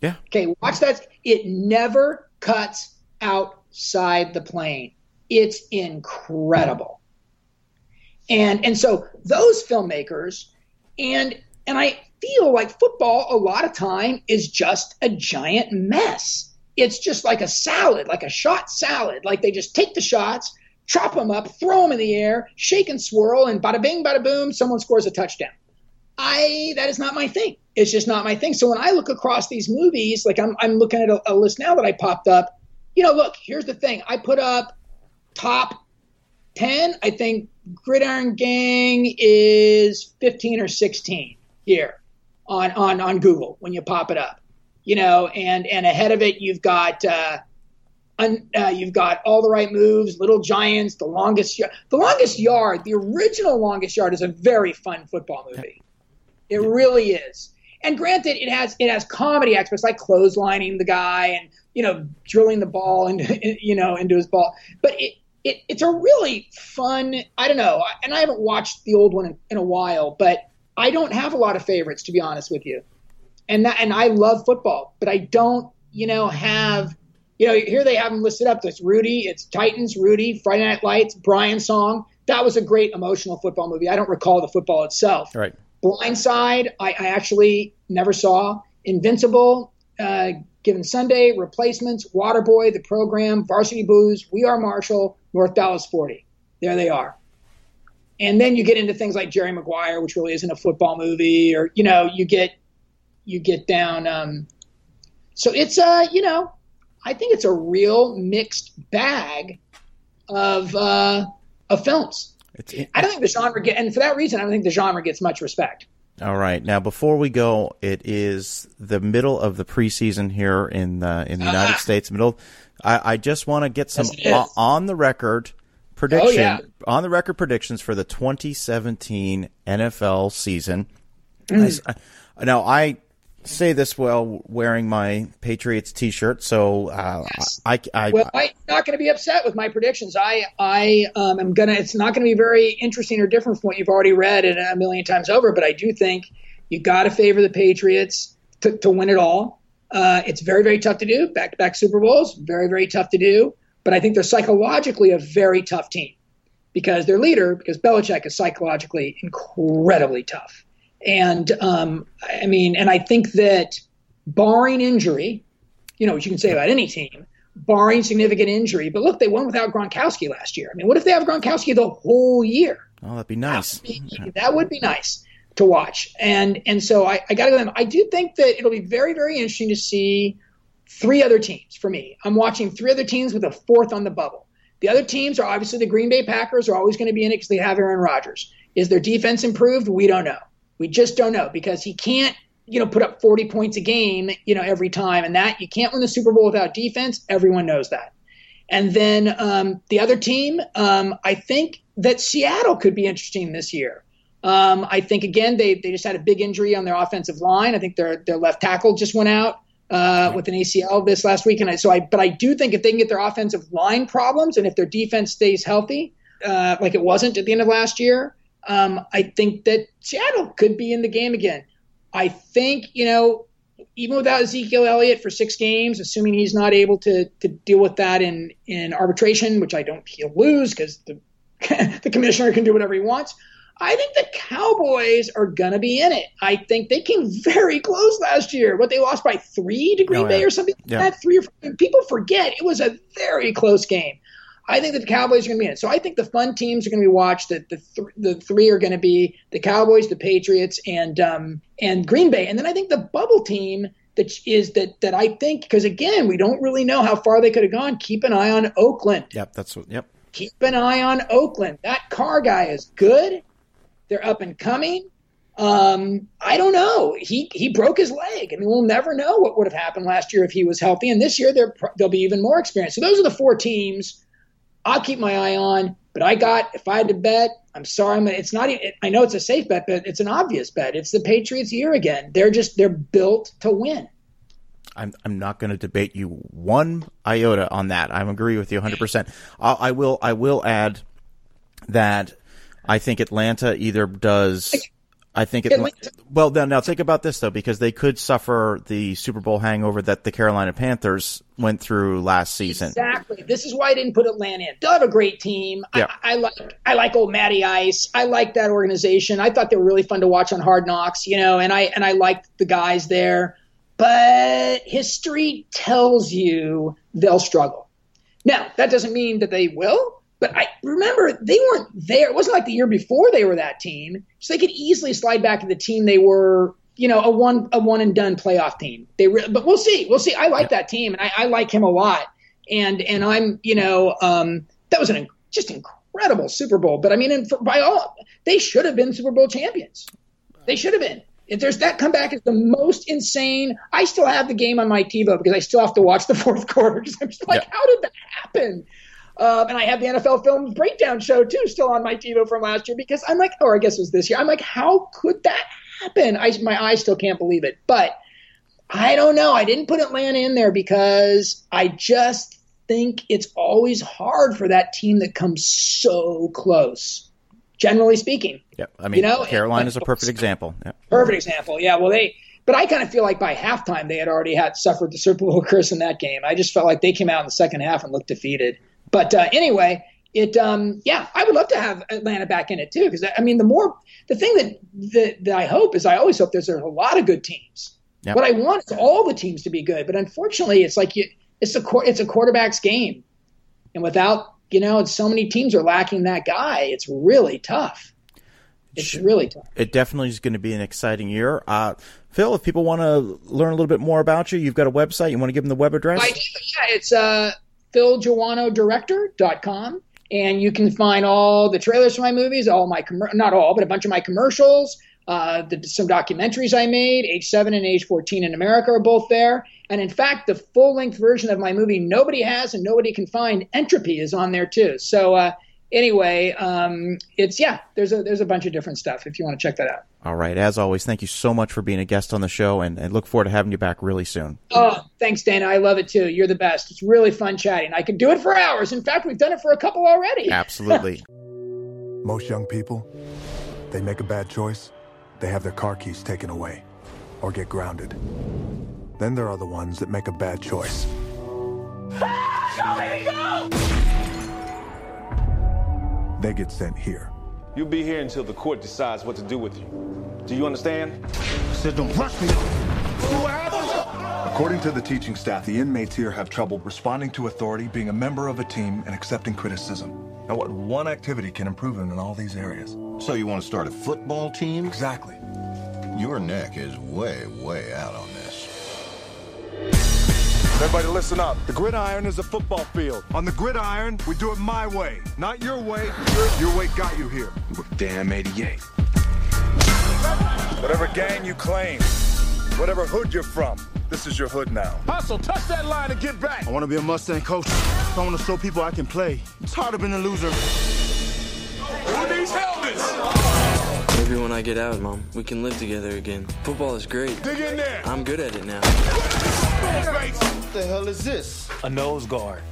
[0.00, 0.16] Yeah.
[0.26, 1.06] Okay, watch that.
[1.24, 4.92] It never cuts outside the plane.
[5.30, 7.00] It's incredible.
[8.28, 10.46] And and so those filmmakers
[10.98, 16.54] and and I feel like football a lot of time is just a giant mess.
[16.76, 19.24] It's just like a salad, like a shot salad.
[19.24, 20.54] Like they just take the shots,
[20.86, 24.22] chop them up, throw them in the air, shake and swirl, and bada bing, bada
[24.22, 25.52] boom, someone scores a touchdown.
[26.16, 27.56] I that is not my thing.
[27.74, 28.54] It's just not my thing.
[28.54, 31.58] So when I look across these movies, like I'm I'm looking at a, a list
[31.58, 32.58] now that I popped up.
[32.94, 34.02] You know, look, here's the thing.
[34.06, 34.78] I put up
[35.34, 35.84] top
[36.54, 36.94] ten.
[37.02, 42.02] I think Gridiron Gang is 15 or 16 here
[42.46, 44.40] on, on, on Google when you pop it up,
[44.84, 47.38] you know, and, and ahead of it, you've got, uh,
[48.18, 52.94] uh, you've got all the right moves, Little Giants, the longest, the longest yard, the
[52.94, 55.82] original longest yard is a very fun football movie.
[56.48, 57.50] It really is.
[57.82, 62.08] And granted, it has, it has comedy aspects like clotheslining the guy and, you know,
[62.24, 64.54] drilling the ball into, you know, into his ball.
[64.80, 65.14] But it,
[65.44, 67.14] it, it's a really fun.
[67.36, 70.48] I don't know, and I haven't watched the old one in, in, a while, but
[70.76, 72.82] I don't have a lot of favorites to be honest with you.
[73.48, 76.96] And that, and I love football, but I don't, you know, have,
[77.44, 78.62] you know, here they have them listed up.
[78.62, 82.06] There's Rudy, it's Titans, Rudy, Friday Night Lights, Brian Song.
[82.26, 83.86] That was a great emotional football movie.
[83.86, 85.34] I don't recall the football itself.
[85.34, 85.52] Right.
[85.82, 88.62] Blindside, I, I actually never saw.
[88.86, 90.30] Invincible, uh,
[90.62, 96.24] Given Sunday, Replacements, Waterboy, The Program, Varsity Blues, We Are Marshall, North Dallas 40.
[96.62, 97.14] There they are.
[98.18, 101.54] And then you get into things like Jerry Maguire, which really isn't a football movie,
[101.54, 102.54] or you know, you get
[103.26, 104.06] you get down.
[104.06, 104.46] Um,
[105.34, 106.54] so it's uh, you know,
[107.04, 109.58] I think it's a real mixed bag
[110.28, 111.26] of uh,
[111.70, 112.34] of films.
[112.54, 114.64] It's, it, I don't think the genre get, and for that reason, I don't think
[114.64, 115.86] the genre gets much respect.
[116.22, 116.62] All right.
[116.62, 121.40] Now, before we go, it is the middle of the preseason here in the in
[121.40, 121.78] the United ah.
[121.78, 122.10] States.
[122.10, 122.38] Middle.
[122.82, 125.50] I, I just want to get some yes, on the record
[125.94, 126.58] prediction oh, yeah.
[126.86, 130.86] on the record predictions for the 2017 NFL season.
[131.46, 131.80] Mm.
[132.36, 132.96] I, now, I
[133.44, 137.60] say this while wearing my Patriots T-shirt, so uh, yes.
[137.64, 140.16] I, I, well, I'm not going to be upset with my predictions.
[140.16, 141.72] I, I um, am gonna.
[141.72, 144.58] It's not going to be very interesting or different from what you've already read and
[144.58, 145.52] a million times over.
[145.52, 146.26] But I do think
[146.68, 149.60] you got to favor the Patriots to, to win it all.
[149.90, 151.28] Uh, it's very, very tough to do.
[151.28, 153.54] Back to back Super Bowls, very, very tough to do.
[153.84, 156.14] But I think they're psychologically a very tough team
[156.72, 160.63] because their leader, because Belichick is psychologically incredibly tough.
[161.06, 162.06] And um,
[162.42, 163.78] I mean, and I think that
[164.26, 165.44] barring injury,
[165.98, 167.26] you know, what you can say about any team,
[167.56, 168.90] barring significant injury.
[168.90, 170.70] But look, they won without Gronkowski last year.
[170.72, 172.78] I mean, what if they have Gronkowski the whole year?
[173.02, 173.78] Oh, that'd be nice.
[173.78, 175.24] That would be, that would be nice
[175.56, 176.12] to watch.
[176.18, 177.72] And and so I, I got to go them.
[177.76, 180.38] I do think that it'll be very very interesting to see
[180.88, 182.16] three other teams for me.
[182.24, 184.46] I'm watching three other teams with a fourth on the bubble.
[184.80, 187.32] The other teams are obviously the Green Bay Packers are always going to be in
[187.32, 188.52] it because they have Aaron Rodgers.
[188.74, 189.88] Is their defense improved?
[189.88, 190.38] We don't know.
[190.78, 192.36] We just don't know because he can't,
[192.66, 195.24] you know, put up 40 points a game, you know, every time.
[195.24, 197.24] And that you can't win the Super Bowl without defense.
[197.28, 198.12] Everyone knows that.
[198.68, 203.72] And then um, the other team, um, I think that Seattle could be interesting this
[203.72, 204.04] year.
[204.42, 207.74] Um, I think again they they just had a big injury on their offensive line.
[207.74, 209.60] I think their their left tackle just went out
[209.90, 212.74] uh, with an ACL this last week, and I, so I but I do think
[212.74, 216.12] if they can get their offensive line problems and if their defense stays healthy,
[216.44, 218.36] uh, like it wasn't at the end of last year,
[218.68, 221.64] um, I think that Seattle could be in the game again.
[222.12, 223.46] I think, you know,
[223.96, 227.96] even without Ezekiel Elliott for six games, assuming he's not able to, to deal with
[227.96, 231.18] that in, in arbitration, which I don't he'll lose because the,
[232.02, 233.34] the commissioner can do whatever he wants.
[233.80, 236.26] I think the Cowboys are going to be in it.
[236.40, 238.76] I think they came very close last year.
[238.76, 240.28] What they lost by three to Green oh, yeah.
[240.28, 240.98] Bay or something like yeah.
[240.98, 241.20] that.
[241.20, 241.74] Three or four.
[241.74, 244.18] People forget it was a very close game.
[244.68, 245.78] I think that the Cowboys are going to be in it.
[245.78, 247.50] So I think the fun teams are going to be watched.
[247.50, 251.60] That the th- the three are going to be the Cowboys, the Patriots, and um,
[251.80, 252.46] and Green Bay.
[252.46, 256.28] And then I think the bubble team that is that that I think because again
[256.28, 257.98] we don't really know how far they could have gone.
[257.98, 259.26] Keep an eye on Oakland.
[259.32, 259.90] Yep, that's what.
[259.90, 260.06] Yep.
[260.32, 261.78] Keep an eye on Oakland.
[261.84, 263.42] That Carr guy is good.
[264.08, 265.08] They're up and coming.
[265.56, 267.16] Um, I don't know.
[267.18, 268.52] He he broke his leg.
[268.52, 271.10] I mean, we'll never know what would have happened last year if he was healthy.
[271.10, 272.96] And this year, there they'll be even more experienced.
[272.96, 274.23] So those are the four teams
[274.84, 275.96] I'll keep my eye on.
[276.12, 278.70] But I got if I had to bet, I'm sorry, I'm, it's not.
[279.02, 280.94] I know it's a safe bet, but it's an obvious bet.
[280.94, 282.30] It's the Patriots' year again.
[282.32, 284.08] They're just they're built to win.
[284.96, 288.14] I'm I'm not going to debate you one iota on that.
[288.14, 288.98] I agree with you 100.
[288.98, 289.28] percent
[289.58, 291.00] I will I will add
[291.88, 292.34] that
[292.86, 294.88] I think Atlanta either does
[295.36, 295.80] I think it.
[296.30, 300.00] Well, now, now think about this though, because they could suffer the Super Bowl hangover
[300.02, 302.88] that the Carolina Panthers went through last season.
[302.88, 303.42] Exactly.
[303.42, 304.74] This is why I didn't put Atlanta in.
[304.80, 305.84] They'll have a great team.
[305.94, 306.06] Yeah.
[306.22, 308.08] I, I like I like old Matty Ice.
[308.14, 309.40] I like that organization.
[309.40, 311.26] I thought they were really fun to watch on Hard Knocks.
[311.26, 313.56] You know, and I and I liked the guys there.
[313.96, 317.88] But history tells you they'll struggle.
[318.44, 320.20] Now, that doesn't mean that they will.
[320.44, 322.28] But I remember they weren't there.
[322.28, 325.42] It wasn't like the year before they were that team, so they could easily slide
[325.42, 326.74] back to the team they were.
[326.96, 329.08] You know, a one a one and done playoff team.
[329.16, 330.06] They, re- but we'll see.
[330.08, 330.34] We'll see.
[330.34, 332.26] I like that team, and I, I like him a lot.
[332.70, 336.98] And and I'm you know um, that was an just incredible Super Bowl.
[336.98, 338.14] But I mean, and for, by all
[338.44, 340.06] they should have been Super Bowl champions.
[340.66, 341.22] They should have been.
[341.46, 343.78] If there's that comeback is the most insane.
[343.92, 346.34] I still have the game on my TiVo because I still have to watch the
[346.44, 347.70] fourth quarter because I'm just like, yeah.
[347.70, 348.12] how did that
[348.42, 348.86] happen?
[349.36, 352.62] Um, and I have the NFL Films Breakdown show too, still on my TiVo from
[352.62, 354.38] last year because I'm like, or I guess it was this year.
[354.38, 355.64] I'm like, how could that
[356.00, 356.36] happen?
[356.36, 357.78] I, my eyes still can't believe it.
[357.86, 358.16] But
[358.88, 359.52] I don't know.
[359.52, 364.92] I didn't put Atlanta in there because I just think it's always hard for that
[364.92, 367.30] team that comes so close.
[367.76, 368.60] Generally speaking.
[368.78, 370.74] Yeah, I mean, you know, Carolina is a perfect example.
[370.84, 370.92] Yeah.
[371.10, 371.80] Perfect example.
[371.80, 371.96] Yeah.
[371.96, 372.36] Well, they.
[372.66, 375.44] But I kind of feel like by halftime they had already had suffered the Super
[375.44, 376.42] Bowl curse in that game.
[376.46, 378.78] I just felt like they came out in the second half and looked defeated.
[379.10, 382.90] But uh, anyway, it um, yeah, I would love to have Atlanta back in it
[382.90, 383.96] too because I mean the more
[384.28, 384.78] the thing that,
[385.12, 387.98] that that I hope is I always hope there's a lot of good teams.
[388.22, 388.36] Yep.
[388.36, 391.24] What I want is all the teams to be good, but unfortunately, it's like you,
[391.60, 393.22] it's a it's a quarterback's game,
[393.94, 396.80] and without you know, so many teams are lacking that guy.
[396.90, 398.12] It's really tough.
[398.96, 399.68] It's really tough.
[399.76, 401.62] It definitely is going to be an exciting year.
[401.66, 401.94] Uh,
[402.30, 404.90] Phil, if people want to learn a little bit more about you, you've got a
[404.90, 405.30] website.
[405.30, 406.20] You want to give them the web address?
[406.20, 406.40] I do.
[406.40, 407.52] Yeah, it's uh,
[407.94, 410.02] philjoanoudirector.com.
[410.30, 413.74] And you can find all the trailers for my movies, all my, com- not all,
[413.74, 414.96] but a bunch of my commercials,
[415.28, 419.28] uh, the, some documentaries I made, age 7 and age 14 in America are both
[419.28, 419.66] there.
[419.90, 423.26] And in fact, the full length version of my movie, Nobody Has and Nobody Can
[423.26, 424.98] Find, Entropy, is on there too.
[424.98, 425.52] So, uh,
[425.94, 429.58] anyway, um, it's yeah, there's a there's a bunch of different stuff if you want
[429.58, 430.04] to check that out.
[430.24, 432.80] All right, as always, thank you so much for being a guest on the show,
[432.80, 434.58] and, and look forward to having you back really soon.
[434.72, 435.66] Oh, thanks, Dana.
[435.66, 436.28] I love it too.
[436.28, 436.90] You're the best.
[436.90, 437.94] It's really fun chatting.
[437.94, 438.92] I could do it for hours.
[438.92, 440.50] In fact, we've done it for a couple already.
[440.50, 441.22] Absolutely.
[442.24, 443.06] Most young people,
[443.90, 444.90] they make a bad choice,
[445.40, 446.82] they have their car keys taken away,
[447.42, 448.16] or get grounded.
[449.18, 451.06] Then there are the ones that make a bad choice.
[452.20, 454.23] Ah, go,
[456.44, 457.30] they get sent here.
[457.74, 459.86] You'll be here until the court decides what to do with you.
[460.46, 461.24] Do you understand?
[461.24, 462.48] I said don't rush me.
[464.52, 468.12] According to the teaching staff, the inmates here have trouble responding to authority, being a
[468.12, 470.10] member of a team, and accepting criticism.
[470.46, 472.92] Now, what one activity can improve them in all these areas?
[473.24, 474.86] So you want to start a football team?
[474.86, 475.36] Exactly.
[476.18, 478.28] Your neck is way, way out on
[480.74, 481.56] Everybody listen up.
[481.66, 483.24] The gridiron is a football field.
[483.32, 486.10] On the gridiron, we do it my way, not your way.
[486.58, 487.50] Your way got you here.
[487.78, 488.80] We're damn 88.
[490.82, 492.00] Whatever gang you claim,
[492.76, 493.78] whatever hood you're from,
[494.10, 494.98] this is your hood now.
[495.06, 496.66] Hustle, touch that line and get back.
[496.66, 497.68] I want to be a Mustang coach.
[497.68, 499.40] I want to show people I can play.
[499.62, 500.50] It's hard to be a loser.
[500.50, 504.18] Who needs helmets?
[504.18, 506.46] Maybe when I get out, Mom, we can live together again.
[506.64, 507.40] Football is great.
[507.44, 508.02] Dig in there.
[508.04, 509.73] I'm good at it now.
[509.84, 511.68] What the hell is this?
[511.82, 512.62] A nose guard.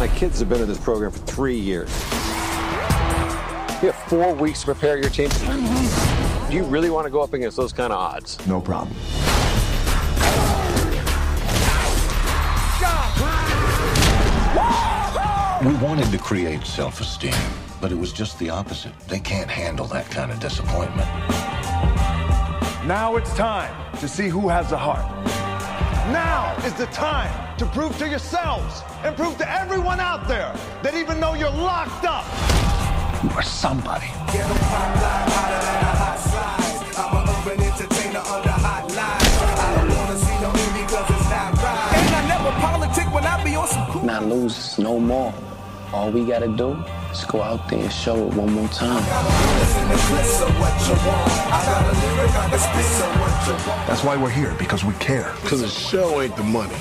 [0.00, 1.88] My kids have been in this program for three years.
[3.80, 5.28] You have four weeks to prepare your team.
[6.50, 8.44] Do you really want to go up against those kind of odds?
[8.46, 8.96] No problem.
[15.64, 17.34] We wanted to create self-esteem,
[17.80, 18.98] but it was just the opposite.
[19.00, 21.08] They can't handle that kind of disappointment.
[22.86, 25.04] Now it's time to see who has the heart.
[26.12, 30.50] Now is the time to prove to yourselves and prove to everyone out there
[30.82, 32.24] that even though you're locked up,
[33.22, 34.06] you are somebody.
[44.02, 45.34] Not lose no more.
[45.92, 46.76] All we gotta do
[47.10, 49.02] Let's go out there and show it one more time.
[53.88, 55.34] That's why we're here, because we care.
[55.42, 56.76] Because the show ain't the money.